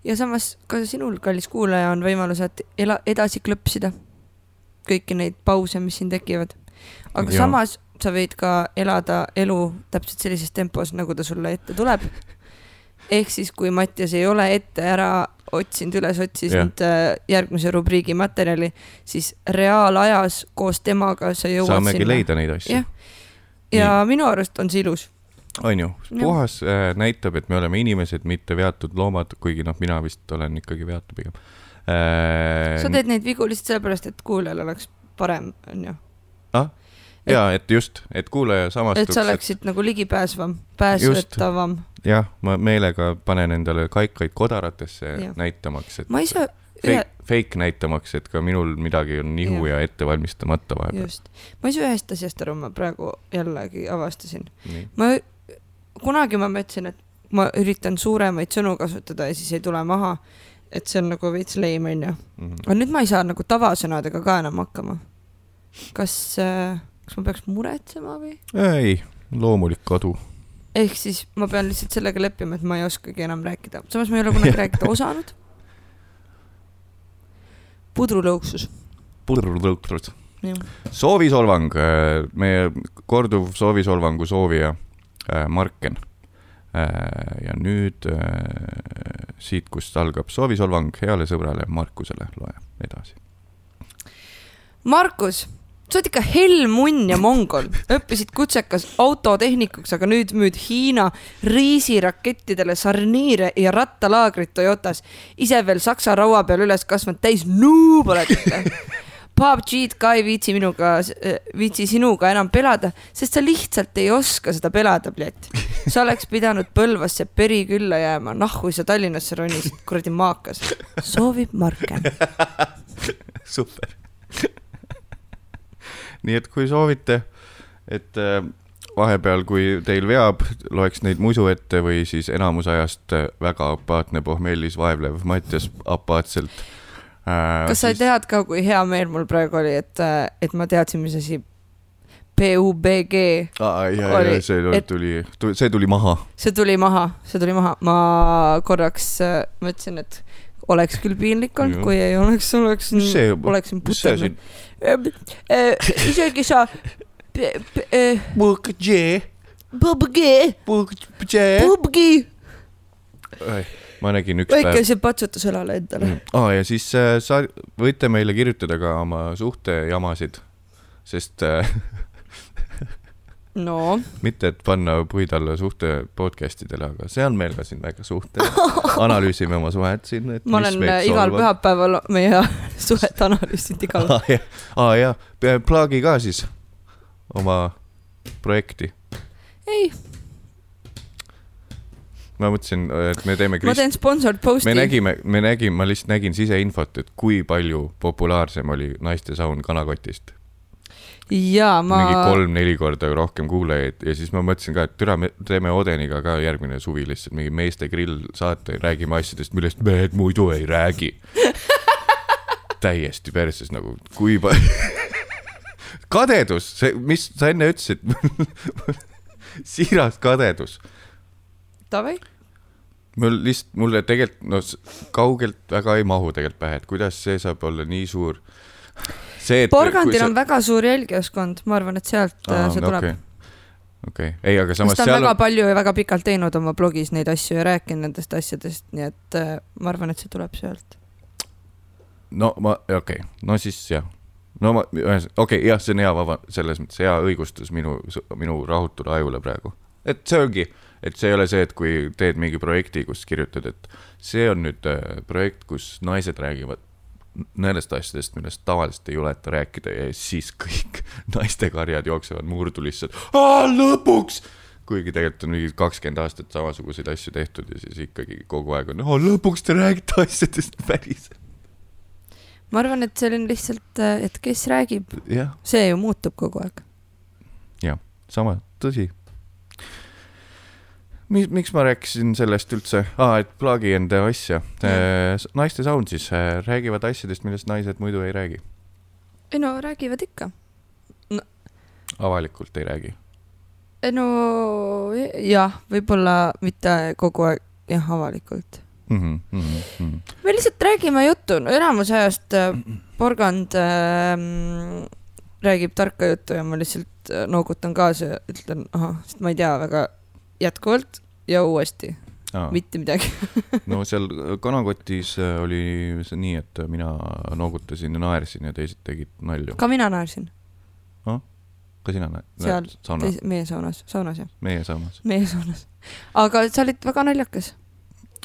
ja 0.04 0.16
samas 0.16 0.58
ka 0.68 0.84
sinul, 0.86 1.20
kallis 1.20 1.48
kuulaja, 1.48 1.92
on 1.92 2.04
võimalused 2.04 2.66
ela-, 2.78 3.02
edasi 3.06 3.40
klõpsida 3.40 3.92
kõiki 4.86 5.18
neid 5.18 5.36
pause, 5.46 5.80
mis 5.80 5.98
siin 5.98 6.10
tekivad. 6.10 6.54
Aga 7.14 7.32
ja. 7.32 7.38
samas 7.38 7.78
sa 8.02 8.12
võid 8.12 8.36
ka 8.38 8.54
elada 8.76 9.26
elu 9.36 9.60
täpselt 9.92 10.26
sellises 10.26 10.52
tempos, 10.52 10.92
nagu 10.94 11.16
ta 11.16 11.24
sulle 11.24 11.54
ette 11.56 11.74
tuleb. 11.74 12.02
ehk 13.12 13.30
siis, 13.30 13.52
kui 13.52 13.72
Mattias 13.72 14.14
ei 14.14 14.26
ole 14.28 14.50
ette 14.56 14.82
ära 14.82 15.28
otsinud 15.56 16.02
üles, 16.02 16.20
otsinud 16.20 16.82
äh, 16.84 17.16
järgmise 17.30 17.72
rubriigi 17.72 18.14
materjali, 18.18 18.72
siis 19.06 19.36
reaalajas 19.50 20.46
koos 20.54 20.82
temaga 20.82 21.34
sa 21.34 21.48
jõuad 21.48 21.70
saamegi 21.70 22.02
sinna. 22.02 22.14
leida 22.14 22.36
neid 22.36 22.56
asju 22.58 22.84
ja 23.72 24.06
minu 24.08 24.26
arust 24.28 24.60
on 24.60 24.70
see 24.70 24.84
ilus. 24.84 25.10
on 25.64 25.80
ju, 25.80 25.90
puhas 26.20 26.64
äh, 26.64 26.96
näitab, 26.96 27.36
et 27.36 27.50
me 27.50 27.58
oleme 27.58 27.80
inimesed, 27.80 28.26
mitte 28.28 28.58
veatud 28.58 28.96
loomad, 28.96 29.38
kuigi 29.40 29.64
noh, 29.64 29.76
mina 29.80 30.02
vist 30.04 30.32
olen 30.32 30.58
ikkagi 30.58 30.88
veatu 30.88 31.16
pigem 31.16 31.32
äh,. 31.88 32.82
sa 32.82 32.92
teed 32.92 33.08
neid 33.08 33.24
vigu 33.24 33.48
lihtsalt 33.48 33.76
sellepärast, 33.76 34.10
et 34.12 34.24
kuulajal 34.24 34.66
oleks 34.66 34.90
parem, 35.18 35.54
onju. 35.72 35.94
Ja 37.30 37.52
et 37.52 37.72
just, 37.72 38.02
et 38.14 38.30
kuulaja 38.30 38.68
et 38.68 38.74
samastuks. 38.74 39.16
sa 39.16 39.22
oleksid 39.22 39.66
nagu 39.66 39.84
ligipääsvam, 39.84 40.56
pääsetavam. 40.78 41.78
jah, 42.06 42.26
ma 42.42 42.58
meelega 42.58 43.16
panen 43.26 43.52
endale 43.52 43.90
kaikaid 43.90 44.32
kodaratesse 44.34 45.06
Jah. 45.06 45.36
näitamaks, 45.36 46.00
et 46.00 46.10
ma 46.10 46.20
ise 46.20 46.48
ühe 46.86 47.04
fake, 47.26 47.58
näitamaks, 47.58 48.16
et 48.16 48.28
ka 48.30 48.42
minul 48.42 48.76
midagi 48.76 49.20
on 49.20 49.36
nihu 49.36 49.66
ja, 49.66 49.80
ja 49.80 49.88
ettevalmistamata 49.88 50.76
vahepeal. 50.80 51.08
just, 51.08 51.30
ma 51.64 51.70
ei 51.70 51.74
saa 51.78 51.90
ühest 51.90 52.12
asjast 52.12 52.42
aru, 52.46 52.56
ma 52.56 52.70
praegu 52.70 53.14
jällegi 53.34 53.90
avastasin. 53.90 54.46
ma, 54.96 55.16
kunagi 56.04 56.38
ma 56.38 56.50
mõtlesin, 56.52 56.92
et 56.94 57.02
ma 57.36 57.48
üritan 57.58 57.98
suuremaid 57.98 58.54
sõnu 58.54 58.76
kasutada 58.78 59.30
ja 59.30 59.38
siis 59.38 59.54
ei 59.58 59.64
tule 59.64 59.84
maha. 59.84 60.18
et 60.76 60.88
see 60.92 61.00
on 61.00 61.10
nagu 61.14 61.30
veits 61.32 61.56
lame, 61.56 61.92
onju. 61.92 62.16
Mhm. 62.38 62.56
aga 62.66 62.76
nüüd 62.76 62.92
ma 62.92 63.02
ei 63.06 63.08
saa 63.08 63.24
nagu 63.24 63.44
tavasõnadega 63.44 64.22
ka 64.24 64.40
enam 64.44 64.58
hakkama. 64.64 64.98
kas, 65.94 66.38
kas 67.06 67.18
ma 67.20 67.26
peaks 67.28 67.46
muretsema 67.50 68.18
või? 68.22 68.38
ei, 68.54 68.98
loomulik 69.32 69.84
kadu. 69.88 70.14
ehk 70.76 70.98
siis 71.00 71.24
ma 71.40 71.48
pean 71.52 71.70
lihtsalt 71.70 71.96
sellega 71.98 72.22
leppima, 72.22 72.58
et 72.58 72.66
ma 72.66 72.80
ei 72.80 72.88
oskagi 72.88 73.26
enam 73.28 73.44
rääkida, 73.46 73.86
samas 73.94 74.12
ma 74.12 74.20
ei 74.20 74.26
ole 74.26 74.36
kunagi 74.36 74.58
rääkida 74.64 74.90
osanud. 74.92 75.34
pudrulõuksus, 77.96 78.68
pudrutõutrud. 79.30 80.12
jah. 80.46 80.66
soovisolvang, 80.92 81.78
meie 82.34 82.72
korduv 83.06 83.54
soovisolvangu 83.58 84.28
soovija 84.30 84.74
äh, 84.74 85.48
Marken. 85.48 85.98
ja 86.76 87.54
nüüd 87.56 88.04
äh, 88.12 89.30
siit, 89.40 89.70
kust 89.72 89.96
algab 89.96 90.28
soovisolvang 90.28 90.90
heale 91.00 91.24
sõbrale 91.30 91.64
Markusele, 91.72 92.28
loe 92.36 92.52
edasi. 92.84 93.16
Markus, 94.84 95.46
sa 95.86 96.00
oled 96.00 96.10
ikka 96.10 96.24
hell 96.26 96.66
munn 96.72 97.10
ja 97.12 97.18
mongol, 97.22 97.70
õppisid 97.94 98.34
kutsekas 98.36 98.88
autotehnikuks, 99.02 99.94
aga 99.96 100.10
nüüd 100.10 100.34
müüd 100.38 100.58
Hiina 100.66 101.12
riisirakettidele 101.46 102.76
sarniire 102.80 103.52
ja 103.60 103.74
rattalaagrit 103.76 104.54
Toyotas. 104.54 105.04
ise 105.38 105.62
veel 105.66 105.80
saksa 105.80 106.16
raua 106.16 106.44
peal 106.44 106.66
üles 106.66 106.86
kasvanud 106.86 107.22
täis 107.22 107.46
nuub 107.46 108.10
oled 108.10 108.32
ikka. 108.34 108.64
PUBG-d 109.36 109.98
ka 110.00 110.14
ei 110.16 110.24
viitsi 110.24 110.54
minuga, 110.56 110.94
viitsi 111.60 111.84
sinuga 111.92 112.30
enam 112.32 112.48
pelada, 112.50 112.94
sest 113.12 113.36
sa 113.36 113.44
lihtsalt 113.44 113.98
ei 114.00 114.08
oska 114.16 114.54
seda 114.56 114.72
pelada, 114.72 115.12
Plet. 115.12 115.50
sa 115.92 116.06
oleks 116.06 116.30
pidanud 116.32 116.72
Põlvasse 116.76 117.28
peri 117.28 117.66
külla 117.68 118.00
jääma, 118.00 118.34
nahhu 118.34 118.72
sa 118.72 118.88
Tallinnasse 118.88 119.36
ronisid, 119.36 119.84
kuradi 119.86 120.10
maakas. 120.10 120.64
soovib 121.04 121.52
Marken. 121.52 122.08
super. 123.58 123.92
Nii 126.26 126.40
et 126.42 126.48
kui 126.52 126.68
soovite, 126.70 127.22
et 127.88 128.18
äh, 128.22 128.40
vahepeal, 128.98 129.44
kui 129.48 129.80
teil 129.86 130.08
veab, 130.10 130.44
loeks 130.72 131.04
neid 131.06 131.20
musu 131.24 131.48
ette 131.52 131.82
või 131.86 132.04
siis 132.10 132.30
enamus 132.34 132.70
ajast 132.72 133.16
äh, 133.16 133.28
väga 133.44 133.74
apaatne 133.76 134.24
pohmellis 134.26 134.78
vaevlev 134.80 135.22
Mattias 135.28 135.70
apaatselt 135.86 136.50
äh,. 137.28 137.66
kas 137.70 137.84
sa 137.84 137.94
tead 137.98 138.30
ka, 138.32 138.44
kui 138.48 138.64
hea 138.66 138.82
meel 138.90 139.12
mul 139.12 139.28
praegu 139.30 139.62
oli, 139.62 139.76
et, 139.84 140.06
et 140.42 140.56
ma 140.56 140.68
teadsin, 140.72 141.04
mis 141.04 141.18
asi 141.20 141.42
PUBG, 142.36 143.14
aa, 143.64 143.86
ja, 143.96 144.10
oli, 144.18 144.40
see 144.44 144.60
tuli, 144.60 145.12
et- 145.22 145.38
tuli, 145.40 145.54
see 145.56 145.70
tuli 145.72 145.88
maha. 145.88 146.18
see 146.36 146.52
tuli 146.52 146.76
maha, 146.78 147.06
see 147.24 147.40
tuli 147.40 147.54
maha, 147.56 147.78
ma 147.88 147.96
korraks 148.68 149.08
äh, 149.24 149.38
mõtlesin, 149.64 150.02
et 150.04 150.20
oleks 150.68 151.00
küll 151.00 151.16
piinlik 151.20 151.60
olnud, 151.62 151.80
Jah. 151.80 151.86
kui 151.86 151.96
ei 152.02 152.18
oleks, 152.20 152.50
oleks, 152.58 152.92
oleksin 152.92 153.82
mis 153.86 154.02
puternud., 154.86 155.10
isegi 156.10 156.44
sa 156.48 156.66
äh, 156.66 158.22
PUBG, 158.38 158.90
PUBG, 159.80 160.20
PUBG. 160.66 161.36
PUBG, 161.66 162.00
ma 164.04 164.14
nägin 164.16 164.44
üks 164.44 164.52
päev 164.54 164.70
väike 164.70 164.86
see 164.88 165.00
patsutus 165.02 165.46
õlale 165.50 165.80
endale. 165.82 166.12
aa, 166.38 166.54
ja 166.56 166.66
siis 166.68 166.88
äh, 166.98 167.18
sa 167.24 167.42
võite 167.82 168.10
meile 168.12 168.36
kirjutada 168.38 168.78
ka 168.82 168.98
oma 169.02 169.28
suhtejamasid, 169.40 170.40
sest 171.08 171.46
äh, 171.46 171.68
no 173.56 174.00
mitte, 174.22 174.52
et 174.52 174.64
panna 174.66 174.98
puid 175.12 175.32
alla 175.34 175.56
suhte 175.58 176.06
podcast 176.16 176.66
idele, 176.66 176.92
aga 176.94 177.10
see 177.12 177.24
on 177.26 177.38
meil 177.40 177.56
ka 177.56 177.64
siin 177.68 177.82
väike 177.84 178.04
suhte. 178.04 178.44
analüüsime 179.06 179.56
oma 179.56 179.72
suhet 179.72 180.06
siin. 180.06 180.34
ma 180.46 180.60
olen 180.60 180.84
igal. 181.08 181.32
pühapäeval 181.36 182.02
meie 182.16 182.44
suhet 182.90 183.22
analüüsinud 183.22 183.88
igal 183.88 184.10
aa 184.18 184.22
jah, 184.30 184.50
aa 184.76 184.92
jah, 185.00 185.16
plaagi 185.68 186.02
ka 186.04 186.18
siis 186.20 186.44
oma 187.36 187.72
projekti. 188.44 188.92
ei, 189.68 189.90
ma 192.40 192.52
mõtlesin, 192.52 192.88
et 193.12 193.26
me 193.28 193.38
teeme 193.40 193.58
ma 193.58 193.64
Krist-, 193.64 193.82
teen 193.82 193.96
sponsored 193.96 194.42
post'i. 194.44 194.68
me 194.70 194.76
nägime, 194.82 195.18
me 195.24 195.44
nägime, 195.44 195.80
ma 195.80 195.88
lihtsalt 195.88 196.12
nägin 196.12 196.36
siseinfot, 196.36 196.98
et 197.02 197.14
kui 197.16 197.44
palju 197.48 197.88
populaarsem 198.04 198.76
oli 198.76 198.94
naiste 199.04 199.36
saun 199.40 199.64
kanakotist. 199.66 200.35
Ja 201.34 201.80
ma 201.82 202.02
mingi 202.04 202.18
kolm-neli 202.22 202.76
korda 202.78 203.10
rohkem 203.18 203.48
kuulajaid 203.50 204.04
ja 204.06 204.14
siis 204.18 204.34
ma 204.36 204.44
mõtlesin 204.46 204.76
ka, 204.78 204.86
et 204.86 204.98
türa, 205.00 205.16
me 205.18 205.32
teeme 205.48 205.72
Odeniga 205.74 206.22
ka 206.26 206.38
järgmine 206.44 206.78
suvi 206.84 207.08
lihtsalt 207.10 207.34
mingi 207.38 207.54
meeste 207.54 207.90
grill 207.90 208.28
saate, 208.38 208.78
räägime 208.84 209.18
asjadest, 209.18 209.56
millest 209.58 209.82
mehed 209.86 210.14
muidu 210.18 210.52
ei 210.54 210.68
räägi. 210.70 211.16
täiesti 212.86 213.34
perses 213.34 213.72
nagu, 213.74 213.96
kui 214.16 214.38
palju. 214.42 214.70
kadedus, 216.16 216.68
see, 216.80 216.94
mis 216.94 217.28
sa 217.34 217.50
enne 217.54 217.72
ütlesid. 217.74 218.04
siiras 219.76 220.20
kadedus. 220.22 220.78
Davai, 221.92 222.18
mul 223.22 223.40
lihtsalt, 223.46 223.74
mulle 223.80 224.04
tegelikult, 224.06 224.44
no 224.52 224.62
kaugelt 225.16 225.62
väga 225.72 225.98
ei 226.00 226.08
mahu 226.08 226.34
tegelikult 226.36 226.62
pähe, 226.62 226.82
et 226.82 226.90
kuidas 226.90 227.18
see 227.26 227.40
saab 227.42 227.64
olla 227.66 227.86
nii 227.88 228.06
suur. 228.10 228.42
see, 229.46 229.66
et. 229.66 229.72
Porgandil 229.72 230.26
on 230.26 230.36
väga 230.36 230.60
suur 230.66 230.86
jälgijaskond, 230.86 231.64
ma 231.70 231.80
arvan, 231.80 232.00
et 232.02 232.10
sealt 232.10 232.50
Aa, 232.50 232.68
see 232.74 232.84
tuleb 232.84 233.04
okei, 233.04 233.16
okei, 234.08 234.34
ei, 234.44 234.60
aga 234.62 234.78
samas 234.78 234.98
ta 234.98 235.04
on 235.06 235.12
seal 235.12 235.22
väga 235.22 235.32
on, 235.34 235.40
palju 235.42 235.70
ja 235.70 235.78
väga 235.78 235.94
pikalt 235.98 236.26
teinud 236.28 236.60
oma 236.60 236.74
blogis 236.78 237.14
neid 237.16 237.30
asju 237.32 237.60
ja 237.60 237.66
rääkinud 237.70 238.08
nendest 238.08 238.34
asjadest, 238.38 238.88
nii 238.96 239.10
et 239.10 239.40
äh, 239.40 239.56
ma 239.82 239.94
arvan, 239.94 240.14
et 240.14 240.22
see 240.22 240.32
tuleb 240.34 240.56
sealt. 240.60 241.00
no 242.32 242.54
ma, 242.60 242.78
okei 242.90 243.22
okay., 243.22 243.30
no 243.46 243.60
siis 243.62 243.80
jah. 243.92 244.08
no 244.62 244.74
ma, 244.80 244.86
okei 244.92 245.36
okay,, 245.38 245.62
jah, 245.68 245.82
see 245.82 245.98
on 245.98 246.06
hea 246.06 246.16
vaba, 246.22 246.40
selles 246.50 246.82
mõttes 246.82 247.04
hea 247.04 247.16
õigustus 247.30 247.72
minu, 247.76 248.00
minu 248.36 248.62
rahutule 248.70 249.16
ajule 249.20 249.44
praegu. 249.44 249.76
et 250.06 250.26
see 250.28 250.42
ongi, 250.42 250.68
et 251.04 251.18
see 251.18 251.32
ei 251.32 251.38
ole 251.38 251.48
see, 251.52 251.64
et 251.66 251.78
kui 251.78 252.10
teed 252.18 252.42
mingi 252.42 252.62
projekti, 252.62 253.06
kus 253.06 253.26
kirjutad, 253.30 253.70
et 253.74 253.90
see 254.22 254.50
on 254.50 254.66
nüüd 254.66 254.90
äh, 254.90 255.24
projekt, 255.28 255.66
kus 255.70 255.96
naised 256.06 256.42
räägivad 256.42 256.82
nendest 257.60 257.94
asjadest, 257.94 258.36
millest 258.38 258.62
tavaliselt 258.66 259.10
ei 259.10 259.18
juleta 259.18 259.54
rääkida 259.56 259.94
ja 259.94 260.06
siis 260.16 260.52
kõik 260.64 261.02
naistekarjad 261.36 262.08
jooksevad 262.08 262.48
murdu 262.48 262.84
lihtsalt, 262.86 263.16
lõpuks. 263.76 264.42
kuigi 264.86 265.12
tegelikult 265.12 265.48
on 265.48 265.56
mingi 265.56 265.72
kakskümmend 265.76 266.22
aastat 266.22 266.52
samasuguseid 266.54 267.10
asju 267.10 267.34
tehtud 267.34 267.72
ja 267.74 267.82
siis 267.82 268.06
ikkagi 268.08 268.44
kogu 268.48 268.76
aeg 268.78 268.94
on, 268.94 269.04
lõpuks 269.26 269.66
te 269.66 269.76
räägite 269.78 270.22
asjadest 270.24 270.78
päriselt. 270.88 271.40
ma 272.72 272.84
arvan, 272.84 273.04
et 273.04 273.18
see 273.18 273.34
on 273.34 273.48
lihtsalt, 273.50 274.04
et 274.30 274.40
kes 274.42 274.68
räägib, 274.72 275.20
jah 275.32 275.56
see 275.64 275.90
ju 275.90 276.00
muutub 276.00 276.38
kogu 276.40 276.64
aeg. 276.64 276.84
sama, 278.30 278.60
tõsi. 278.80 279.10
mis, 281.30 281.50
miks 281.50 281.74
ma 281.74 281.86
rääkisin 281.88 282.36
sellest 282.38 282.74
üldse 282.76 283.04
ah,, 283.18 283.38
et 283.42 283.52
plaagi 283.62 283.96
enda 283.98 284.24
asja. 284.28 284.62
naiste 285.58 285.86
saun 285.86 286.08
siis 286.10 286.28
äh, 286.34 286.60
räägivad 286.66 287.06
asjadest, 287.08 287.46
millest 287.48 287.70
naised 287.70 288.02
muidu 288.04 288.22
ei 288.26 288.34
räägi, 288.36 288.62
ei 289.52 289.62
no 289.62 289.76
räägivad 289.82 290.22
ikka. 290.22 290.50
avalikult 292.20 292.78
ei 292.78 292.86
räägi. 292.86 293.14
no 294.12 294.26
jah, 295.42 295.80
võib-olla 295.92 296.54
mitte 296.62 297.16
kogu 297.18 297.50
aeg 297.50 297.64
jah, 297.90 298.12
avalikult. 298.12 298.82
mm. 299.10 299.40
-hmm. 299.52 300.20
me 300.44 300.54
lihtsalt 300.54 300.82
räägime 300.82 301.26
juttu, 301.26 301.60
no 301.60 301.72
enamus 301.72 302.12
ajast 302.12 302.54
äh, 302.54 302.78
porgand 303.18 303.74
äh, 303.74 305.10
räägib 305.64 305.96
tarka 305.96 306.26
juttu 306.26 306.54
ja 306.54 306.64
ma 306.64 306.78
lihtsalt 306.78 307.08
noogutan 307.48 307.94
kaasa 307.94 308.26
ja 308.26 308.40
ütlen 308.50 308.86
ahah, 308.94 309.18
sest 309.26 309.40
ma 309.40 309.50
ei 309.50 309.56
tea 309.58 309.80
väga 309.80 310.08
jätkuvalt 310.62 311.22
ja 311.48 311.64
uuesti 311.64 312.16
Ah. 312.56 312.72
mitte 312.72 312.98
midagi. 313.02 313.28
no 313.92 314.06
seal 314.08 314.30
kanakotis 314.64 315.34
äh, 315.44 315.58
oli 315.60 316.24
see 316.24 316.38
nii, 316.40 316.54
et 316.62 316.80
mina 316.88 317.10
noogutasin 317.52 318.16
ja 318.16 318.22
naersin 318.22 318.70
ja 318.70 318.72
teised 318.74 319.02
tegid 319.04 319.28
nalju. 319.44 319.76
ka 319.76 319.90
mina 319.92 320.08
naersin 320.10 320.48
ka 322.06 322.14
sina 322.14 322.30
näed? 322.30 322.46
seal 322.62 322.88
meie 323.50 323.66
saunas, 323.68 324.04
saunas 324.10 324.40
jah, 324.40 324.50
meie 324.66 324.84
saunas. 324.86 325.20
meie 325.28 325.46
saunas. 325.50 325.86
aga 326.38 326.66
sa 326.70 326.86
olid 326.86 327.02
väga 327.06 327.26
naljakas 327.30 327.74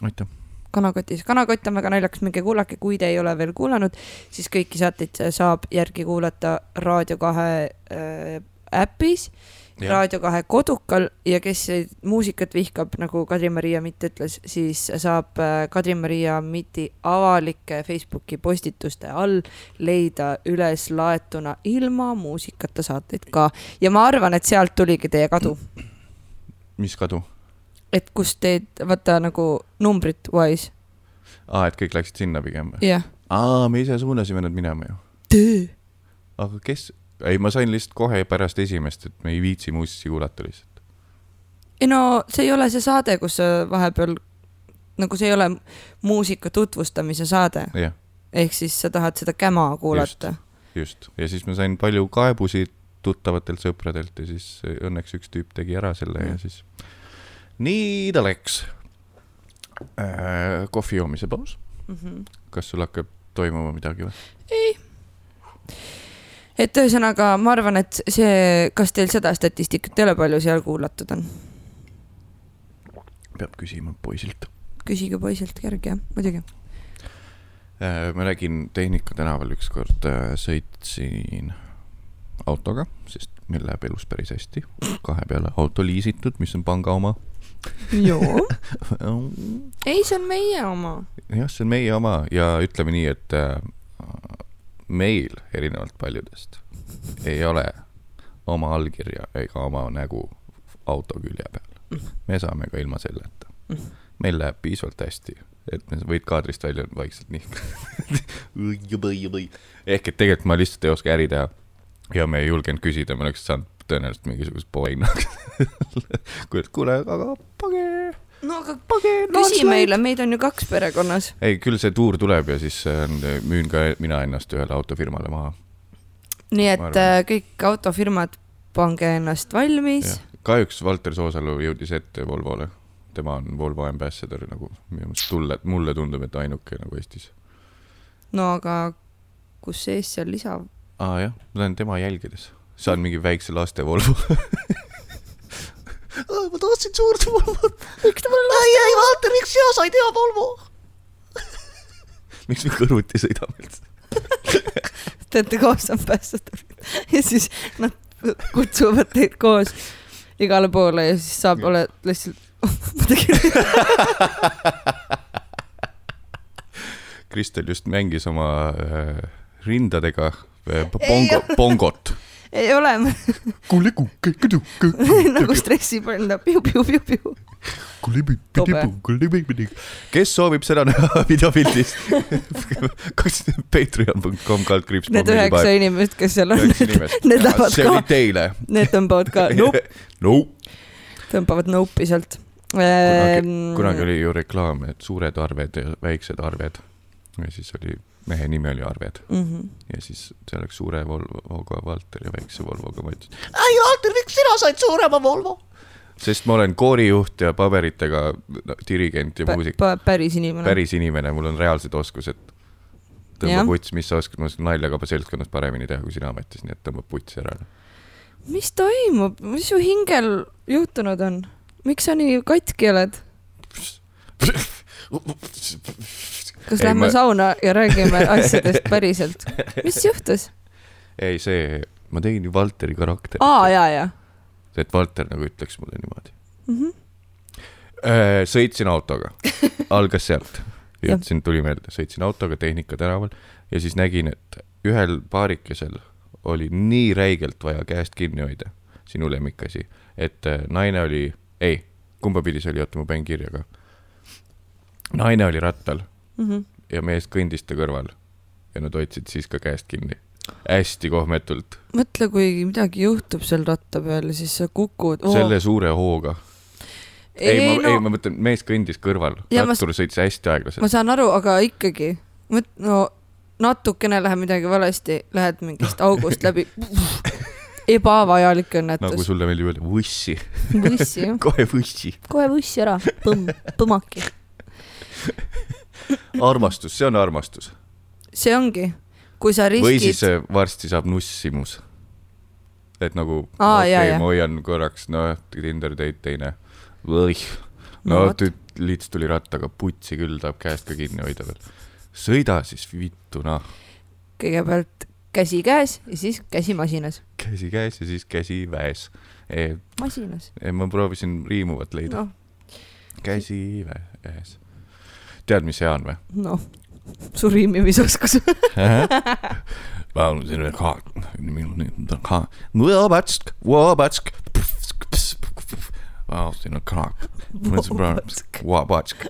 aitäh. 0.07 0.29
kanakotis, 0.73 1.25
kanakott 1.29 1.67
on 1.69 1.77
väga 1.81 1.93
naljakas, 1.93 2.23
minge 2.25 2.43
kuulake, 2.47 2.79
kui 2.81 2.99
te 2.99 3.11
ei 3.11 3.19
ole 3.21 3.35
veel 3.39 3.53
kuulanud, 3.57 3.97
siis 4.33 4.49
kõiki 4.53 4.81
saateid 4.81 5.23
saab 5.35 5.67
järgi 5.75 6.07
kuulata 6.09 6.59
Raadio 6.87 7.19
kahe 7.21 7.51
äh, 7.69 8.39
äpis, 8.83 9.29
Raadio 9.89 10.20
kahe 10.20 10.43
kodukal 10.43 11.09
ja 11.24 11.41
kes 11.41 11.66
muusikat 12.05 12.55
vihkab, 12.55 12.95
nagu 13.01 13.22
Kadri-Maria 13.26 13.81
Mitt 13.81 14.05
ütles, 14.05 14.39
siis 14.47 14.87
saab 15.01 15.39
äh, 15.41 15.68
Kadri-Maria 15.70 16.41
Mitti 16.45 16.89
avalike 17.03 17.83
Facebooki 17.87 18.37
postituste 18.37 19.09
all 19.09 19.41
leida 19.78 20.37
üles 20.49 20.91
laetuna 20.91 21.57
ilma 21.64 22.14
muusikata 22.14 22.83
saateid 22.83 23.31
ka 23.33 23.49
ja 23.81 23.91
ma 23.91 24.05
arvan, 24.09 24.35
et 24.35 24.45
sealt 24.45 24.74
tuligi 24.76 25.09
teie 25.09 25.28
kadu, 25.33 25.57
mis 26.76 26.97
kadu? 26.97 27.22
et 27.93 28.11
kus 28.14 28.37
teid 28.37 28.85
vaata 28.87 29.18
nagu 29.20 29.49
numbrit 29.81 30.31
wise, 30.35 30.70
aa, 31.49 31.66
et 31.68 31.78
kõik 31.81 31.97
läksid 31.97 32.24
sinna 32.24 32.43
pigem 32.45 32.74
või? 32.74 32.85
jah. 32.93 33.07
aa, 33.31 33.68
me 33.68 33.85
ise 33.85 33.99
suunasime 34.03 34.45
nad 34.45 34.53
minema 34.55 34.91
ju. 34.91 34.99
aga 36.39 36.61
kes? 36.64 36.91
ei, 37.25 37.39
ma 37.39 37.51
sain 37.51 37.71
lihtsalt 37.71 37.95
kohe 37.95 38.25
pärast 38.25 38.59
esimest, 38.59 39.07
et 39.07 39.25
me 39.25 39.31
ei 39.31 39.43
viitsi 39.43 39.73
muusiksi 39.73 40.09
kuulata 40.09 40.43
lihtsalt. 40.47 40.81
ei 41.81 41.87
no 41.87 42.25
see 42.29 42.45
ei 42.45 42.53
ole 42.53 42.71
see 42.71 42.81
saade, 42.81 43.18
kus 43.18 43.37
sa 43.37 43.66
vahepeal 43.71 44.16
nagu 44.99 45.16
see 45.16 45.29
ei 45.29 45.35
ole 45.35 45.51
muusika 46.03 46.51
tutvustamise 46.51 47.27
saade, 47.27 47.66
ehk 48.33 48.53
siis 48.53 48.81
sa 48.81 48.91
tahad 48.91 49.16
seda 49.16 49.33
käma 49.33 49.77
kuulata. 49.81 50.35
just. 50.75 51.09
ja 51.18 51.29
siis 51.29 51.47
ma 51.47 51.55
sain 51.55 51.77
palju 51.79 52.09
kaebusi 52.09 52.66
tuttavatelt 53.03 53.61
sõpradelt 53.61 54.18
ja 54.21 54.27
siis 54.27 54.61
õnneks 54.85 55.14
üks 55.16 55.31
tüüp 55.33 55.55
tegi 55.55 55.77
ära 55.77 55.95
selle 55.95 56.21
ja 56.21 56.33
Mm. 56.35 56.39
siis 56.39 56.64
nii 57.59 58.12
ta 58.12 58.23
läks 58.23 58.64
äh,. 59.99 60.68
kohvi 60.71 60.97
joomise 60.97 61.27
paus, 61.27 61.59
Mm 61.89 61.97
-hmm. 61.97 62.25
kas 62.51 62.71
sul 62.71 62.81
hakkab 62.81 63.07
toimuma 63.35 63.73
midagi 63.73 64.03
või? 64.03 64.12
Et 66.61 66.77
ühesõnaga, 66.83 67.33
ma 67.41 67.55
arvan, 67.57 67.81
et 67.81 68.03
see, 68.05 68.71
kas 68.77 68.93
teil 68.93 69.11
seda 69.13 69.33
statistikat 69.37 69.99
ei 69.99 70.09
ole 70.09 70.17
palju 70.19 70.41
seal 70.45 70.65
kuulatud 70.67 71.17
on? 71.17 71.27
peab 73.41 73.55
küsima 73.57 73.95
poisilt 74.05 74.51
küsige 74.91 75.19
poisilt 75.21 75.61
järgi, 75.63 75.93
jah, 75.93 75.99
muidugi. 76.17 76.43
äh,. 77.83 78.15
ma 78.15 78.25
nägin 78.25 78.71
Tehnika 78.73 79.15
tänaval 79.15 79.53
ükskord 79.57 80.07
äh, 80.09 80.33
sõitsin 80.41 81.53
autoga, 82.47 82.87
sest 83.11 83.31
meil 83.49 83.67
läheb 83.67 83.85
elus 83.91 84.07
päris 84.09 84.33
hästi. 84.35 84.65
kahe 85.07 85.27
peale 85.29 85.53
auto 85.57 85.85
liisitud, 85.87 86.39
mis 86.39 86.55
on 86.55 86.65
panga 86.65 86.93
oma. 86.93 87.15
joo. 87.93 88.47
ei, 89.91 90.05
see 90.05 90.17
on 90.19 90.29
meie 90.29 90.65
oma. 90.65 90.95
jah, 91.29 91.51
see 91.51 91.65
on 91.67 91.75
meie 91.75 91.93
oma 91.95 92.23
ja 92.33 92.57
ütleme 92.65 92.97
nii, 92.97 93.07
et 93.15 93.37
äh, 93.37 93.61
meil 94.91 95.34
erinevalt 95.55 95.95
paljudest 95.99 96.59
ei 97.24 97.45
ole 97.45 97.64
oma 98.47 98.74
allkirja 98.74 99.28
ega 99.34 99.62
oma 99.62 99.84
nägu 99.95 100.24
auto 100.86 101.20
külje 101.22 101.47
peal. 101.53 102.03
me 102.28 102.38
saame 102.38 102.66
ka 102.72 102.78
ilma 102.78 102.99
selleta. 102.99 103.53
meil 104.18 104.38
läheb 104.38 104.59
piisavalt 104.62 105.01
hästi, 105.01 105.36
et 105.72 105.95
võid 106.11 106.26
kaadrist 106.26 106.64
välja 106.64 106.84
vaikselt 106.97 107.30
nihkuda. 107.30 107.61
ehk 109.86 110.09
et 110.09 110.16
tegelikult 110.16 110.51
ma 110.51 110.59
lihtsalt 110.59 110.84
ei 110.84 110.95
oska 110.95 111.14
äri 111.14 111.28
teha 111.28 111.49
ja 112.14 112.26
me 112.26 112.43
ei 112.43 112.51
julgenud 112.51 112.82
küsida, 112.82 113.16
me 113.16 113.28
oleks 113.28 113.47
saanud 113.47 113.86
tõenäoliselt 113.91 114.26
mingisugust 114.26 114.68
poole 114.72 114.95
hinnaga. 114.95 115.22
kuule, 116.74 117.01
aga 117.07 117.34
page 117.62 117.86
no 118.47 118.61
aga 118.62 118.76
page, 118.88 119.12
küsi 119.34 119.64
meile, 119.68 119.99
meid 120.01 120.20
on 120.24 120.32
ju 120.34 120.38
kaks 120.41 120.68
perekonnas. 120.70 121.32
ei, 121.45 121.59
küll 121.62 121.78
see 121.80 121.93
tuur 121.97 122.18
tuleb 122.20 122.49
ja 122.55 122.59
siis 122.62 122.82
äh, 122.88 123.07
müün 123.47 123.68
ka 123.70 123.84
mina 124.01 124.22
ennast 124.26 124.53
ühele 124.57 124.74
autofirmale 124.76 125.32
maha. 125.32 125.53
nii 126.57 126.68
et 126.72 126.80
arvan. 126.80 127.01
äh, 127.03 127.22
kõik 127.28 127.66
autofirmad, 127.72 128.36
pange 128.76 129.14
ennast 129.18 129.53
valmis. 129.55 130.18
kahjuks 130.47 130.82
Valter 130.84 131.14
Soosalu 131.14 131.59
jõudis 131.66 131.93
ette 131.97 132.26
Volvole. 132.26 132.68
tema 133.14 133.34
on 133.41 133.59
Volvo 133.59 133.84
ambassador 133.84 134.47
nagu 134.49 134.70
minu 134.91 135.11
meelest 135.11 135.28
tulle, 135.28 135.59
mulle 135.64 135.95
tundub, 135.95 136.22
et 136.22 136.36
ainuke 136.36 136.78
nagu 136.80 136.97
Eestis. 136.97 137.30
no 138.32 138.53
aga 138.55 138.93
kus 139.61 139.84
sees 139.84 140.14
seal 140.14 140.30
lisa? 140.30 140.61
aa 140.99 141.20
jah, 141.20 141.32
ma 141.55 141.64
lähen 141.64 141.76
tema 141.76 141.99
jälgedes, 141.99 142.51
saan 142.76 143.01
mingi 143.01 143.22
väikse 143.22 143.53
laste 143.53 143.86
Volvo. 143.86 144.16
ma 146.29 146.59
tahtsin 146.62 146.95
suurt 146.97 147.27
Volvot. 147.27 147.87
miks 148.05 148.23
te 148.23 148.33
mulle 148.33 148.59
ei, 148.64 148.75
ei 148.83 148.99
Valter, 149.01 149.37
miks 149.37 149.55
sina 149.55 149.71
said 149.79 149.97
hea 150.01 150.11
Volvo? 150.16 150.49
miks 152.51 152.66
me 152.66 152.75
kõrvuti 152.75 153.23
sõidame 153.23 153.55
üldse? 153.62 153.83
Te 155.31 155.39
olete 155.39 155.59
koos 155.62 155.87
ambassadorid 155.95 156.71
ja 157.14 157.23
siis 157.23 157.47
nad 157.79 157.95
kutsuvad 158.55 159.12
teid 159.14 159.37
koos 159.41 159.71
igale 160.41 160.68
poole 160.73 161.07
ja 161.07 161.18
siis 161.18 161.43
saab, 161.45 161.62
oled 161.68 161.93
lihtsalt, 162.09 162.41
ma 162.64 163.05
tegin, 163.11 163.37
Kristel 167.31 167.68
just 167.71 167.87
mängis 167.87 168.27
oma 168.27 168.49
äh, 168.75 169.23
rindadega 169.66 170.33
äh, 170.66 170.87
bongo, 170.91 171.43
bongot. 171.57 172.14
Ei 172.53 172.73
ole 172.75 172.93
nagu 175.37 175.55
stressipall, 175.59 176.27
piu-piu-piu-piu. 176.45 177.35
kes 180.15 180.33
soovib 180.35 180.65
seda 180.67 180.85
näha 180.89 181.23
videopildis? 181.31 181.95
kas 183.15 183.43
patreon.com 183.71 184.65
kaldkriips. 184.69 185.11
Need 185.15 185.31
üheksa 185.35 185.75
inimest, 185.77 186.17
kes 186.19 186.39
seal 186.39 186.57
on, 186.57 186.65
need 186.71 187.45
lähevad 187.45 187.75
see 187.75 187.87
oli 187.87 188.01
ka, 188.01 188.07
teile. 188.11 188.47
need 188.73 188.91
tõmbavad 188.95 189.33
ka, 189.35 189.49
nope, 189.61 189.85
no 190.25 190.39
tõmbavad 191.31 191.71
nope'i 191.71 192.09
sealt. 192.11 192.39
kunagi, 192.73 193.43
Ehm, 193.43 193.75
kunagi 193.79 194.07
oli 194.07 194.21
ju 194.21 194.33
reklaam, 194.35 194.85
et 194.91 195.03
suured 195.03 195.39
arved 195.43 195.79
ja 195.79 195.95
väiksed 196.03 196.39
arved. 196.43 196.79
ja 197.39 197.51
siis 197.55 197.71
oli, 197.79 197.95
mehe 198.31 198.47
nimi 198.49 198.70
oli 198.70 198.83
Arved 198.87 199.18
Mhm. 199.28 199.64
ja 199.95 200.01
siis 200.05 200.28
see 200.49 200.59
oleks 200.59 200.76
suure 200.81 201.03
Volvoga 201.09 201.81
Valter 201.87 202.24
ja 202.28 202.33
väikse 202.37 202.64
Volvoga 202.66 203.03
ma 203.07 203.11
ütlesin, 203.16 203.35
ei, 203.51 203.81
Valter, 203.87 204.14
miks 204.20 204.35
sina 204.39 204.57
said 204.62 204.78
suurema 204.81 205.20
Volvo? 205.22 205.59
sest 206.20 206.45
ma 206.47 206.55
olen 206.59 206.74
koorijuht 206.76 207.41
ja 207.41 207.53
paberitega 207.57 208.18
no, 208.37 208.74
dirigent 208.89 209.39
ja 209.41 209.47
muusik, 209.55 209.76
päris 210.05 210.37
inimene. 210.37 210.64
päris 210.68 210.93
inimene, 210.99 211.33
mul 211.33 211.47
on 211.53 211.57
reaalsed 211.59 211.95
oskused. 211.97 212.37
tõmba 213.41 213.55
Jah. 213.55 213.64
puts, 213.66 213.93
mis 213.97 214.09
sa 214.11 214.18
oskad, 214.20 214.37
ma 214.39 214.51
oskan 214.51 214.66
nalja 214.68 214.91
ka 214.93 214.99
seltskonnas 215.09 215.49
paremini 215.49 215.87
teha 215.89 216.03
kui 216.05 216.12
sina 216.12 216.28
ametis, 216.28 216.61
nii 216.66 216.74
et 216.76 216.83
tõmba 216.85 217.01
puts 217.09 217.39
ära. 217.41 217.57
mis 218.53 218.68
toimub, 218.76 219.41
mis 219.41 219.68
su 219.72 219.78
hingel 219.81 220.45
juhtunud 220.68 221.20
on? 221.24 221.41
miks 221.89 222.05
sa 222.05 222.14
nii 222.14 222.43
katki 222.45 222.91
oled? 222.93 223.16
kas 226.69 226.83
lähme 226.83 227.07
ma- 227.07 227.13
sauna 227.13 227.55
ja 227.63 227.73
räägime 227.77 228.25
asjadest 228.37 228.89
päriselt? 228.91 229.45
mis 229.85 230.05
juhtus? 230.05 230.51
ei, 231.19 231.39
see, 231.39 231.83
ma 232.11 232.21
tegin 232.21 232.45
ju 232.45 232.53
Valteri 232.53 232.95
karakteri, 232.95 233.43
aa, 233.45 233.69
ja, 233.69 233.87
ja 233.89 234.09
et 234.79 234.93
Valter 234.93 235.29
nagu 235.31 235.45
ütleks 235.47 235.79
mulle 235.81 235.99
niimoodi. 236.01 236.33
mm. 236.67 236.81
-hmm. 236.81 236.93
sõitsin 238.49 238.89
autoga, 238.89 239.31
algas 239.99 240.27
sealt, 240.27 240.61
jõudsin, 241.03 241.43
tuli 241.43 241.63
meelde, 241.63 241.93
sõitsin 241.93 242.23
autoga 242.25 242.57
Tehnika 242.57 242.97
tänaval 242.97 243.29
ja 243.71 243.81
siis 243.81 243.97
nägin, 243.97 244.29
et 244.29 244.63
ühel 244.85 245.21
paarikesel 245.31 245.99
oli 246.45 246.69
nii 246.71 247.15
räigelt 247.15 247.65
vaja 247.65 247.85
käest 247.85 248.15
kinni 248.15 248.43
hoida, 248.43 248.71
sinu 249.09 249.31
lemmikasi, 249.31 249.87
et 250.17 250.47
äh, 250.47 250.63
naine 250.69 251.01
oli, 251.01 251.33
ei, 251.61 251.85
kumba 252.21 252.43
pidi 252.43 252.61
see 252.61 252.73
oli, 252.73 252.81
oota, 252.81 252.99
ma 252.99 253.05
panin 253.05 253.25
kirja 253.25 253.51
ka. 253.51 253.65
naine 255.13 255.47
oli 255.47 255.61
rattal 255.61 256.01
Mm 256.41 256.49
-hmm. 256.49 256.64
ja 256.93 257.03
mees 257.03 257.28
kõndis 257.28 257.64
ta 257.66 257.76
kõrval 257.78 258.11
ja 258.74 258.80
nad 258.80 258.95
hoidsid 258.95 259.28
siis 259.28 259.49
ka 259.51 259.59
käest 259.59 259.86
kinni. 259.88 260.16
hästi 260.68 261.11
kohmetult 261.11 261.78
mõtle, 261.95 262.28
kui 262.32 262.64
midagi 262.64 263.03
juhtub 263.03 263.43
seal 263.47 263.64
ratta 263.68 264.01
peal 264.01 264.32
siis 264.32 264.57
sa 264.57 264.68
kukud 264.68 265.22
oh.. 265.22 265.32
selle 265.32 265.61
suure 265.61 265.93
hooga. 265.95 266.34
ei, 267.34 267.59
ei, 267.59 267.76
ma 267.76 267.82
no..., 267.82 267.88
ei, 267.88 268.01
ma 268.01 268.11
mõtlen, 268.16 268.38
mees 268.38 268.64
kõndis 268.64 268.99
kõrval, 268.99 269.36
Ja 269.51 269.64
ma- 269.64 269.74
rattur 269.74 269.95
sõitis 269.95 270.18
hästi 270.18 270.51
aeglaselt 270.51 270.82
ma. 270.82 270.88
saan 270.88 271.09
aru, 271.12 271.30
aga 271.30 271.59
ikkagi, 271.66 272.18
no 272.78 273.09
natukene 273.61 274.22
läheb 274.22 274.41
midagi 274.41 274.68
valesti, 274.68 275.20
lähed 275.36 275.61
mingist 275.61 276.01
august 276.01 276.43
läbi. 276.43 276.66
ebavajalik 277.91 278.74
õnnetus 278.80 279.03
nagu 279.03 279.24
sulle 279.26 279.49
meeldib 279.49 279.70
öelda, 279.72 279.82
vussi, 279.82 280.36
bussi 280.70 281.24
jah, 281.24 281.36
kohe 281.47 281.66
vussi. 281.72 282.14
kohe 282.30 282.47
bussi 282.53 282.84
ära, 282.84 282.97
põmm, 283.24 283.51
põmmaki. 283.80 284.22
armastus, 286.51 286.97
see 286.97 287.07
on 287.07 287.17
armastus. 287.17 287.73
see 288.35 288.57
ongi, 288.57 288.91
kui 289.43 289.55
sa 289.57 289.69
või 289.73 289.99
siis 289.99 290.23
riskid, 290.23 290.51
varsti 290.55 290.91
saab 290.93 291.09
nussimus. 291.11 291.81
et 293.01 293.15
nagu, 293.17 293.43
Aa, 293.59 293.83
okei 293.83 293.97
okay,, 293.97 294.17
ma 294.19 294.31
hoian 294.33 294.63
korraks, 294.63 295.09
noh, 295.09 295.37
Tinder 295.51 295.97
date 295.97 296.19
teine. 296.23 296.55
või, 297.07 297.37
no, 298.05 298.27
No 298.27 298.51
lits 298.81 299.11
tuli 299.11 299.29
rattaga 299.29 299.69
putsi 299.69 300.17
küll, 300.17 300.39
tahab 300.41 300.59
käest 300.63 300.89
ka 300.89 300.97
kinni 300.97 301.23
hoida 301.25 301.47
veel. 301.47 301.59
sõida 302.15 302.61
siis 302.65 302.87
vittu, 302.93 303.43
noh, 303.45 303.65
kõigepealt 304.41 305.07
käsi 305.33 305.63
käes 305.63 306.01
ja 306.07 306.17
siis 306.17 306.43
käsi 306.51 306.75
masinas. 306.75 307.23
käsi 307.37 307.71
käes 307.71 308.01
ja 308.01 308.07
siis 308.07 308.25
käsi 308.25 308.63
väes 308.71 309.11
e,. 309.51 309.77
masinas, 310.01 310.53
E, 310.61 310.73
ma 310.73 310.89
proovisin 310.89 311.45
riimuvat 311.49 311.95
leida 311.95 312.25
no., 312.25 312.29
käsi 313.23 313.87
väes. 313.87 314.59
tead, 315.51 315.67
mis 315.67 315.81
hea 315.83 315.93
on 315.95 316.07
või? 316.07 316.17
noh, 316.47 316.63
su 317.35 317.51
riimimisoskus. 317.53 318.39
laulsin 320.19 320.65
veel 320.65 320.75
ka, 320.77 320.97
minu 321.39 321.75
on 321.75 322.21
ka, 322.27 322.43
Võbatsk, 322.77 323.55
Võbatsk. 323.67 324.33
laulsin 326.31 326.81
ka, 326.87 327.11
Võbatsk, 327.55 328.61
Võbatsk, 328.65 329.29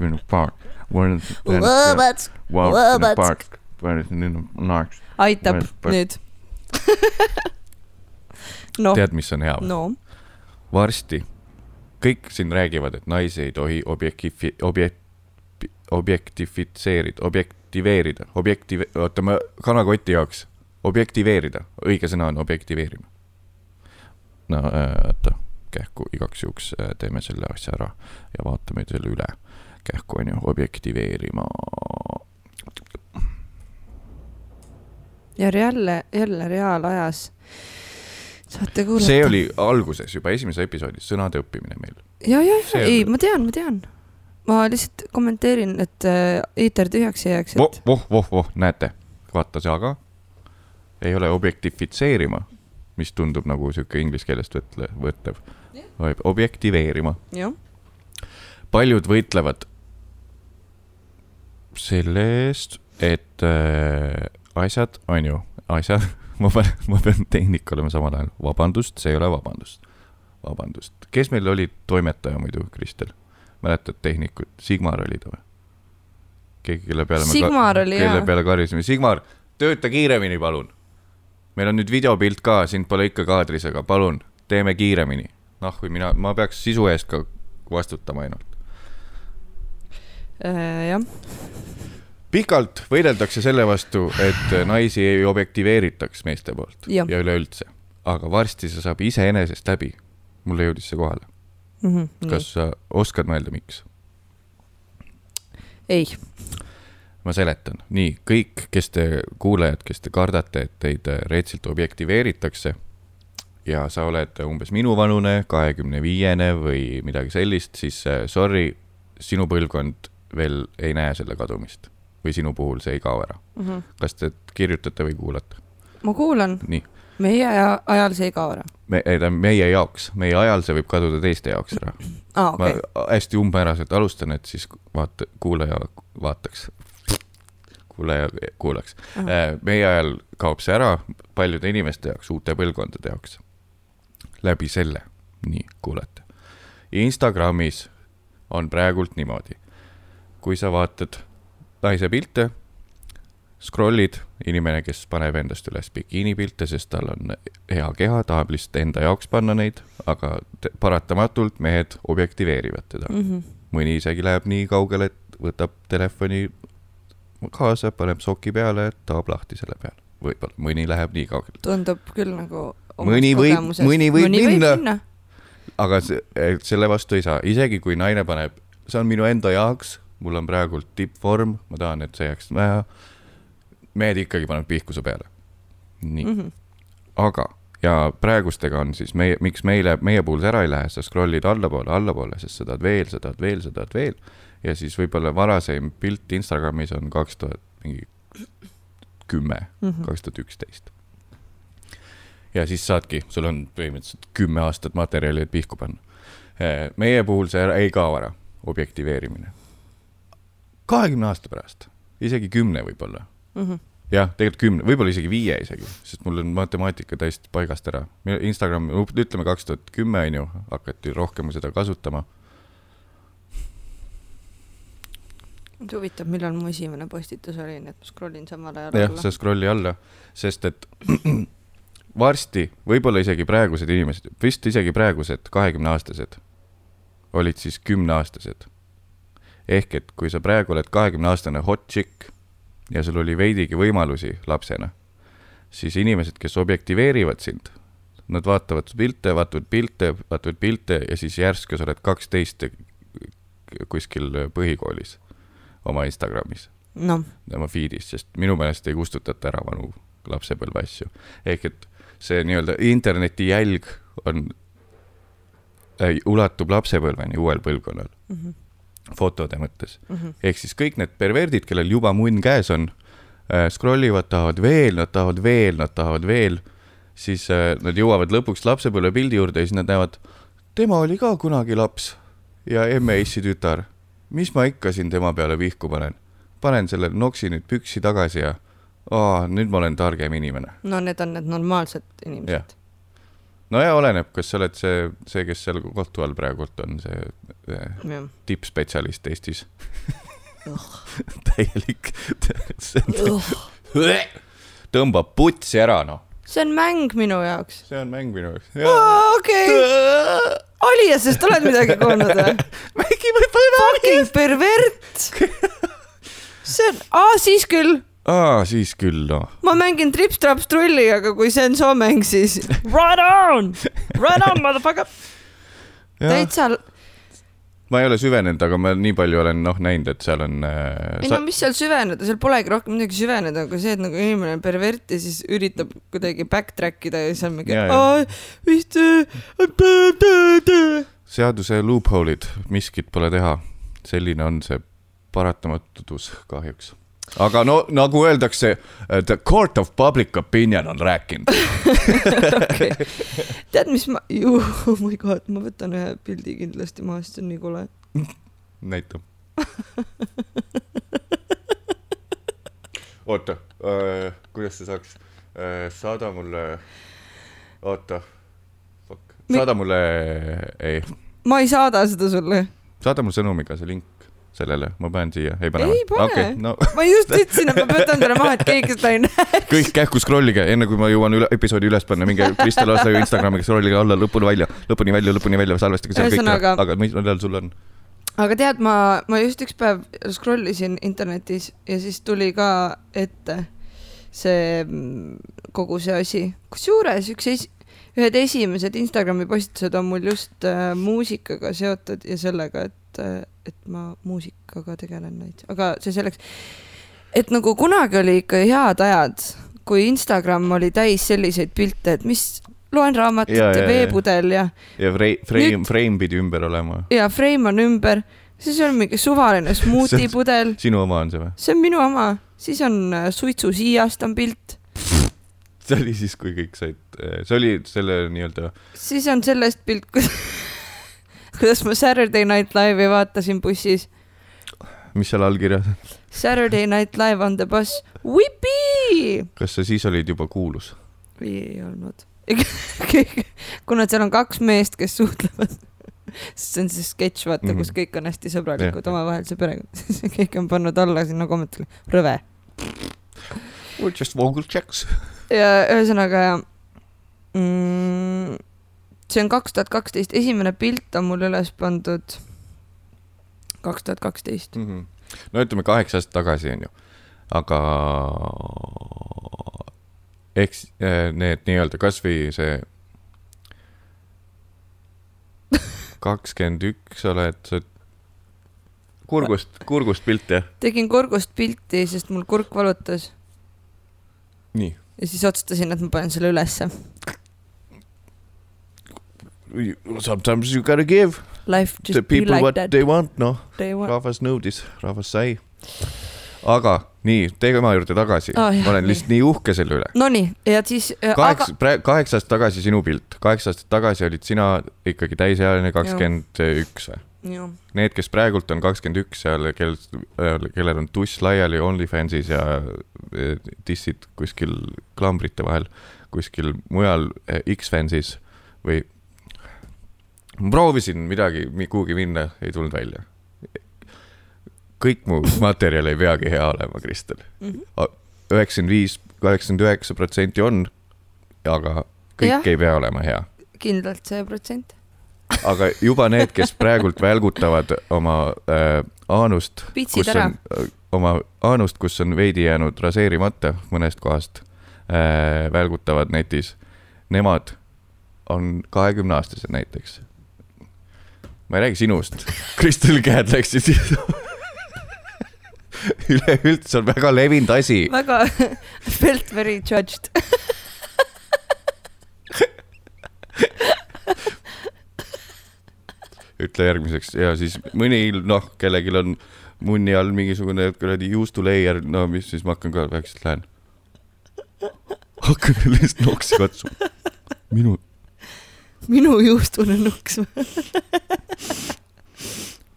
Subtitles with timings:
[0.00, 0.54] minu paar.
[0.92, 2.38] Võbatsk, Võbatsk.
[2.52, 3.58] Võbatsk.
[5.22, 6.18] aitab nüüd.
[8.78, 9.68] noh, tead, mis on hea või?
[9.68, 9.80] no
[10.72, 11.20] varsti
[12.02, 15.01] kõik siin räägivad, et naisi ei tohi objektiivi, objekt,
[15.92, 20.46] objektifitseerida, objektiveerida, objektive-, oota ma kanakoti jaoks,
[20.84, 23.06] objektiveerida, õige sõna on objektiveerima.
[24.48, 25.36] no äh, oota,
[25.70, 27.90] kähku igaks juhuks äh, teeme selle asja ära
[28.38, 29.28] ja vaatame selle üle.
[29.84, 31.44] kähku on ju objektiveerima.
[35.38, 37.32] ja jälle, jälle reaalajas
[38.48, 39.06] saate kuulata.
[39.06, 41.96] see oli alguses juba esimeses episoodis sõnade õppimine meil.
[42.26, 43.82] ja, ja, ja ei, ma tean, ma tean.
[44.48, 48.92] Ma lihtsalt kommenteerin, et äh, eeter tühjaks ei jääks, voh et, voh, voh, voh, näete,
[49.34, 49.96] vaata see aga.
[51.02, 52.44] Ei ole objektifitseerima,
[52.96, 55.40] mis tundub nagu sihuke inglise keelest võtle, võttev,
[55.98, 57.14] vaid objektiveerima.
[58.70, 59.66] paljud võitlevad
[61.78, 65.40] selle eest, et äh, asjad on ju
[65.72, 66.04] asjad,
[66.42, 69.82] ma pean, ma pean tehnik olema samal ajal, vabandust, see ei ole vabandust,
[70.44, 73.12] vabandust, kes meil oli toimetaja muidu, Kristel,
[73.62, 75.42] mäletad tehnikut, Sigmar oli ta või?
[76.62, 78.26] keegi, kelle peale me Sigmar oli, kelle jaa.
[78.26, 79.22] peale karjusime, Sigmar,
[79.58, 80.68] tööta kiiremini, palun.
[81.56, 85.26] meil on nüüd videopilt ka, sind pole ikka kaadris, aga palun, teeme kiiremini.
[85.62, 87.24] noh, kui mina, ma peaks sisu eest ka
[87.70, 88.48] vastutama ainult.
[90.44, 91.04] Äh, jah,
[92.32, 97.08] pikalt võideldakse selle vastu, et naisi ei objektiveeritaks meeste poolt Jah.
[97.08, 97.68] ja üleüldse,
[98.08, 99.92] aga varsti see saab iseenesest läbi.
[100.44, 101.22] mulle jõudis see kohale,
[101.82, 103.82] Mhm, kas sa oskad mõelda, miks?
[105.88, 106.06] ei,
[107.24, 109.06] ma seletan, nii kõik, kes te
[109.42, 112.74] kuulajad, kes te kardate, et teid äh, reetsilt objektiveeritakse
[113.66, 118.70] ja sa oled umbes minuvanune, kahekümne viiene või midagi sellist, siis äh, sorry,
[119.20, 121.90] sinu põlvkond veel ei näe selle kadumist
[122.22, 123.38] või sinu puhul see ei kao ära.
[123.58, 123.84] Mhm.
[124.00, 125.58] kas te kirjutate või kuulate?
[126.02, 126.82] ma kuulan, nii,
[127.22, 128.62] meie aja- ajal see ei kao ära.
[128.88, 131.92] me, ei ta on meie jaoks, meie ajal see võib kaduda teiste jaoks ära.
[132.34, 132.80] aa, ma okei,
[133.14, 135.78] hästi umbmääraselt alustan, et siis vaata, kuulaja
[136.22, 136.66] vaataks,
[137.88, 138.96] kuulaja kuulaks.
[139.62, 140.98] meie ajal kaob see ära
[141.34, 143.38] paljude inimeste jaoks, uute põlvkondade jaoks.
[144.42, 145.02] läbi selle,
[145.46, 146.22] nii, kuulete.
[146.92, 147.86] Instagramis
[148.50, 149.54] on praegult niimoodi,
[150.40, 151.16] kui sa vaatad
[151.82, 152.50] naise pilte,
[153.62, 157.34] scroll'id, inimene, kes paneb endast üles bikiinipilte, sest tal on
[157.70, 159.78] hea keha, tahab lihtsalt enda jaoks panna neid,
[160.10, 160.38] aga
[160.82, 163.10] paratamatult mehed objektiveerivad teda.
[163.12, 163.42] Mhm.
[163.72, 166.48] mõni isegi läheb nii kaugele, et võtab telefoni
[167.54, 169.96] kaasa, paneb soki peale, tahab lahti selle peale.
[170.22, 172.74] võib-olla mõni läheb nii kaugele, tundub küll nagu.
[172.98, 175.00] Mõni võib- mõni võib minna.
[175.78, 176.20] aga see,
[176.62, 178.52] selle vastu ei saa, isegi kui naine paneb,
[178.86, 182.84] see on minu enda jaoks, mul on praegult tippvorm, ma tahan, et see jääks vähe.
[183.94, 185.28] Mehed ikkagi panevad pihkuse peale.
[186.02, 186.40] nii mm.
[186.40, 186.52] -hmm.
[187.16, 187.44] aga,
[187.82, 191.46] ja praegustega on siis meie, miks meile, meie puhul see ära ei lähe, sa scroll'id
[191.48, 194.14] allapoole, allapoole, sest sa tahad veel, sa tahad veel, sa tahad veel.
[194.64, 198.08] ja siis võib-olla varaseim pilt Instagramis on kaks tuhat mingi
[199.26, 200.02] kümme, Mhm.
[200.02, 200.90] kaks tuhat üksteist.
[202.54, 205.98] ja siis saadki, sul on põhimõtteliselt kümme aastat materjali, et pihku panna.
[206.96, 208.32] meie puhul see ei kao ära,
[208.66, 209.52] objektiveerimine.
[210.86, 211.88] kahekümne aasta pärast,
[212.20, 213.80] isegi kümne võib-olla Mhm.
[214.12, 218.06] jah, tegelikult kümne, võib-olla isegi viie isegi, sest mul on matemaatika täiesti paigast ära.
[218.40, 222.24] Instagram, ütleme kaks tuhat kümme on ju, hakati rohkem seda kasutama.
[225.92, 229.22] huvitav, millal mu esimene postitus oli, nii et ma scroll in samal ajal jah, alla
[229.24, 229.32] sa.
[229.34, 229.96] scroll'i alla,
[230.34, 230.86] sest et
[232.24, 236.38] varsti, võib-olla isegi praegused inimesed, vist isegi praegused kahekümneaastased
[237.32, 238.68] olid siis kümneaastased.
[239.68, 242.28] ehk et kui sa praegu oled kahekümneaastane hot chick
[242.94, 244.90] ja sul oli veidigi võimalusi lapsena,
[245.70, 247.70] siis inimesed, kes objektiveerivad sind,
[248.32, 252.68] nad vaatavad pilte, vaatavad pilte, vaatavad pilte ja siis järsku sa oled kaksteist
[253.88, 255.16] kuskil põhikoolis
[255.88, 257.24] oma Instagramis noh,
[257.56, 259.92] oma feed'is, sest minu meelest ei kustutata ära vanu
[260.28, 261.08] lapsepõlve asju.
[261.44, 261.86] ehk et
[262.22, 263.88] see nii-öelda interneti jälg
[264.24, 264.44] on
[266.00, 268.61] äh,, ulatub lapsepõlveni uuel põlvkonnal Mhm.
[269.18, 269.98] Fotode mõttes.
[270.42, 272.90] ehk siis kõik need perverdid, kellel juba munn käes on
[273.52, 276.60] äh,, scroll ivad, tahavad veel, nad tahavad veel, nad tahavad veel,
[277.14, 280.18] siis äh, nad jõuavad lõpuks lapsepõlvepildi juurde ja siis nad näevad,
[280.74, 282.14] tema oli ka kunagi laps
[282.66, 283.84] ja emme-issi tütar.
[284.30, 286.14] mis ma ikka siin tema peale vihku panen?
[286.60, 288.54] panen selle noksi nüüd püksi tagasi ja
[289.10, 290.78] aa, nüüd ma olen targem inimene.
[290.82, 292.76] no need on need normaalsed inimesed.
[293.72, 297.20] No ja oleneb, kas sa oled see, see, kes seal kohtu all praegult on, see
[297.72, 298.26] jah.
[298.48, 299.64] tippspetsialist Eestis.
[301.48, 302.12] täielik,
[304.94, 306.22] tõmbab putsi ära, noh.
[306.46, 307.82] see on mäng minu jaoks.
[307.88, 308.68] see on mäng minu jaoks.
[309.38, 309.66] okei,
[310.92, 312.54] oli ja sest oled midagi kuulnud või?
[313.02, 313.82] mängime põnevat.
[313.82, 315.26] Fucking pervert.
[316.74, 318.00] see on, aa siis küll,
[318.30, 319.48] aa, siis küll, noh.
[319.66, 323.74] ma mängin Trips-Traps trulli, aga kui see on soo mäng, siis run on,
[324.20, 325.08] run on, motherfucker.
[326.22, 326.70] täitsa,
[327.92, 331.18] ma ei ole süvenenud, aga ma nii palju olen, noh, näinud, et seal on äh,
[331.20, 334.56] ei no mis seal süveneda, seal polegi rohkem midagi süveneda, kui see, et nagu inimene
[334.56, 337.76] on pervert ja siis üritab kuidagi backtrack ida ja siis on mingi
[338.68, 338.96] vist.
[341.36, 343.58] seaduse loophole'id, miskit pole teha.
[344.06, 344.80] selline on see
[345.32, 346.94] paratamatus kahjuks.
[347.40, 348.76] Aga no nagu öeldakse,
[349.26, 351.46] the court of public opinion on rääkinud.
[353.72, 354.20] tead, mis ma,
[354.86, 357.86] oh my god, ma võtan ühe pildi kindlasti maha, sest see on nii kole.
[358.82, 359.20] näita.
[363.26, 363.56] oota,
[364.52, 365.16] kuidas see saaks,
[365.96, 366.66] saada mulle,
[367.82, 368.20] oota,
[369.48, 369.98] Mi- saada mulle,
[370.80, 371.02] ei,
[371.48, 372.64] ma ei saada seda sulle.
[373.02, 374.04] saada mulle sõnumiga see link
[374.62, 376.26] sellele, ma panen siia, ei pane Ei pane.
[376.26, 379.62] okei, no ma just ütlesin, et ma võtan selle maha, et keegi seda ei näe.
[379.70, 383.22] kõik kähku scroll ige, enne kui ma jõuan üle, episoodi üles panna, minge Kristel Aaslaga
[383.24, 387.14] Instagramiga scroll ige alla lõpuni välja, lõpuni välja, lõpuni välja, salvestage seal kõik aga mis
[387.16, 387.72] millal sul on?
[388.40, 388.96] aga tead, ma,
[389.28, 390.02] ma just üks päev
[390.32, 393.64] scroll isin internetis ja siis tuli ka ette
[394.32, 395.36] see mm,
[395.76, 396.42] kogu see asi.
[396.72, 397.50] kusjuures üks
[398.18, 403.76] ühed esimesed Instagrami postitused on mul just äh, muusikaga seotud ja sellega, et äh,, et
[403.86, 406.40] ma muusikaga tegelen veits, aga see selleks.
[407.34, 409.44] et nagu kunagi oli ikka head ajad,
[409.88, 412.60] kui Instagram oli täis selliseid pilte, et mis,
[412.92, 417.04] loen raamatut Ja, ja, veepudel ja ja frame, frame, frame pidi ümber olema.
[417.10, 418.22] ja frame on ümber,
[418.58, 421.54] siis on mingi suvaline smuutipudel, sinu oma on see või?
[421.56, 422.28] see on minu oma,
[422.60, 424.76] siis on äh, suitsusiiast on pilt,
[425.86, 426.98] see oli siis, kui kõik said,
[427.46, 430.08] see oli selle nii-öelda, siis on sellest pilt,
[431.58, 434.08] kuidas ma Saturday Night Live'i vaatasin bussis.
[435.18, 436.18] mis seal all kirjas on?
[436.32, 439.46] Saturday Night Live on the bus, whipi.
[439.58, 440.94] kas sa siis olid juba kuulus?
[441.42, 442.28] ei olnud.
[443.88, 445.74] kuna seal on kaks meest, kes suhtlevad,
[446.54, 447.74] sest see on see sketš, vaata mm.
[447.74, 447.82] -hmm.
[447.82, 451.90] kus kõik on hästi sõbralikud omavahel, see perekond, siis kõik on pannud alla sinna kommentaari,
[452.14, 452.38] rõve
[454.02, 455.06] We just vocal checks.
[455.52, 456.42] Ja ühesõnaga
[457.54, 458.56] mm,
[459.32, 462.38] see on kaks tuhat kaksteist, esimene pilt on mul üles pandud
[463.82, 464.76] kaks tuhat kaksteist.
[464.76, 465.04] Mhm.
[465.52, 466.90] no ütleme kaheksa aastat tagasi onju,
[467.52, 467.80] aga
[470.56, 472.80] eks eh, need nii-öelda kasvõi see
[476.26, 477.80] kakskümmend üks oled sa
[479.32, 480.66] kurgust, kurgust pilt jah?
[480.84, 483.30] tegin kurgust pilti, sest mul kurk valutas
[484.76, 484.92] nii.
[485.20, 486.88] Ja siis otsustasin, et ma panen selle ülesse.
[490.20, 492.90] Sometimes you gotta give Life the just be people like what that.
[492.90, 495.56] they want, noh, rahvas nõudis, rahvas sai.
[496.62, 496.96] aga
[497.26, 499.10] nii, teema juurde tagasi oh,, ma olen nii.
[499.10, 500.10] lihtsalt nii uhke selle üle.
[500.18, 504.46] Nonii, ja siis, aga kaheksa, praegu kaheksa aastat tagasi sinu pilt, kaheksa aastat tagasi olid
[504.46, 504.68] sina
[505.06, 507.22] ikkagi täisealine kakskümmend üks või?
[507.94, 509.96] Need, kes praegult on kakskümmend üks seal, kel,
[510.74, 512.60] kellel on tuss laiali OnlyFansis ja
[513.88, 514.76] dissid kuskil
[515.18, 515.88] klambrite vahel,
[516.30, 518.36] kuskil mujal eh, X-Fansis
[518.86, 519.02] või
[520.60, 523.24] ma proovisin midagi mi- kuhugi minna, ei tulnud välja.
[525.02, 527.40] kõik mu materjal ei peagi hea olema, Kristel.
[528.52, 530.84] üheksakümmend viis, kaheksakümmend üheksa protsenti on,
[531.66, 532.04] aga
[532.38, 532.66] kõik Jah.
[532.66, 533.40] ei pea olema hea.
[533.82, 534.94] kindlalt see protsent.
[535.64, 538.36] Aga juba need, kes praegult välgutavad oma
[538.70, 540.50] äh, aanust, kus ära.
[540.50, 544.62] on äh, oma aanust, kus on veidi jäänud raseerimata mõnest kohast
[545.10, 546.74] äh,, välgutavad netis.
[547.32, 547.74] Nemad
[548.50, 550.20] on kahekümne aastased näiteks.
[551.68, 552.46] ma ei räägi sinust,
[552.76, 553.94] Kristel käed läksid
[556.32, 558.06] üleüldse on väga levinud asi.
[558.12, 558.44] väga
[559.20, 560.30] felt very judged.
[566.68, 569.36] ütle järgmiseks ja siis mõni noh, kellelgi on
[569.82, 573.64] munni all mingisugune kuradi juustuleier, no mis siis ma hakkan ka vaikselt lähen.
[575.42, 577.10] hakkan lihtsalt noksi katsuma.
[577.70, 577.96] minu,
[579.08, 580.40] minu juustune nuks.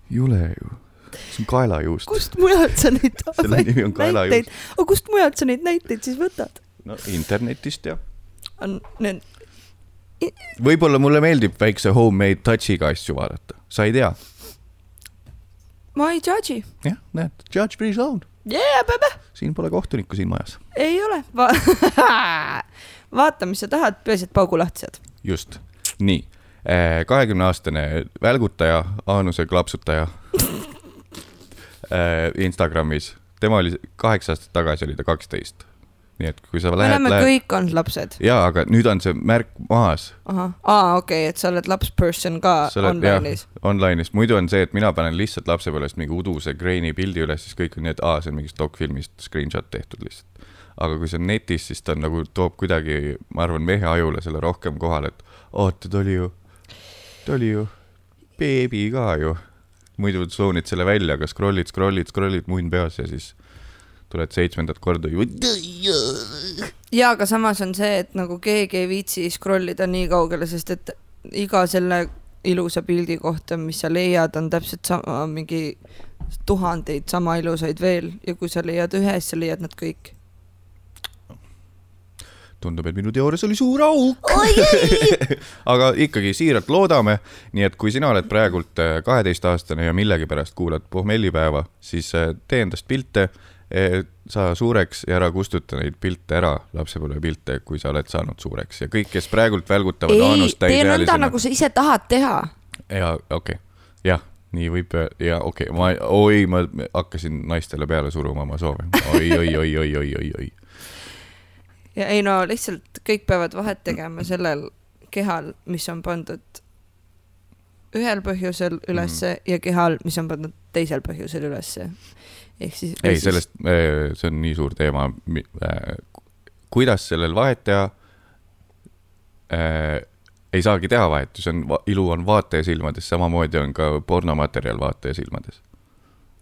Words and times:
jule 0.10 0.42
ju, 0.56 0.74
see 1.12 1.44
on 1.44 1.50
kaelajuust. 1.50 2.10
kust 2.10 2.38
mujalt 2.42 2.78
sa 2.78 2.94
neid 2.94 3.26
Selle 3.42 3.64
nimi 3.64 3.88
on 3.90 3.96
kaelajuust. 3.98 4.52
aga 4.76 4.90
kust 4.94 5.10
mujalt 5.12 5.42
sa 5.42 5.50
neid 5.50 5.66
näiteid 5.66 6.06
siis 6.06 6.20
võtad? 6.22 6.62
no 6.86 6.98
internetist 7.10 7.90
ja. 7.90 7.98
on 8.62 8.80
need, 9.02 9.24
võib-olla 10.64 11.00
mulle 11.00 11.20
meeldib 11.22 11.58
väikse 11.60 11.90
homemade 11.96 12.40
touch'iga 12.46 12.88
asju 12.94 13.16
vaadata, 13.18 13.58
sa 13.70 13.84
ei 13.88 13.94
tea. 13.96 14.14
ma 15.96 16.12
ei 16.12 16.22
judge'i. 16.24 16.64
jah, 16.86 16.98
näed, 17.14 17.32
judge 17.56 17.78
free 17.78 17.94
zone, 17.94 18.22
Yeah, 18.46 18.84
baby. 18.86 19.10
siin 19.34 19.54
pole 19.58 19.70
kohtunikku 19.70 20.16
siin 20.16 20.30
majas. 20.30 20.58
ei 20.78 21.00
ole 21.04 21.24
Va. 21.36 21.48
vaata, 23.20 23.46
mis 23.46 23.60
sa 23.60 23.68
tahad, 23.68 23.96
peaasi, 24.04 24.24
et 24.30 24.34
paugu 24.34 24.58
lahti 24.58 24.80
saad. 24.86 25.00
just, 25.24 25.60
nii, 26.00 26.26
kahekümne 27.08 27.44
aastane 27.46 28.06
välgutaja, 28.22 28.84
Aanuse 29.08 29.46
klapsutaja 29.46 30.08
äh, 31.92 32.32
Instagramis, 32.38 33.16
tema 33.40 33.58
oli 33.58 33.76
kaheksa 33.96 34.32
aastat 34.34 34.54
tagasi 34.54 34.86
oli 34.86 34.96
ta 34.96 35.04
kaksteist. 35.04 35.66
Nii 36.20 36.30
et 36.32 36.38
kui 36.48 36.62
sa 36.64 36.72
me 36.72 36.80
lähed, 36.80 36.94
oleme 36.96 37.12
lähed 37.12 37.28
kõik 37.28 37.56
olnud 37.58 37.76
lapsed. 37.76 38.18
jaa, 38.24 38.46
aga 38.48 38.64
nüüd 38.72 38.88
on 38.88 39.02
see 39.04 39.16
märk 39.16 39.50
maas, 39.70 40.08
ahah, 40.32 40.54
aa 40.64 40.96
okei 41.00 41.26
okay,, 41.26 41.34
et 41.34 41.42
sa 41.42 41.50
oled 41.52 41.68
lapsperson 41.68 42.40
ka 42.44 42.56
sa 42.72 42.80
oled 42.82 43.04
online'is., 43.04 43.46
online'is, 43.68 44.14
muidu 44.16 44.38
on 44.40 44.48
see, 44.52 44.64
et 44.68 44.76
mina 44.78 44.94
panen 44.96 45.18
lihtsalt 45.20 45.50
lapsepõlvest 45.52 46.00
mingi 46.00 46.16
uduse 46.16 46.56
kreeni 46.60 46.94
pildi 46.96 47.26
üles, 47.26 47.44
siis 47.44 47.60
kõik 47.60 47.76
on 47.80 47.88
nii, 47.88 47.98
et 47.98 48.04
aa, 48.06 48.22
see 48.24 48.32
on 48.32 48.40
mingist 48.40 48.60
dokfilmist 48.62 49.28
screenshot 49.28 49.68
tehtud 49.76 50.06
lihtsalt. 50.08 50.48
aga 50.76 51.00
kui 51.00 51.12
see 51.12 51.20
on 51.20 51.28
netis, 51.28 51.68
siis 51.72 51.84
ta 51.84 51.96
on 51.96 52.06
nagu 52.08 52.24
toob 52.34 52.56
kuidagi, 52.62 53.18
ma 53.36 53.48
arvan, 53.48 53.68
mehe 53.68 53.88
ajule 53.88 54.24
selle 54.24 54.44
rohkem 54.44 54.80
kohale, 54.80 55.12
et 55.12 55.26
oota, 55.52 55.92
ta 55.92 56.00
oli 56.00 56.16
ju, 56.16 56.32
ta 57.26 57.36
oli 57.36 57.52
ju 57.52 57.68
beebi 58.40 58.88
ka 58.92 59.16
ju. 59.20 59.36
muidu 59.98 60.26
tsoonid 60.28 60.68
selle 60.68 60.84
välja, 60.84 61.16
aga 61.16 61.28
scroll'id, 61.28 61.70
scroll'id, 61.72 62.10
scroll'id 62.12 62.50
munn 62.52 62.68
peas 62.72 62.98
ja 63.00 63.06
siis 63.08 63.30
tuled 64.16 64.36
seitsmendat 64.36 64.80
korda 64.80 65.12
ju. 65.12 65.28
ja 66.96 67.12
aga 67.12 67.28
samas 67.30 67.62
on 67.62 67.76
see, 67.76 68.00
et 68.04 68.16
nagu 68.18 68.40
keegi 68.40 68.84
ei 68.84 68.92
viitsi 68.92 69.30
scroll 69.34 69.76
ida 69.76 69.88
nii 69.88 70.08
kaugele, 70.12 70.48
sest 70.50 70.72
et 70.76 70.96
iga 71.46 71.66
selle 71.68 72.06
ilusa 72.46 72.82
pildi 72.86 73.18
kohta, 73.18 73.58
mis 73.58 73.80
sa 73.82 73.90
leiad, 73.94 74.36
on 74.38 74.50
täpselt 74.50 74.86
sama, 74.86 75.24
mingi 75.28 75.78
tuhandeid 76.46 77.10
sama 77.10 77.38
ilusaid 77.42 77.82
veel 77.82 78.12
ja 78.28 78.36
kui 78.36 78.50
sa 78.50 78.64
leiad 78.66 78.94
ühe, 78.98 79.18
siis 79.20 79.34
sa 79.34 79.40
leiad 79.40 79.66
nad 79.66 79.74
kõik. 79.82 80.14
tundub, 82.66 82.88
et 82.90 82.96
minu 82.98 83.12
teoorias 83.14 83.44
oli 83.46 83.54
suur 83.54 83.82
auk. 83.86 84.32
aga 85.74 85.92
ikkagi 86.02 86.32
siiralt 86.34 86.70
loodame, 86.74 87.20
nii 87.54 87.66
et 87.68 87.76
kui 87.78 87.92
sina 87.94 88.10
oled 88.10 88.26
praegult 88.26 88.82
äh, 88.82 88.96
kaheteistaastane 89.06 89.86
ja 89.86 89.94
millegipärast 89.94 90.56
kuulad 90.58 90.88
pohmellipäeva, 90.90 91.62
siis 91.78 92.10
äh, 92.18 92.32
tee 92.48 92.64
endast 92.66 92.88
pilte, 92.88 93.28
saa 94.30 94.56
suureks 94.56 95.06
ja 95.08 95.16
ära 95.18 95.32
kustuta 95.32 95.80
neid 95.80 95.98
pilte 96.02 96.38
ära, 96.38 96.54
lapsepõlvepilte, 96.74 97.60
kui 97.66 97.80
sa 97.82 97.90
oled 97.90 98.10
saanud 98.10 98.40
suureks 98.42 98.86
ja 98.86 98.90
kõik, 98.92 99.10
kes 99.14 99.28
praegult 99.32 99.70
välgutavad 99.70 100.16
ei 100.16 100.22
Aanust, 100.22 100.60
tee 100.60 100.70
nõnda, 100.70 100.82
täisealisena 100.82 101.24
nagu 101.28 101.42
sa 101.42 101.52
ise 101.54 101.70
tahad 101.74 102.08
teha. 102.10 102.36
ja 102.90 103.14
okei 103.16 103.58
okay., 103.58 103.62
jah, 104.06 104.22
nii 104.58 104.70
võib 104.74 104.94
ja 105.20 105.40
okei 105.42 105.70
okay., 105.70 105.78
ma, 105.78 105.92
oi, 106.10 106.46
ma 106.50 106.62
hakkasin 106.94 107.42
naistele 107.50 107.88
peale 107.90 108.14
suruma 108.14 108.46
oma 108.46 108.60
soove 108.62 108.86
oi, 109.14 109.32
oi, 109.38 109.56
oi, 109.58 109.78
oi, 109.78 109.96
oi, 109.98 110.14
oi, 110.22 110.32
oi. 110.40 110.52
ja 111.96 112.10
ei 112.14 112.22
no 112.26 112.38
lihtsalt 112.48 113.02
kõik 113.06 113.26
peavad 113.30 113.58
vahet 113.58 113.84
tegema 113.84 114.24
sellel 114.24 114.70
kehal, 115.16 115.54
mis 115.66 115.90
on 115.90 116.02
pandud 116.06 116.62
ühel 117.96 118.22
põhjusel 118.26 118.80
ülesse 118.92 119.36
mm. 119.38 119.52
ja 119.52 119.60
kehal, 119.64 119.98
mis 120.06 120.18
on 120.20 120.28
pandud 120.28 120.56
teisel 120.76 121.04
põhjusel 121.06 121.48
ülesse. 121.48 121.90
Ehk 122.60 122.76
siis. 122.76 122.96
ei, 123.04 123.20
sellest, 123.20 123.52
see 123.62 124.32
on 124.32 124.42
nii 124.42 124.56
suur 124.56 124.76
teema. 124.76 125.10
kuidas 126.70 127.08
sellel 127.08 127.36
vahet 127.36 127.64
teha? 127.64 127.90
ei 130.54 130.62
saagi 130.64 130.88
teha 130.88 131.10
vahet, 131.10 131.38
see 131.38 131.52
on, 131.52 131.66
ilu 131.88 132.10
on 132.10 132.26
vaataja 132.26 132.64
silmades, 132.64 133.10
samamoodi 133.10 133.60
on 133.62 133.74
ka 133.74 133.90
pornomaterjal 134.08 134.80
vaataja 134.80 135.14
silmades 135.14 135.62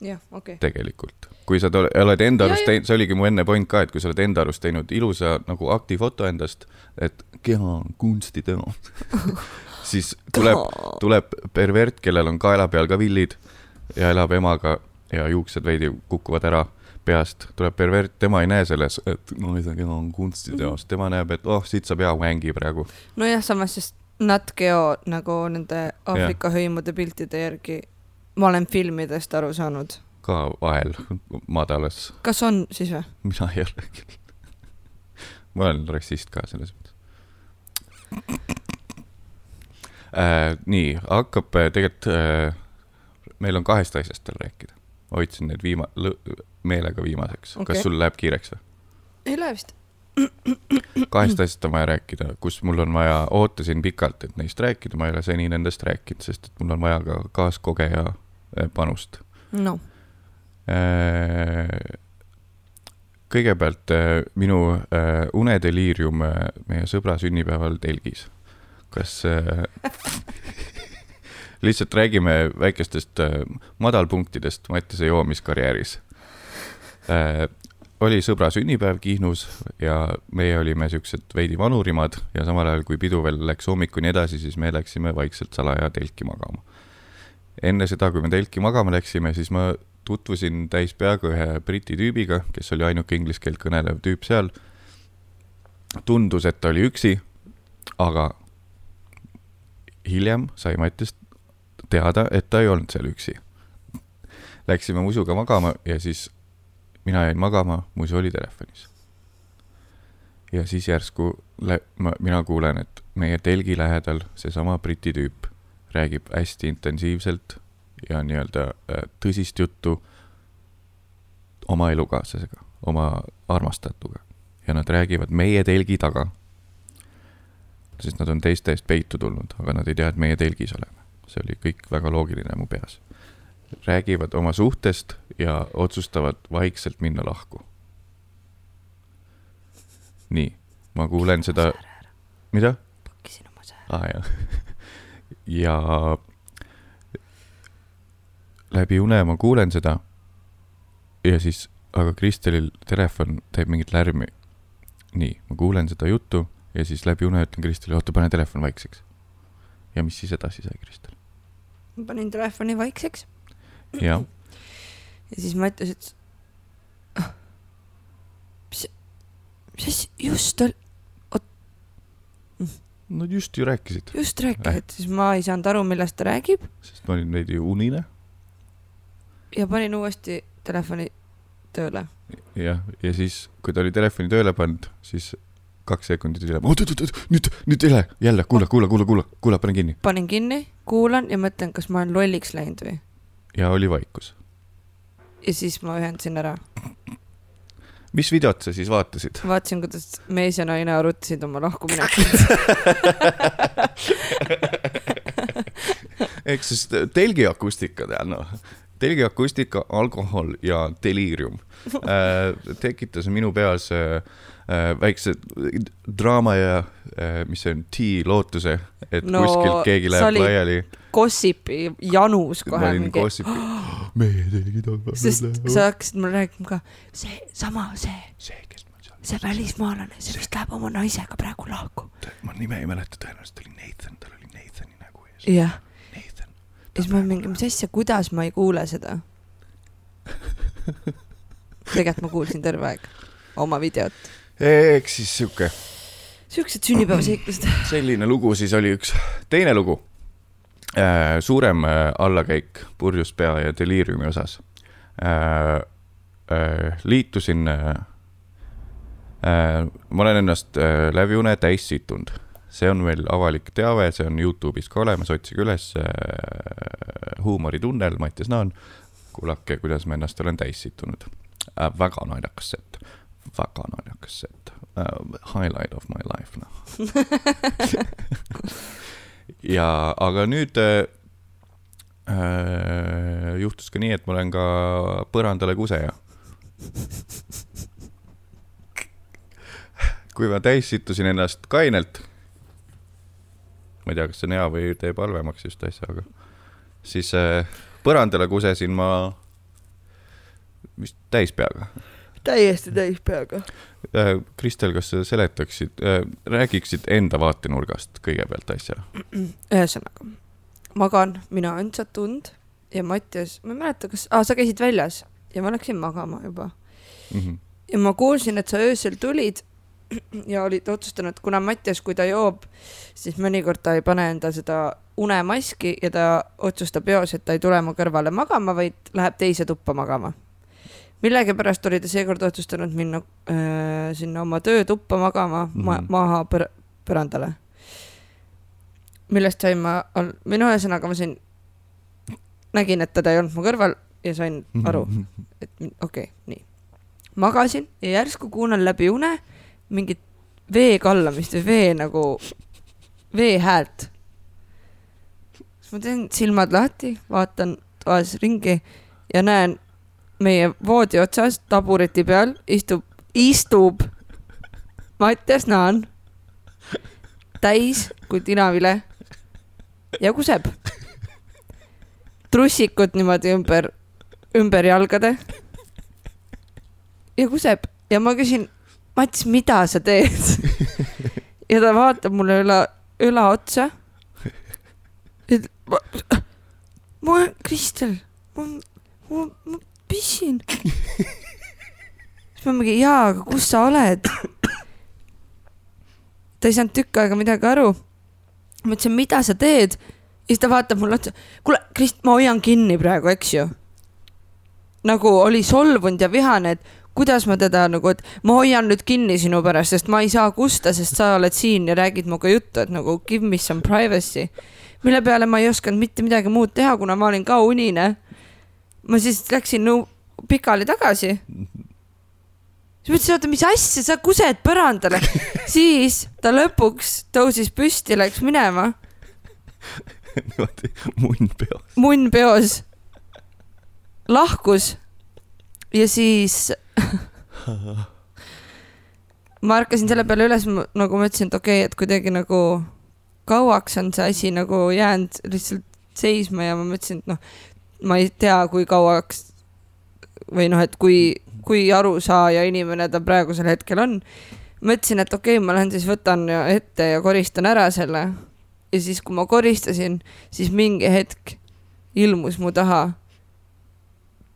jah, 0.04 0.20
okei 0.32 0.54
okay.. 0.54 0.70
tegelikult. 0.70 1.30
kui 1.46 1.60
sa 1.60 1.70
tol- 1.72 1.90
oled 2.02 2.22
enda 2.24 2.48
arust 2.48 2.66
teinud, 2.68 2.88
see 2.88 2.96
oligi 2.96 3.18
mu 3.18 3.28
enne 3.28 3.46
point 3.48 3.68
ka, 3.70 3.84
et 3.84 3.92
kui 3.92 4.02
sa 4.02 4.10
oled 4.10 4.22
enda 4.24 4.44
arust 4.44 4.64
teinud 4.64 4.92
ilusa 4.96 5.38
nagu 5.48 5.70
aktifoto 5.76 6.28
endast, 6.28 6.68
et 7.02 7.26
keha 7.44 7.74
on 7.80 7.96
kunstiteos, 8.00 8.92
siis 9.92 10.14
tuleb, 10.36 10.64
tuleb 11.04 11.36
pervert, 11.54 12.00
kellel 12.04 12.32
on 12.32 12.40
kaela 12.40 12.70
peal 12.72 12.88
ka 12.92 13.00
villid 13.00 13.36
ja 13.98 14.14
elab 14.14 14.32
emaga 14.36 14.78
ja 15.14 15.28
juuksed 15.28 15.64
veidi 15.64 15.92
kukuvad 16.10 16.44
ära 16.50 16.66
peast, 17.06 17.48
tuleb 17.56 17.76
pervert, 17.76 18.14
tema 18.20 18.42
ei 18.42 18.48
näe 18.48 18.66
selles, 18.66 19.00
et 19.06 19.34
no 19.40 19.54
keha 19.60 19.92
on 19.92 20.12
kunstiteos, 20.16 20.86
tema 20.86 21.10
näeb, 21.12 21.34
et 21.36 21.46
oh, 21.48 21.66
siit 21.68 21.86
saab 21.90 22.04
hea 22.04 22.14
vängi 22.20 22.54
praegu. 22.56 22.88
nojah, 23.20 23.44
samas 23.44 23.76
sest 23.76 23.96
Nat 24.24 24.54
Geo 24.56 24.96
nagu 25.10 25.36
nende 25.52 25.90
Aafrika 26.06 26.52
hõimude 26.54 26.94
piltide 26.96 27.42
järgi, 27.42 27.82
ma 28.40 28.48
olen 28.52 28.68
filmidest 28.70 29.34
aru 29.34 29.54
saanud. 29.54 29.98
ka 30.24 30.46
vahel 30.62 30.94
madalas, 31.48 32.14
kas 32.24 32.44
on 32.44 32.66
siis 32.72 32.94
või? 32.94 33.04
mina 33.24 33.50
ei 33.56 33.66
ole 33.66 33.88
küll. 33.90 34.20
ma 35.54 35.70
olen 35.70 35.88
rassist 35.88 36.32
ka 36.32 36.46
selles 36.48 36.72
mõttes 36.72 36.94
äh,. 40.14 40.56
nii, 40.66 40.96
hakkab 41.10 41.60
äh, 41.60 41.72
tegelikult 41.74 42.08
äh,, 42.14 42.56
meil 43.40 43.60
on 43.60 43.68
kahest 43.68 43.96
asjast 44.00 44.30
veel 44.30 44.40
rääkida. 44.46 44.83
Hoidsin 45.16 45.48
need 45.52 45.64
viima-, 45.64 45.90
meelega 46.64 47.04
viimaseks 47.04 47.58
okay., 47.58 47.74
kas 47.74 47.86
sul 47.86 47.98
läheb 48.00 48.18
kiireks 48.20 48.54
või? 48.54 48.62
ei 49.26 49.40
lähe 49.40 49.56
vist. 49.58 49.74
kahest 51.10 51.40
asjast 51.40 51.66
on 51.66 51.74
vaja 51.74 51.86
rääkida, 51.94 52.36
kus 52.40 52.62
mul 52.64 52.84
on 52.86 52.94
vaja, 52.94 53.24
ootasin 53.32 53.82
pikalt, 53.82 54.24
et 54.24 54.38
neist 54.38 54.60
rääkida, 54.60 54.98
ma 54.98 55.08
ei 55.08 55.16
ole 55.16 55.24
seni 55.26 55.50
nendest 55.50 55.84
rääkinud, 55.84 56.22
sest 56.22 56.52
et 56.52 56.62
mul 56.62 56.76
on 56.76 56.82
vaja 56.82 57.00
ka 57.08 57.20
kaaskogeja 57.32 58.06
äh, 58.12 58.70
panust. 58.74 59.22
noh, 59.52 59.80
kõigepealt 63.34 63.94
äh, 63.94 64.22
minu 64.40 64.60
äh, 64.74 65.26
unedeliirium 65.34 66.22
äh, 66.26 66.38
meie 66.70 66.88
sõbra 66.90 67.18
sünnipäeval 67.22 67.80
telgis. 67.82 68.28
kas 68.94 69.24
äh, 69.26 69.66
lihtsalt 71.64 71.94
räägime 71.94 72.52
väikestest 72.60 73.20
äh, 73.20 73.32
madalpunktidest 73.80 74.70
Mattiase 74.70 75.06
joomiskarjääris 75.06 76.00
äh,. 77.10 77.48
oli 78.04 78.20
sõbra 78.20 78.50
sünnipäev 78.52 78.98
Kihnus 79.00 79.46
ja 79.80 80.10
meie 80.36 80.58
olime 80.60 80.90
siuksed 80.92 81.32
veidi 81.36 81.56
vanurimad 81.58 82.18
ja 82.36 82.44
samal 82.44 82.68
ajal, 82.68 82.84
kui 82.84 82.98
pidu 83.00 83.22
veel 83.24 83.40
läks 83.48 83.70
hommikuni 83.72 84.12
edasi, 84.12 84.40
siis 84.40 84.58
me 84.60 84.74
läksime 84.76 85.16
vaikselt 85.16 85.56
salaja 85.56 85.90
telki 85.90 86.28
magama. 86.28 86.60
enne 87.64 87.88
seda, 87.88 88.12
kui 88.12 88.22
me 88.22 88.30
telki 88.30 88.60
magama 88.60 88.92
läksime, 88.92 89.34
siis 89.34 89.52
ma 89.52 89.72
tutvusin 90.06 90.68
täis 90.70 90.94
peaga 90.94 91.32
ühe 91.32 91.60
briti 91.64 91.96
tüübiga, 91.96 92.44
kes 92.52 92.74
oli 92.76 92.84
ainuke 92.92 93.16
inglise 93.16 93.40
keelt 93.40 93.62
kõnelev 93.64 94.04
tüüp 94.04 94.28
seal. 94.28 94.52
tundus, 96.06 96.46
et 96.46 96.60
ta 96.60 96.76
oli 96.76 96.84
üksi, 96.90 97.20
aga 97.98 98.34
hiljem 100.10 100.50
sai 100.56 100.76
Mattiast 100.78 101.16
teada, 101.90 102.26
et 102.32 102.50
ta 102.50 102.62
ei 102.62 102.68
olnud 102.68 102.92
seal 102.92 103.06
üksi. 103.06 103.34
läksime 104.68 105.02
musuga 105.02 105.36
magama 105.36 105.74
ja 105.86 106.00
siis 106.00 106.32
mina 107.06 107.24
jäin 107.24 107.38
magama, 107.38 107.84
musu 107.96 108.18
oli 108.18 108.32
telefonis. 108.32 108.90
ja 110.52 110.68
siis 110.68 110.88
järsku 110.88 111.44
lä-, 111.62 111.80
ma, 112.00 112.12
mina 112.20 112.44
kuulen, 112.44 112.78
et 112.78 113.04
meie 113.16 113.38
telgi 113.38 113.78
lähedal 113.78 114.20
seesama 114.36 114.80
Briti 114.80 115.14
tüüp 115.14 115.48
räägib 115.94 116.30
hästi 116.36 116.68
intensiivselt 116.68 117.58
ja 118.10 118.24
nii-öelda 118.24 118.64
äh, 118.64 119.04
tõsist 119.26 119.60
juttu 119.60 120.04
oma 121.68 121.92
elukaaslasega, 121.92 122.62
oma 122.86 123.22
armastatuga 123.48 124.20
ja 124.68 124.74
nad 124.74 124.90
räägivad 124.90 125.30
meie 125.30 125.64
telgi 125.64 125.98
taga. 125.98 126.28
sest 128.00 128.20
nad 128.20 128.28
on 128.28 128.42
teiste 128.42 128.72
eest 128.72 128.88
peitu 128.88 129.18
tulnud, 129.18 129.54
aga 129.60 129.74
nad 129.74 129.88
ei 129.88 129.96
tea, 129.96 130.08
et 130.08 130.18
meie 130.20 130.36
telgis 130.36 130.74
oleme. 130.76 131.03
See 131.34 131.44
oli 131.44 131.58
kõik 131.66 131.88
väga 131.92 132.12
loogiline 132.14 132.58
mu 132.58 132.68
peas. 132.70 133.00
räägivad 133.88 134.36
oma 134.38 134.54
suhtest 134.54 135.16
ja 135.40 135.68
otsustavad 135.74 136.38
vaikselt 136.52 137.02
minna 137.02 137.24
lahku. 137.26 137.66
nii, 140.30 140.56
ma 140.94 141.08
kuulen 141.08 141.44
seda, 141.44 141.72
mida? 142.52 142.76
pakkisin 143.04 143.48
oma 143.48 143.64
sääre. 143.64 143.86
aa 143.90 144.00
ah, 144.00 144.08
jah. 144.14 144.26
ja 145.64 145.78
läbi 148.74 149.00
une 149.00 149.24
ma 149.24 149.38
kuulen 149.38 149.72
seda. 149.72 150.00
ja 151.24 151.40
siis, 151.40 151.70
aga 151.94 152.14
Kristelil 152.14 152.72
telefon 152.86 153.42
teeb 153.52 153.70
mingit 153.70 153.94
lärmi. 153.94 154.26
nii, 155.14 155.42
ma 155.50 155.56
kuulen 155.56 155.90
seda 155.90 156.08
juttu 156.08 156.48
ja 156.74 156.86
siis 156.86 157.06
läbi 157.06 157.26
une 157.26 157.44
ütlen 157.46 157.62
Kristelile, 157.62 157.98
oota, 157.98 158.12
pane 158.12 158.30
telefon 158.30 158.62
vaikseks. 158.62 159.04
ja 159.96 160.04
mis 160.04 160.20
siis 160.20 160.32
edasi 160.34 160.62
sai, 160.62 160.78
Kristel? 160.82 161.13
Ma 161.96 162.06
panin 162.10 162.32
telefoni 162.34 162.78
vaikseks. 162.78 163.26
Jah, 164.02 164.24
ja 165.32 165.42
siis 165.42 165.56
ma 165.58 165.70
ütlesin, 165.70 165.98
et 165.98 167.22
ah, 167.22 167.34
mis, 168.72 168.86
mis 169.76 169.90
asi 169.92 170.10
just 170.30 170.64
oli, 170.66 170.78
no 173.14 173.26
just 173.30 173.58
ju 173.58 173.66
rääkisid, 173.66 174.14
just 174.18 174.42
rääkisid, 174.42 174.96
siis 174.98 175.10
ma 175.10 175.34
ei 175.38 175.46
saanud 175.46 175.70
aru, 175.70 175.84
millest 175.88 176.18
ta 176.18 176.28
räägib. 176.28 176.66
Sest 176.82 177.08
ma 177.08 177.18
olin 177.18 177.32
veidi 177.34 177.60
unine. 177.60 178.04
Ja 179.58 179.68
panin 179.70 179.94
uuesti 179.96 180.42
telefoni 180.66 181.10
tööle. 181.74 182.08
jah, 182.58 182.82
ja 183.04 183.14
siis, 183.14 183.48
kui 183.62 183.74
ta 183.74 183.84
oli 183.84 183.92
telefoni 183.94 184.32
tööle 184.32 184.54
pannud, 184.58 184.90
siis 185.06 185.34
kaks 185.90 186.08
sekundit 186.14 186.44
hiljem, 186.46 186.66
oot, 186.66 186.80
oot, 186.84 187.02
oot, 187.02 187.12
nüüd, 187.34 187.50
nüüd 187.70 187.84
jälle, 187.84 188.04
jälle, 188.24 188.44
kuula, 188.50 188.66
kuula, 188.72 188.88
kuula, 188.88 189.06
kuula, 189.06 189.24
kuula, 189.42 189.60
pane 189.60 189.74
kinni. 189.74 189.98
panin 190.02 190.28
kinni, 190.32 190.68
kuulan 190.90 191.30
ja 191.32 191.38
mõtlen, 191.42 191.74
kas 191.76 191.90
ma 191.90 192.02
olen 192.04 192.14
lolliks 192.16 192.54
läinud 192.56 192.80
või. 192.86 192.96
ja 193.58 193.70
oli 193.74 193.90
vaikus. 193.92 194.36
ja 195.48 195.54
siis 195.54 195.82
ma 195.84 195.98
ühendasin 196.00 196.38
ära. 196.40 196.56
mis 198.14 198.32
videot 198.32 198.62
sa 198.64 198.74
siis 198.74 198.90
vaatasid? 198.92 199.36
vaatasin, 199.48 199.82
kuidas 199.84 200.22
mees 200.28 200.58
ja 200.62 200.66
naine 200.70 200.96
arutasid 200.96 201.44
oma 201.44 201.62
lahkuminekut. 201.64 202.30
ehk 206.46 206.64
siis 206.64 206.88
telgi 207.14 207.48
akustika 207.48 208.08
tead 208.08 208.28
noh, 208.32 208.48
telgi 209.04 209.24
akustika, 209.26 209.84
alkohol 209.90 210.56
ja 210.64 210.86
deliirium 211.04 211.60
äh, 212.08 212.56
tekitas 212.80 213.28
minu 213.28 213.52
peas 213.56 213.92
äh, 213.92 214.22
väikse 215.00 215.34
draama 216.18 216.56
ja 216.56 216.78
äh, 216.78 217.44
mis 217.50 217.64
see 217.66 217.74
on, 217.76 217.86
T-lootuse, 217.92 218.78
et 219.12 219.26
No, 219.26 219.44
kuskilt 219.44 219.88
keegi 219.88 220.12
läheb 220.12 220.38
laiali. 220.40 220.78
Gossipi 221.14 221.80
janus 222.02 222.64
ma 222.66 222.72
kohe 222.78 222.90
olin 222.90 223.08
mingi, 223.08 223.20
gossipi, 223.20 223.56
meie 224.22 224.46
telgi 224.54 224.84
taga. 224.86 225.16
sest 225.24 225.50
sa 225.68 225.90
hakkasid 225.90 226.20
mulle 226.20 226.44
rääkima 226.44 226.70
ka, 226.76 226.80
see 227.16 227.40
sama, 227.54 227.90
see, 228.00 228.16
see, 228.42 228.60
kes 228.70 228.88
ma 228.88 229.04
seal, 229.04 229.18
see 229.34 229.42
välismaalane, 229.44 230.20
see 230.20 230.40
vist 230.40 230.56
läheb 230.56 230.72
oma 230.80 230.92
naisega 230.94 231.38
praegu 231.40 231.68
lahku. 231.70 232.08
ma 232.48 232.56
nime 232.58 232.80
ei 232.80 232.88
mäleta, 232.90 233.20
tõenäoliselt 233.20 233.66
oli 233.66 233.76
Nathan, 233.76 234.16
tal 234.22 234.38
oli 234.38 234.50
Nathani 234.56 234.96
nägu 235.02 235.28
ees. 235.28 235.50
jah, 235.52 235.76
Nathan. 236.16 236.56
ja 236.88 237.04
siis 237.04 237.12
ma 237.12 237.20
olin 237.20 237.34
mingi, 237.36 237.52
mis 237.52 237.68
asja, 237.68 237.92
kuidas 237.92 238.32
ma 238.32 238.48
ei 238.48 238.56
kuule 238.56 238.88
seda? 238.90 239.20
tegelikult 241.94 242.24
ma 242.24 242.32
kuulsin 242.32 242.64
terve 242.64 242.88
aeg 242.94 243.12
oma 243.60 243.80
videot. 243.82 244.14
Eks 244.60 245.16
siis 245.16 245.38
sihuke 245.38 245.72
siuksed 246.54 246.84
sünnipäevaseiklused. 246.84 247.68
selline 247.94 248.28
lugu 248.28 248.56
siis 248.56 248.74
oli 248.74 248.94
üks, 248.98 249.14
teine 249.50 249.74
lugu. 249.74 250.02
suurem 251.40 251.84
äh, 251.90 252.12
allakäik 252.20 252.84
purjus 252.98 253.34
pea 253.34 253.60
ja 253.60 253.74
deliiriumi 253.80 254.28
osas. 254.28 254.60
liitusin, 257.04 257.70
ma 260.10 260.22
olen 260.22 260.38
ennast 260.38 260.78
äh, 260.78 261.10
läbi 261.14 261.36
une 261.36 261.56
täis 261.58 261.88
situnud, 261.88 262.30
see 262.70 262.90
on 262.92 263.04
veel 263.06 263.26
avalik 263.30 263.72
teave, 263.74 264.12
see 264.12 264.28
on 264.28 264.40
Youtube'is 264.40 264.90
ka 264.90 265.02
olemas, 265.02 265.32
otsige 265.34 265.62
üles 265.66 265.94
äh, 265.98 266.06
huumoritunnel, 267.44 268.20
Mattias 268.20 268.50
Naan. 268.50 268.74
kuulake, 269.34 269.78
kuidas 269.78 270.06
ma 270.06 270.14
ennast 270.14 270.42
olen 270.42 270.58
täis 270.58 270.82
situnud 270.82 271.24
äh,. 271.26 271.90
väga 272.00 272.26
naljakas 272.30 272.70
set, 272.76 273.00
väga 273.58 273.84
naljakas 273.96 274.40
set 274.44 274.74
uh,. 274.96 275.04
Highlight 275.54 275.94
of 275.94 276.04
my 276.10 276.22
life, 276.30 276.60
noh. 276.60 276.68
ja, 279.78 280.14
aga 280.18 280.46
nüüd 280.50 280.78
äh, 280.78 281.08
juhtus 283.62 283.90
ka 283.94 284.00
nii, 284.02 284.12
et 284.18 284.28
ma 284.28 284.34
olen 284.38 284.50
ka 284.54 284.64
põrandale 285.34 285.76
kuseja. 285.80 286.14
kui 290.34 290.48
ma 290.50 290.60
täis 290.64 290.90
sittusin 290.90 291.26
ennast 291.30 291.60
kainelt, 291.70 292.14
ma 294.04 294.12
ei 294.12 294.16
tea, 294.18 294.28
kas 294.30 294.38
see 294.42 294.48
on 294.50 294.56
hea 294.58 294.66
või 294.74 294.86
teeb 295.00 295.18
halvemaks 295.22 295.62
just 295.68 295.82
asja, 295.86 296.06
aga 296.10 296.24
siis 297.06 297.30
äh, 297.38 297.68
põrandale 298.04 298.48
kusesin 298.52 298.92
ma 298.98 299.10
vist 301.00 301.18
täispeaga 301.34 301.84
täiesti 302.44 302.92
täis 302.92 303.20
peaga. 303.26 303.62
Äh, 304.16 304.36
Kristel, 304.58 304.94
kas 304.94 305.10
sa 305.14 305.24
seletaksid, 305.24 306.04
räägiksid 306.46 307.08
enda 307.08 307.40
vaatenurgast 307.40 308.20
kõigepealt 308.26 308.76
asja? 308.76 309.00
ühesõnaga, 309.72 310.28
magan 310.96 311.38
mina 311.50 311.76
õndsat 311.82 312.14
tund 312.14 312.54
ja 312.94 313.04
Mattias, 313.04 313.60
ma 313.64 313.74
ei 313.74 313.80
mäleta, 313.80 314.10
kas 314.12 314.28
ah,, 314.32 314.44
sa 314.46 314.56
käisid 314.56 314.80
väljas 314.80 315.24
ja 315.56 315.64
ma 315.66 315.72
läksin 315.74 315.98
magama 315.98 316.42
juba 316.44 316.70
Mhm. 317.34 317.56
ja 317.92 318.00
ma 318.00 318.14
kuulsin, 318.14 318.58
et 318.58 318.68
sa 318.68 318.78
öösel 318.78 319.16
tulid 319.20 319.64
ja 320.48 320.64
olid 320.64 320.88
otsustanud, 320.88 321.40
kuna 321.42 321.60
Mattias, 321.60 322.02
kui 322.02 322.16
ta 322.16 322.26
joob, 322.26 322.64
siis 323.16 323.38
mõnikord 323.42 323.82
ta 323.84 323.96
ei 323.98 324.02
pane 324.02 324.30
enda 324.32 324.52
seda 324.52 324.94
unemaski 325.18 325.96
ja 326.02 326.12
ta 326.12 326.44
otsustab 326.58 327.08
eos, 327.10 327.34
et 327.34 327.46
ta 327.46 327.54
ei 327.54 327.60
tule 327.60 327.82
mu 327.82 327.96
kõrvale 327.98 328.32
magama, 328.32 328.76
vaid 328.76 329.14
läheb 329.14 329.38
teise 329.38 329.66
tuppa 329.66 329.94
magama. 329.94 330.34
Millegipärast 331.24 331.86
oli 331.86 332.00
ta 332.04 332.08
seekord 332.12 332.42
otsustanud 332.44 332.94
minna 332.94 333.22
äh, 333.50 334.12
sinna 334.14 334.42
oma 334.42 334.60
töötuppa 334.60 335.18
magama 335.18 335.66
mm, 335.66 335.72
-hmm. 335.72 335.86
ma 335.86 335.98
Mhm. 335.98 336.06
maha 336.10 336.44
põr 336.44 336.68
põrandale. 337.06 337.54
millest 339.30 339.62
sain 339.62 339.78
ma, 339.78 340.04
minu 340.46 340.66
ühesõnaga 340.66 341.08
ma 341.08 341.16
sain, 341.16 341.38
nägin, 342.74 343.02
et 343.02 343.14
teda 343.14 343.32
ei 343.32 343.40
olnud 343.40 343.56
mu 343.56 343.64
kõrval 343.64 343.96
ja 344.24 344.34
sain 344.36 344.66
aru, 344.86 345.08
et 345.62 345.70
okei 345.82 345.94
okay,, 346.02 346.28
nii. 346.48 346.66
magasin 347.36 347.88
ja 348.02 348.10
järsku 348.10 348.50
kuulen 348.50 348.86
läbi 348.86 349.10
une 349.10 349.40
mingit 349.90 350.20
vee 350.74 351.00
kallamist 351.00 351.54
või 351.54 351.66
vee 351.66 351.94
nagu, 351.94 352.40
vee 353.36 353.58
häält. 353.60 354.10
siis 355.82 355.92
ma 355.92 356.00
teen 356.00 356.28
silmad 356.32 356.72
lahti, 356.72 357.18
vaatan 357.30 357.78
toas 358.06 358.36
ringi 358.42 358.82
ja 359.34 359.44
näen 359.44 359.80
meie 360.44 360.72
voodi 360.86 361.20
otsas 361.22 361.60
tabureti 361.70 362.24
peal 362.28 362.56
istub, 362.68 363.04
istub 363.34 364.04
Mattias 365.20 365.68
Naan, 365.68 366.04
täis 367.62 368.10
kui 368.30 368.42
tinavile 368.42 369.02
ja 370.22 370.34
kuseb. 370.34 370.68
trussikud 372.52 373.16
niimoodi 373.18 373.54
ümber, 373.56 373.90
ümber 374.56 374.86
jalgade 374.86 375.38
ja 377.38 377.48
kuseb 377.50 377.88
ja 378.10 378.20
ma 378.20 378.36
küsin, 378.38 378.68
Mats, 379.16 379.46
mida 379.46 379.84
sa 379.88 380.00
teed? 380.02 380.38
ja 381.72 381.80
ta 381.82 381.94
vaatab 381.94 382.34
mulle 382.34 382.60
üle, 382.64 382.80
õla 383.22 383.48
otsa. 383.54 383.90
ma, 385.90 386.00
ma, 387.22 387.40
Kristel, 387.64 388.18
ma, 388.58 388.68
ma, 389.30 389.48
ma 389.66 389.82
pissin. 390.14 390.62
siis 392.54 392.66
ma 392.66 392.74
mingi, 392.78 393.00
jaa, 393.02 393.28
aga 393.34 393.46
kus 393.50 393.70
sa 393.74 393.88
oled? 393.90 394.30
ta 396.60 396.70
ei 396.70 396.76
saanud 396.78 396.94
tükk 396.96 397.24
aega 397.24 397.38
midagi 397.40 397.68
aru. 397.68 397.94
ma 398.86 398.94
ütlesin, 398.94 399.16
mida 399.18 399.42
sa 399.44 399.58
teed? 399.58 399.98
ja 399.98 400.52
siis 400.52 400.62
ta 400.62 400.70
vaatab 400.70 401.02
mulle 401.02 401.18
otsa, 401.18 401.34
kuule, 401.64 401.80
Krist, 401.96 402.22
ma 402.28 402.38
hoian 402.38 402.62
kinni 402.62 402.98
praegu, 403.02 403.32
eks 403.34 403.54
ju. 403.56 403.70
nagu 405.04 405.38
oli 405.40 405.64
solvunud 405.66 406.22
ja 406.22 406.30
vihane, 406.32 406.78
et 406.78 406.94
kuidas 407.16 407.48
ma 407.48 407.58
teda 407.58 407.88
nagu, 407.92 408.10
et 408.10 408.22
ma 408.44 408.58
hoian 408.60 408.88
nüüd 408.90 409.04
kinni 409.08 409.38
sinu 409.40 409.62
pärast, 409.66 409.96
sest 409.96 410.10
ma 410.12 410.22
ei 410.24 410.30
saa 410.34 410.52
kusta, 410.56 410.94
sest 410.94 411.20
sa 411.20 411.36
oled 411.38 411.54
siin 411.56 411.88
ja 411.90 411.98
räägid 411.98 412.30
minuga 412.30 412.52
juttu, 412.52 412.86
et 412.86 412.94
nagu 412.94 413.20
give 413.28 413.46
me 413.46 413.58
some 413.58 413.82
privacy. 413.82 414.50
mille 415.04 415.22
peale 415.22 415.46
ma 415.46 415.60
ei 415.60 415.68
osanud 415.68 416.00
mitte 416.00 416.24
midagi 416.24 416.50
muud 416.50 416.72
teha, 416.74 416.98
kuna 416.98 417.16
ma 417.16 417.28
olin 417.28 417.44
ka 417.46 417.60
unine. 417.60 418.16
Ma 419.10 419.20
siis 419.22 419.42
läksin 419.52 419.84
nõu-, 419.88 420.06
pikali 420.50 420.88
tagasi. 420.88 421.34
siis 423.04 423.12
mõtlesin, 423.12 423.36
oota, 423.36 423.52
mis 423.52 423.66
asja, 423.68 424.06
sa 424.06 424.18
kused 424.24 424.64
põrandale. 424.66 425.20
siis 425.76 426.26
ta 426.42 426.54
lõpuks 426.54 427.16
tõusis 427.36 427.72
püsti, 427.76 428.18
läks 428.20 428.42
minema, 428.46 428.92
niimoodi 430.36 430.94
munn 431.20 431.52
peos. 431.60 431.86
munn 432.00 432.32
peos, 432.34 432.80
lahkus 434.32 434.94
ja 435.94 436.08
siis 436.10 436.72
ma 439.68 439.82
ärkasin 439.82 440.10
selle 440.10 440.26
peale 440.28 440.48
üles, 440.50 440.68
nagu 440.68 441.20
ma 441.20 441.30
ütlesin, 441.30 441.52
et 441.52 441.60
okei 441.60 441.84
okay,, 441.84 441.92
et 441.92 441.98
kuidagi 442.00 442.34
nagu 442.34 442.60
kauaks 443.50 444.00
on 444.00 444.14
see 444.16 444.30
asi 444.32 444.54
nagu 444.56 444.86
jäänud 444.96 445.44
lihtsalt 445.52 445.84
seisma 446.18 446.70
ja 446.70 446.78
ma 446.78 446.86
mõtlesin, 446.88 447.22
et 447.24 447.32
noh, 447.32 447.40
ma 448.04 448.20
ei 448.22 448.30
tea, 448.30 448.60
kui 448.72 448.86
kauaks 448.90 449.54
või 450.54 450.70
noh, 450.72 450.82
et 450.84 450.96
kui, 451.00 451.36
kui 451.66 451.88
arusaaja 451.94 452.66
inimene 452.68 453.08
ta 453.10 453.22
praegusel 453.24 453.70
hetkel 453.72 454.02
on. 454.04 454.22
mõtlesin, 454.84 455.24
et 455.24 455.34
okei 455.34 455.58
okay,, 455.58 455.66
ma 455.66 455.76
lähen 455.78 455.92
siis 455.92 456.08
võtan 456.08 456.48
ette 456.68 457.14
ja 457.16 457.22
koristan 457.22 457.66
ära 457.66 457.90
selle. 457.92 458.28
ja 458.92 459.02
siis, 459.02 459.22
kui 459.22 459.36
ma 459.36 459.46
koristasin, 459.46 460.22
siis 460.52 460.72
mingi 460.72 461.10
hetk 461.10 461.58
ilmus 462.16 462.60
mu 462.60 462.72
taha 462.72 463.14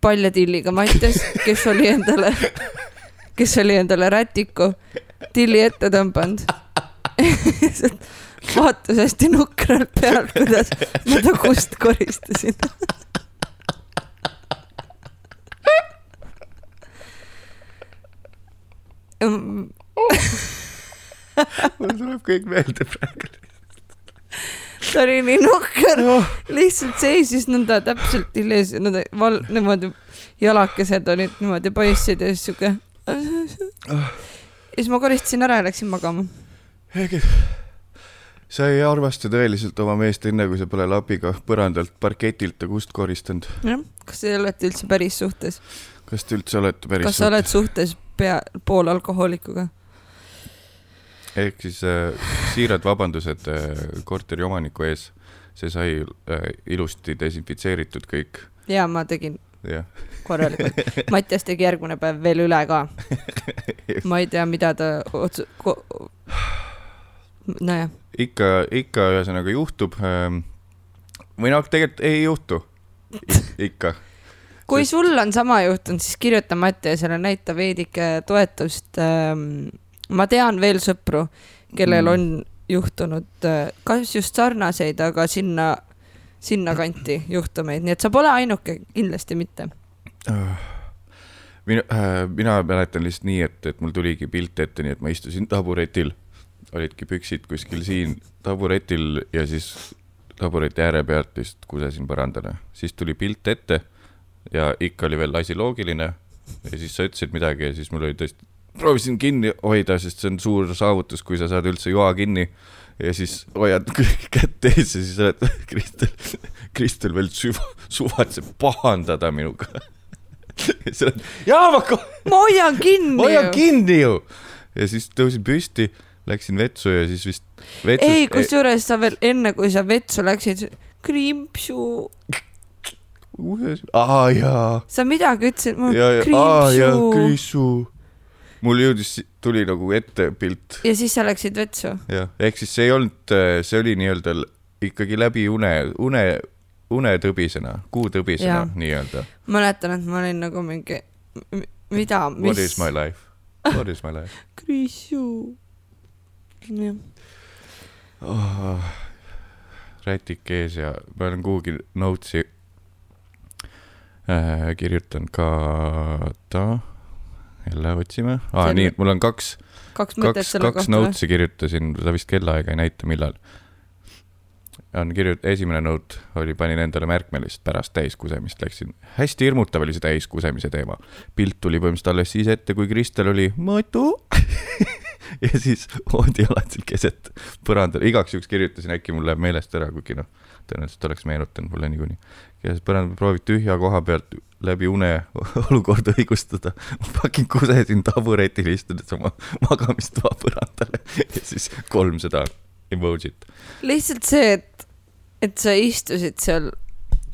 paljatilliga 0.01 0.71
Mattias, 0.71 1.17
kes 1.45 1.67
oli 1.67 1.87
endale, 1.87 2.35
kes 3.35 3.57
oli 3.57 3.75
endale 3.75 4.09
rätiku 4.09 4.73
tilli 5.33 5.61
ette 5.61 5.89
tõmbanud. 5.93 6.43
vaatas 8.55 8.97
hästi 8.97 9.29
nukralt 9.33 9.89
pealt, 10.01 10.31
kuidas 10.35 10.69
ma 11.09 11.21
ta 11.23 11.33
kust 11.41 11.75
koristasin. 11.81 12.55
Mul 21.79 21.93
tuleb 21.97 22.21
kõik 22.25 22.45
meelde 22.49 22.85
praegu. 22.85 23.29
ta 24.91 25.03
oli 25.03 25.21
nii 25.25 25.39
nukker, 25.41 26.01
lihtsalt 26.53 26.99
seisis 27.01 27.47
nõnda 27.49 27.79
täpselt 27.85 28.29
tilli 28.35 28.59
ees, 28.59 28.75
nõnda 28.77 29.03
val-, 29.17 29.43
niimoodi 29.49 29.91
jalakesed 30.43 31.09
olid 31.13 31.31
niimoodi 31.41 31.73
paistsid 31.73 32.21
ja 32.21 32.27
siis 32.33 32.45
siuke. 32.51 32.69
ja 33.07 33.97
siis 34.75 34.89
ma 34.93 35.01
koristasin 35.01 35.45
ära 35.47 35.55
ja 35.61 35.67
läksin 35.67 35.89
magama. 35.89 36.23
sa 38.47 38.69
ei 38.71 38.81
armasta 38.85 39.29
tõeliselt 39.33 39.79
oma 39.83 39.97
meest 39.99 40.25
enne, 40.29 40.47
kui 40.47 40.57
sa 40.61 40.69
pole 40.69 40.85
labiga 40.87 41.33
põrandalt, 41.47 41.93
parketilt 41.99 42.61
ja 42.61 42.67
kust 42.69 42.93
koristanud. 42.93 43.49
jah, 43.65 43.81
kas 44.05 44.17
te 44.21 44.37
olete 44.37 44.69
üldse 44.69 44.85
päris 44.89 45.15
suhtes? 45.25 45.61
kas 46.07 46.21
te 46.23 46.37
üldse 46.37 46.61
olete 46.61 46.87
päris 46.87 47.09
kas 47.09 47.17
sa 47.17 47.31
oled 47.31 47.49
suhtes 47.49 47.97
pea, 48.17 48.41
poolalkohoolikuga? 48.65 49.67
ehk 51.37 51.61
siis 51.61 51.83
äh, 51.85 52.29
siirad 52.55 52.85
vabandused 52.85 53.47
äh, 53.51 54.03
korteri 54.03 54.43
omaniku 54.43 54.83
ees. 54.83 55.11
see 55.57 55.69
sai 55.73 55.91
äh, 56.29 56.49
ilusti 56.69 57.15
desinfitseeritud 57.19 58.05
kõik, 58.09 58.41
ja 58.69 58.87
ma 58.87 59.05
tegin 59.05 59.39
jah. 59.67 59.85
korralikult. 60.23 60.73
Mattias 61.13 61.45
tegi 61.47 61.65
järgmine 61.65 61.97
päev 61.97 62.21
veel 62.23 62.45
üle 62.45 62.59
ka. 62.69 62.83
ma 64.09 64.19
ei 64.21 64.27
tea, 64.31 64.45
mida 64.45 64.73
ta 64.77 64.89
otsu-, 65.13 65.47
nojah, 67.61 67.89
ikka, 68.17 68.51
ikka 68.71 69.09
ühesõnaga 69.15 69.53
juhtub 69.53 69.97
ähm,. 70.01 70.43
või 71.37 71.53
noh, 71.53 71.65
tegelikult 71.69 72.05
ei 72.05 72.23
juhtu. 72.23 72.61
ikka. 73.69 73.95
Kui 74.67 74.83
Sest- 74.83 74.89
sul 74.97 75.17
on 75.17 75.33
sama 75.33 75.61
juhtunud, 75.63 76.03
siis 76.03 76.17
kirjuta 76.19 76.55
Mattiasele, 76.55 77.17
näita 77.17 77.55
veidike 77.55 78.21
toetust. 78.27 78.97
ma 80.09 80.27
tean 80.27 80.61
veel 80.61 80.77
sõpru, 80.79 81.27
kellel 81.75 82.05
Mm. 82.05 82.11
on 82.13 82.45
juhtunud 82.69 83.45
äh, 83.45 83.71
kas 83.83 84.15
just 84.15 84.35
sarnaseid, 84.35 84.99
aga 84.99 85.27
sinna, 85.27 85.77
sinnakanti 86.39 87.21
juhtumeid, 87.29 87.83
nii 87.83 87.91
et 87.95 88.03
sa 88.03 88.09
pole 88.09 88.29
ainuke, 88.29 88.81
kindlasti 88.93 89.35
mitte. 89.35 89.69
mina 91.65 91.81
äh,, 91.91 92.27
mina 92.27 92.63
mäletan 92.63 93.03
lihtsalt 93.03 93.27
nii, 93.27 93.41
et, 93.41 93.65
et 93.65 93.81
mul 93.81 93.91
tuligi 93.91 94.27
pilt 94.27 94.59
ette, 94.59 94.83
nii 94.83 94.95
et 94.95 95.01
ma 95.03 95.11
istusin 95.11 95.47
taburetil, 95.47 96.11
olidki 96.75 97.05
püksid 97.05 97.47
kuskil 97.47 97.83
siin 97.83 98.17
taburetil 98.43 99.21
ja 99.33 99.47
siis 99.47 99.95
tabureti 100.39 100.81
ääre 100.81 101.03
pealt 101.03 101.37
lihtsalt 101.37 101.65
kusesin 101.67 102.07
põrandale, 102.07 102.55
siis 102.73 102.93
tuli 102.93 103.13
pilt 103.13 103.47
ette 103.47 103.81
ja 104.53 104.71
ikka 104.79 105.05
oli 105.09 105.17
veel 105.19 105.35
asi 105.35 105.55
loogiline 105.55 106.11
ja 106.71 106.77
siis 106.77 106.95
sa 106.95 107.07
ütlesid 107.07 107.33
midagi 107.35 107.67
ja 107.69 107.73
siis 107.75 107.91
mul 107.91 108.07
oli 108.07 108.17
tõesti, 108.17 108.45
proovisin 108.77 109.17
kinni 109.19 109.51
hoida, 109.63 109.97
sest 109.99 110.21
see 110.21 110.31
on 110.31 110.39
suur 110.39 110.73
saavutus, 110.77 111.23
kui 111.25 111.39
sa 111.39 111.49
saad 111.51 111.67
üldse 111.69 111.91
joa 111.91 112.11
kinni 112.17 112.47
ja 113.01 113.13
siis 113.13 113.41
hoiad 113.55 113.89
kätt 114.35 114.69
ees 114.71 114.95
ja 114.95 115.03
siis 115.03 115.19
oled 115.21 115.43
Kristel, 115.69 116.39
Kristel 116.77 117.15
veel 117.17 117.29
süva, 117.33 117.63
suvatseb 117.89 118.49
pahandada 118.61 119.31
minuga 119.35 119.69
ja 120.85 120.89
siis 120.89 121.03
oled, 121.09 121.23
jaa 121.49 121.69
ma 121.75 121.83
ko- 121.85 122.01
ma 122.29 122.43
hoian 122.47 122.79
kinni 122.81 123.15
ma 123.19 123.29
hoian 123.29 123.49
ju. 123.49 123.55
kinni 123.57 124.01
ju. 124.01 124.17
ja 124.77 124.89
siis 124.89 125.09
tõusin 125.17 125.45
püsti, 125.45 125.91
läksin 126.29 126.59
vetsu 126.59 126.93
ja 126.93 127.05
siis 127.09 127.27
vist 127.29 127.45
vetsus. 127.85 128.09
ei, 128.09 128.27
kusjuures 128.31 128.85
sa 128.87 128.99
veel 129.01 129.17
enne, 129.21 129.53
kui 129.57 129.69
sa 129.73 129.85
vetsu 129.87 130.25
läksid, 130.25 130.67
krimpsu, 131.05 132.07
aa 133.93 134.29
jaa, 134.33 134.81
sa 134.87 135.05
midagi 135.05 135.51
ütlesid, 135.51 135.79
jaa, 135.93 136.23
krimpsu 136.25 136.99
kriisu. 137.13 137.65
mul 138.65 138.81
jõudis, 138.81 139.13
tuli 139.41 139.65
nagu 139.69 139.91
ette 139.93 140.31
pilt, 140.39 140.79
ja 140.87 140.95
siis 140.97 141.13
sa 141.13 141.25
läksid 141.27 141.57
vetsu. 141.57 141.93
jah, 142.11 142.31
ehk 142.39 142.57
siis 142.57 142.73
see 142.73 142.87
ei 142.87 142.95
olnud, 142.95 143.35
see 143.61 143.81
oli 143.81 143.95
nii-öelda 143.99 144.35
ikkagi 144.87 145.19
läbi 145.19 145.47
une, 145.49 145.71
une, 146.01 146.23
unetõbisena, 146.93 147.77
kuutõbisena 147.93 148.65
nii-öelda. 148.75 149.23
mäletan, 149.53 149.97
et 149.99 150.09
ma 150.09 150.21
olin 150.23 150.41
nagu 150.47 150.65
mingi, 150.65 151.01
mida, 151.93 152.27
mis. 152.33 152.51
What 152.51 152.65
is 152.65 152.77
my 152.81 152.91
life? 152.93 153.23
What 153.77 153.89
is 153.91 154.03
my 154.03 154.13
life? 154.15 154.33
kriisu. 154.55 155.55
jah, 156.67 156.95
oh,. 158.21 158.93
rätik 160.07 160.49
ees 160.51 160.77
ja 160.79 160.93
ma 161.19 161.27
olen 161.27 161.43
kuhugi 161.43 161.75
notes'i 161.99 162.45
äh, 164.31 164.71
kirjutanud 164.77 165.31
ka 165.33 165.47
ta, 166.53 166.65
jälle 167.69 167.93
otsime 168.01 168.39
ah,, 168.53 168.73
nii, 168.75 168.91
mul 168.97 169.15
on 169.15 169.21
kaks, 169.23 169.55
kaks 169.97 170.19
kaks, 170.21 170.51
kaks 170.61 170.91
notes'i 170.91 171.29
kirjutasin, 171.29 171.95
ta 171.97 172.13
vist 172.15 172.29
kellaaega 172.29 172.73
ei 172.73 172.81
näita, 172.83 173.07
millal. 173.09 173.35
on 174.97 175.11
kirjut-, 175.15 175.45
esimene 175.47 175.81
note 175.81 176.21
oli, 176.39 176.55
panin 176.57 176.79
endale 176.79 177.09
märkme 177.09 177.41
lihtsalt 177.43 177.63
pärast 177.67 177.93
täiskusemist. 177.93 178.61
Läksin, 178.63 178.95
hästi 179.17 179.45
hirmutav 179.45 179.83
oli 179.85 179.93
see 179.93 180.05
täiskusemise 180.05 180.71
teema. 180.73 180.97
pilt 181.35 181.59
tuli 181.61 181.81
põhimõtteliselt 181.83 182.13
alles 182.13 182.31
siis 182.33 182.47
ette, 182.51 182.73
kui 182.73 182.87
Kristel 182.87 183.33
oli 183.33 183.51
Matu 183.57 184.09
ja 185.45 185.59
siis 185.59 185.87
voodijalad 186.13 186.71
seal 186.71 186.87
keset 186.87 187.31
põrandal, 187.67 188.05
igaks 188.07 188.35
juhuks 188.35 188.49
kirjutasin, 188.51 188.95
äkki 188.95 189.15
mul 189.15 189.27
läheb 189.27 189.41
meelest 189.43 189.75
ära, 189.77 189.89
kuigi 189.93 190.17
noh, 190.17 190.29
tõenäoliselt 190.71 191.07
oleks 191.09 191.25
meenutanud 191.29 191.73
mulle 191.73 191.89
niikuinii. 191.93 192.19
põrandal, 192.85 193.15
proovid 193.19 193.45
tühja 193.47 193.77
koha 193.81 194.01
pealt 194.05 194.37
läbi 194.63 194.89
une 194.89 195.11
olukorda 195.67 196.15
õigustada. 196.17 196.73
ma 196.99 197.11
fucking 197.19 197.49
kusesin 197.51 198.03
taburetil 198.07 198.71
istudes 198.73 199.13
oma 199.17 199.33
magamistoa 199.67 200.33
põrandale 200.43 201.03
ja 201.35 201.43
siis 201.43 201.69
kolm 201.93 202.19
seda 202.23 202.45
emotsit. 202.91 203.47
lihtsalt 203.81 204.27
see, 204.27 204.57
et, 204.59 204.87
et 205.41 205.57
sa 205.57 205.75
istusid 205.77 206.39
seal 206.43 206.71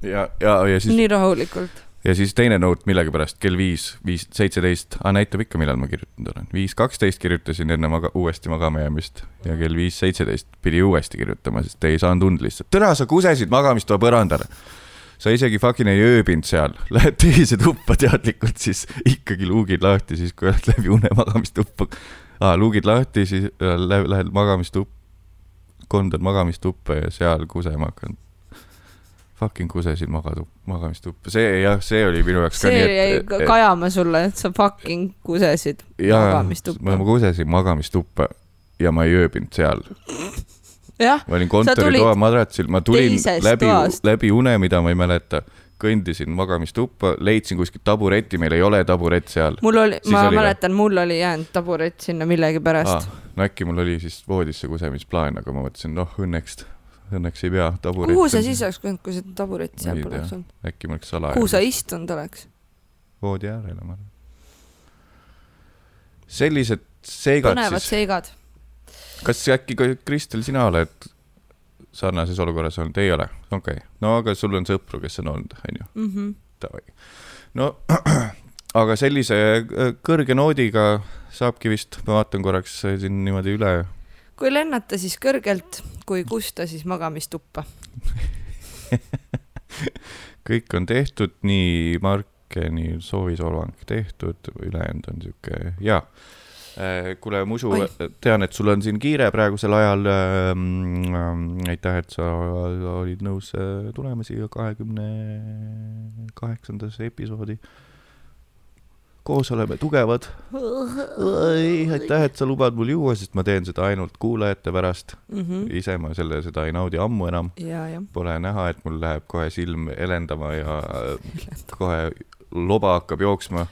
ja, 0.04 0.28
ja, 0.42 0.60
ja 0.68 0.80
siis, 0.80 0.94
nii 0.96 1.08
rahulikult. 1.12 1.83
Ja 2.04 2.16
siis 2.16 2.34
teine 2.36 2.58
note 2.60 2.84
millegipärast 2.90 3.40
kell 3.42 3.58
viis, 3.58 3.94
viis, 4.06 4.26
seitseteist, 4.36 4.98
näitab 5.16 5.46
ikka, 5.46 5.60
millal 5.62 5.80
ma 5.80 5.88
kirjutanud 5.92 6.32
olen. 6.34 6.48
viis 6.54 6.76
kaksteist 6.76 7.22
kirjutasin 7.24 7.72
enne 7.76 7.90
maga-, 7.92 8.12
uuesti 8.20 8.52
magama 8.52 8.84
jäämist 8.84 9.24
ja 9.46 9.58
kell 9.60 9.76
viis 9.76 10.00
seitseteist 10.00 10.48
pidi 10.62 10.84
uuesti 10.84 11.18
kirjutama, 11.22 11.64
sest 11.64 11.84
ei 11.88 12.00
saanud 12.00 12.28
und 12.28 12.44
lihtsalt. 12.44 12.72
täna 12.72 12.94
sa 12.96 13.06
kusesid 13.06 13.52
magamistoa 13.52 14.00
põrandale. 14.00 14.50
sa 15.18 15.32
isegi 15.32 15.60
fucking 15.60 15.90
ei 15.90 16.02
ööbinud 16.04 16.48
seal, 16.48 16.76
lähed 16.96 17.16
teise 17.22 17.58
tuppa 17.58 17.96
teadlikult, 17.96 18.58
siis 18.58 18.88
ikkagi 19.06 19.48
luugid 19.48 19.84
lahti, 19.84 20.20
siis 20.20 20.34
kui 20.34 20.52
oled 20.52 20.68
läbi 20.74 20.92
une 20.92 21.14
magamistuppa 21.16 21.88
ah,. 22.40 22.58
luugid 22.60 22.86
lahti, 22.86 23.26
siis 23.26 23.48
äh, 23.48 23.78
lähed, 23.80 24.12
lähed 24.12 24.34
magamistuppa, 24.36 24.92
koondad 25.88 26.24
magamistuppa 26.26 27.00
ja 27.00 27.12
seal 27.12 27.48
kusema 27.48 27.92
hakanud. 27.92 28.23
Fucking 29.44 29.72
kusesin 29.72 30.12
magadu-, 30.14 30.48
magamistuppa, 30.70 31.32
see 31.34 31.62
jah, 31.64 31.82
see 31.84 32.04
oli 32.08 32.24
minu 32.24 32.44
jaoks 32.46 32.62
ka 32.62 32.68
see 32.68 32.78
nii, 32.80 32.96
jäi 32.98 33.18
et 33.20 33.28
ka, 33.30 33.42
kajama 33.48 33.90
sulle, 33.94 34.24
et 34.30 34.40
sa 34.40 34.52
fucking 34.56 35.12
kusesid 35.28 35.84
jaa, 36.00 36.22
magamistuppa 36.30 36.98
ma. 36.98 37.08
kusesin 37.12 37.50
magamistuppa 37.52 38.30
ja 38.80 38.92
ma 38.92 39.08
ei 39.08 39.16
ööbinud 39.24 39.54
seal. 39.56 39.84
ma 41.28 41.36
olin 41.36 41.50
kontoritoa 41.50 42.16
madratsil, 42.16 42.68
ma 42.68 42.82
tulin 42.82 43.20
läbi 43.44 43.70
läbi 44.04 44.32
une, 44.32 44.58
mida 44.62 44.82
ma 44.82 44.94
ei 44.94 44.98
mäleta, 44.98 45.44
kõndisin 45.84 46.32
magamistuppa, 46.32 47.16
leidsin 47.20 47.60
kuskilt 47.60 47.84
tabureti, 47.84 48.40
meil 48.40 48.56
ei 48.56 48.64
ole 48.64 48.84
taburet 48.88 49.28
seal. 49.32 49.58
mul 49.62 49.82
oli, 49.84 50.00
ma 50.12 50.28
oli 50.28 50.40
mäletan, 50.40 50.76
mul 50.78 50.98
oli 51.04 51.20
jäänud 51.20 51.52
taburet 51.54 52.00
sinna 52.02 52.26
millegipärast 52.30 52.94
Ah, 52.94 53.10
no 53.36 53.44
äkki 53.48 53.66
mul 53.66 53.84
oli 53.84 54.00
siis 54.00 54.22
voodisse 54.28 54.70
kusemisplaan, 54.72 55.42
aga 55.42 55.56
ma 55.56 55.66
mõtlesin, 55.66 55.96
noh 55.98 56.14
õnneks, 56.22 56.64
õnneks 57.12 57.44
ei 57.44 57.52
pea 57.54 57.72
taburet. 57.82 58.16
kuhu 58.16 58.30
sa 58.30 58.42
siis 58.46 58.62
oleks 58.66 58.80
käinud, 58.80 59.02
kui 59.04 59.14
seda 59.14 59.34
taburetti 59.44 59.84
Ma 59.84 59.90
seal 59.92 60.04
poleks 60.04 60.34
olnud? 60.34 60.54
äkki 60.72 60.88
ma 60.88 60.98
oleks 60.98 61.10
salaja. 61.14 61.34
kuhu 61.38 61.48
sa 61.52 61.60
istunud 61.60 62.10
oleks? 62.16 62.48
voodi 63.24 63.48
äärele, 63.52 63.82
ma 63.84 63.94
arvan. 63.98 64.10
sellised 66.28 66.84
seigad 67.04 67.54
põnevad 67.58 67.82
siis, 67.84 67.90
seigad. 67.94 68.30
kas 69.28 69.44
äkki 69.54 69.76
ka 69.80 69.90
Kristel, 70.06 70.44
sina 70.46 70.66
oled 70.70 71.10
sarnases 71.94 72.40
olukorras 72.42 72.80
olnud, 72.82 72.98
ei 72.98 73.12
ole, 73.14 73.28
okei 73.52 73.78
okay., 73.78 73.88
no 74.02 74.16
aga 74.22 74.34
sul 74.38 74.56
on 74.58 74.66
sõpru, 74.66 75.02
kes 75.04 75.20
on 75.24 75.28
olnud, 75.36 75.54
onju, 75.70 75.90
Mhm. 76.06 76.32
davai. 76.64 76.82
no 77.60 77.76
aga 78.82 78.96
sellise 78.98 79.36
äh, 79.62 79.92
kõrge 80.02 80.34
noodiga 80.36 81.04
saabki 81.34 81.70
vist, 81.70 82.00
ma 82.08 82.20
vaatan 82.22 82.42
korraks 82.46 82.80
äh, 82.86 82.98
siin 83.02 83.22
niimoodi 83.26 83.54
üle, 83.60 83.74
kui 84.40 84.54
lennata, 84.54 84.98
siis 85.00 85.16
kõrgelt, 85.22 85.82
kui 86.10 86.24
kusta, 86.28 86.68
siis 86.70 86.86
magamistuppa. 86.90 87.66
kõik 90.48 90.78
on 90.78 90.88
tehtud, 90.90 91.36
nii 91.48 92.00
Markeni 92.04 92.98
soovisolvang 93.04 93.76
tehtud, 93.90 94.52
ülejäänud 94.60 95.12
on 95.12 95.22
sihuke, 95.24 95.76
jaa. 95.84 96.02
kuule, 97.22 97.44
Musu 97.46 97.70
tean, 98.22 98.44
et 98.44 98.54
sul 98.54 98.72
on 98.74 98.82
siin 98.82 98.98
kiire 99.00 99.30
praegusel 99.32 99.74
ajal 99.78 100.08
ähm,. 100.10 101.60
aitäh, 101.70 102.00
et 102.02 102.10
sa 102.10 102.32
olid 102.98 103.22
nõus 103.22 103.52
äh, 103.54 103.92
tulema 103.94 104.26
siia 104.26 104.50
kahekümne 104.50 105.08
kaheksandasse 106.34 107.12
episoodi. 107.12 107.60
Koos 109.24 109.52
oleme 109.52 109.78
tugevad. 109.80 110.26
aitäh, 111.94 112.24
et 112.28 112.36
sa 112.36 112.46
lubad 112.46 112.76
mul 112.76 112.90
juua, 112.94 113.16
sest 113.16 113.36
ma 113.38 113.44
teen 113.48 113.66
seda 113.66 113.86
ainult 113.88 114.18
kuulajate 114.20 114.72
pärast. 114.76 115.16
ise 115.72 115.98
ma 115.98 116.14
selle, 116.14 116.42
seda 116.44 116.66
ei 116.68 116.76
naudi 116.76 117.00
ammu 117.00 117.28
enam. 117.32 117.52
Pole 118.14 118.36
näha, 118.40 118.70
et 118.74 118.84
mul 118.86 119.00
läheb 119.02 119.24
kohe 119.28 119.50
silm 119.54 119.88
helendama 119.98 120.54
ja 120.58 120.82
kohe 121.80 122.12
loba 122.52 123.00
hakkab 123.00 123.22
jooksma. 123.22 123.68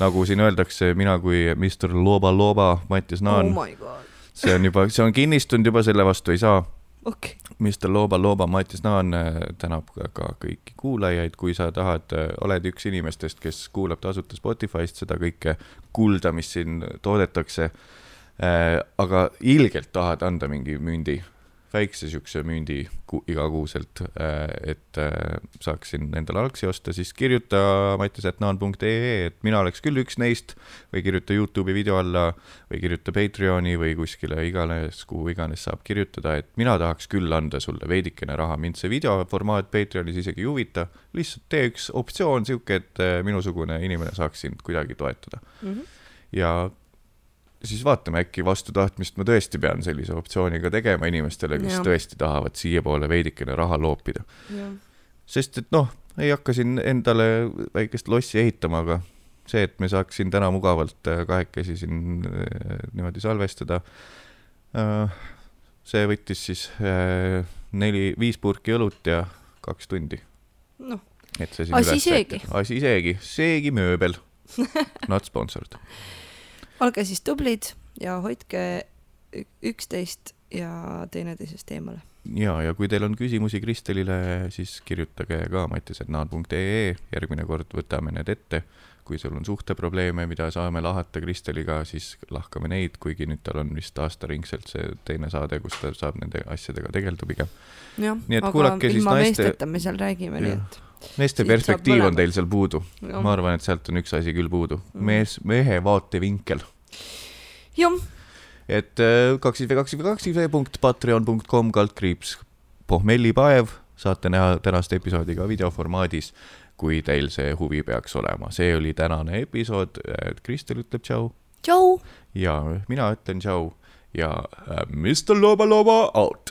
nagu 0.00 0.24
siin 0.24 0.40
öeldakse, 0.40 0.94
mina 0.96 1.18
kui 1.20 1.50
Mr 1.54 1.92
Loba 1.92 2.30
Loba 2.32 2.78
Mattias 2.88 3.20
oh 3.20 3.24
Naan, 3.24 3.50
my 3.52 3.74
god. 3.76 4.06
see 4.34 4.54
on 4.54 4.64
juba, 4.64 4.88
see 4.88 5.04
on 5.04 5.12
kinnistunud 5.12 5.66
juba, 5.66 5.82
selle 5.82 6.04
vastu 6.04 6.30
ei 6.32 6.38
saa. 6.38 6.62
okei. 7.04 7.36
Mr 7.60 7.92
Loba 7.92 8.18
Loba 8.18 8.46
Mattias 8.46 8.82
Naan 8.82 9.14
äh, 9.14 9.40
tänab 9.60 9.90
ka, 9.94 10.32
kõiki 10.40 10.76
kuulajaid, 10.80 11.36
kui 11.36 11.54
sa 11.54 11.70
tahad, 11.72 12.12
oled 12.40 12.70
üks 12.72 12.88
inimestest, 12.88 13.40
kes 13.40 13.68
kuulab 13.72 14.00
tasuta 14.00 14.38
Spotify'st 14.38 15.02
seda 15.02 15.18
kõike 15.20 15.56
kulda, 15.92 16.32
mis 16.32 16.52
siin 16.52 16.84
toodetakse. 17.02 17.70
aga 18.98 19.18
ilgelt 19.40 19.90
tahad 19.92 20.22
anda 20.24 20.48
mingi 20.48 20.78
mündi, 20.80 21.18
väikse 21.72 22.08
siukse 22.10 22.42
mündi 22.46 22.82
ku, 23.06 23.20
igakuuselt, 23.30 24.02
et 24.18 24.98
äh, 24.98 25.38
saaksin 25.62 26.08
endale 26.18 26.42
algsi 26.42 26.66
osta, 26.70 26.94
siis 26.94 27.12
kirjuta 27.16 27.60
mattias.naan.ee, 28.00 29.28
et 29.28 29.38
mina 29.46 29.60
oleks 29.62 29.82
küll 29.84 30.00
üks 30.02 30.18
neist 30.20 30.56
või 30.94 31.04
kirjuta 31.06 31.36
Youtube'i 31.36 31.76
video 31.76 32.00
alla 32.00 32.30
või 32.70 32.82
kirjuta 32.82 33.14
Patreoni 33.14 33.76
või 33.80 33.94
kuskile 33.98 34.42
iganes, 34.48 35.04
kuhu 35.10 35.30
iganes 35.34 35.66
saab 35.68 35.84
kirjutada, 35.86 36.36
et 36.42 36.50
mina 36.60 36.76
tahaks 36.80 37.10
küll 37.10 37.30
anda 37.36 37.62
sulle 37.62 37.88
veidikene 37.90 38.36
raha, 38.38 38.58
mind 38.60 38.80
see 38.80 38.90
videoformaat 38.92 39.70
Patreonis 39.70 40.20
isegi 40.24 40.44
ei 40.44 40.50
huvita, 40.50 40.88
lihtsalt 41.16 41.46
tee 41.52 41.70
üks 41.70 41.90
optsioon 41.94 42.48
sihuke, 42.48 42.82
et 42.82 43.04
äh, 43.04 43.20
minusugune 43.26 43.78
inimene 43.86 44.14
saaks 44.18 44.46
sind 44.46 44.66
kuidagi 44.66 44.98
toetada. 44.98 45.42
Mhm. 45.62 45.88
ja 46.34 46.70
siis 47.64 47.84
vaatame, 47.84 48.24
äkki 48.24 48.44
vastu 48.44 48.72
tahtmist 48.72 49.18
ma 49.20 49.26
tõesti 49.28 49.60
pean 49.60 49.82
sellise 49.84 50.14
optsiooniga 50.16 50.70
tegema 50.72 51.08
inimestele, 51.10 51.58
kes 51.60 51.78
Jah. 51.78 51.86
tõesti 51.86 52.18
tahavad 52.20 52.56
siiapoole 52.58 53.08
veidikene 53.10 53.56
raha 53.58 53.78
loopida. 53.80 54.24
sest 55.26 55.58
et 55.58 55.68
noh, 55.74 55.90
ei 56.18 56.30
hakka 56.32 56.54
siin 56.56 56.80
endale 56.82 57.24
väikest 57.74 58.08
lossi 58.08 58.40
ehitama, 58.40 58.82
aga 58.84 59.00
see, 59.50 59.66
et 59.66 59.76
me 59.82 59.88
saaks 59.90 60.20
siin 60.20 60.30
täna 60.32 60.50
mugavalt 60.54 61.10
äh, 61.10 61.24
kahekesi 61.26 61.76
siin 61.76 62.24
äh, 62.26 62.78
niimoodi 62.92 63.22
salvestada, 63.22 63.80
see 65.90 66.06
võttis 66.06 66.44
siis 66.46 66.66
äh, 66.78 67.40
neli, 67.72 68.12
viis 68.20 68.38
purki 68.38 68.76
õlut 68.76 69.10
ja 69.10 69.24
kaks 69.64 69.90
tundi, 69.90 70.20
noh, 70.86 71.02
et 71.38 71.52
see 71.52 71.66
siin 71.66 71.78
Asi 71.80 71.98
seegi. 72.02 72.40
asi 72.54 72.80
seegi, 72.82 73.16
seegi 73.24 73.74
mööbel, 73.74 74.14
not 75.12 75.26
sponsored. 75.26 75.76
Olge 76.80 77.04
siis 77.04 77.20
tublid 77.26 77.72
ja 78.00 78.18
hoidke 78.24 78.84
üksteist 79.62 80.34
ja 80.54 81.06
teineteisest 81.10 81.70
eemale. 81.70 82.02
ja, 82.36 82.56
ja 82.62 82.74
kui 82.74 82.88
teil 82.90 83.04
on 83.06 83.14
küsimusi 83.16 83.60
Kristelile, 83.62 84.50
siis 84.50 84.80
kirjutage 84.84 85.44
ka 85.50 85.66
mattias.naan.ee, 85.70 86.96
järgmine 87.14 87.46
kord 87.48 87.70
võtame 87.76 88.14
need 88.16 88.28
ette. 88.28 88.64
kui 89.10 89.18
sul 89.18 89.32
on 89.34 89.42
suhteprobleeme, 89.44 90.22
mida 90.30 90.50
saame 90.54 90.78
lahata 90.80 91.18
Kristeliga, 91.20 91.80
siis 91.84 92.12
lahkame 92.30 92.68
neid, 92.70 92.94
kuigi 93.02 93.26
nüüd 93.26 93.40
tal 93.42 93.58
on 93.64 93.72
vist 93.74 93.98
aastaringselt 93.98 94.68
see 94.70 94.84
teine 95.04 95.30
saade, 95.32 95.58
kus 95.64 95.80
ta 95.80 95.90
saab 95.96 96.20
nende 96.20 96.44
asjadega 96.46 96.92
tegeleda 96.94 97.26
pigem. 97.26 97.48
jah, 97.98 98.14
aga 98.42 98.76
ilma 98.86 99.16
naiste- 99.18 99.42
meesteta 99.42 99.66
me 99.66 99.80
seal 99.82 99.98
räägime, 99.98 100.40
nii 100.44 100.52
et. 100.58 100.80
Meeste 101.18 101.44
perspektiiv 101.48 102.04
on 102.04 102.16
teil 102.16 102.32
seal 102.32 102.46
puudu. 102.50 102.82
Jah. 103.02 103.22
ma 103.22 103.32
arvan, 103.32 103.54
et 103.58 103.62
sealt 103.66 103.88
on 103.88 104.00
üks 104.02 104.12
asi 104.16 104.34
küll 104.36 104.48
puudu, 104.52 104.80
Mm. 104.94 105.04
mees, 105.04 105.38
mehe 105.44 105.80
vaatevinkel. 105.84 106.60
jah, 107.78 107.98
et 108.68 109.00
äh, 109.00 109.38
kaks 109.40 109.60
V 109.66 109.74
kaks 109.80 109.96
V 109.98 110.02
kaks 110.02 110.26
V 110.36 110.48
punkt 110.48 110.80
patreon.com 110.80 111.72
kaldkriips 111.72 112.38
pohmellipaev, 112.86 113.68
saate 113.96 114.28
näha 114.32 114.58
tänast 114.62 114.92
episoodi 114.92 115.36
ka 115.36 115.46
videoformaadis, 115.48 116.32
kui 116.76 117.02
teil 117.02 117.28
see 117.30 117.52
huvi 117.52 117.82
peaks 117.82 118.16
olema. 118.16 118.50
see 118.50 118.74
oli 118.76 118.94
tänane 118.94 119.42
episood, 119.42 120.00
Kristel 120.42 120.80
ütleb 120.84 121.02
tšau 121.02 121.30
tšau. 121.62 122.00
ja 122.34 122.54
mina 122.88 123.10
ütlen 123.12 123.40
tšau 123.40 123.72
ja 124.14 124.30
äh, 124.70 124.86
Mr 124.88 125.36
Loba 125.40 125.66
Loba 125.68 126.10
out. 126.14 126.50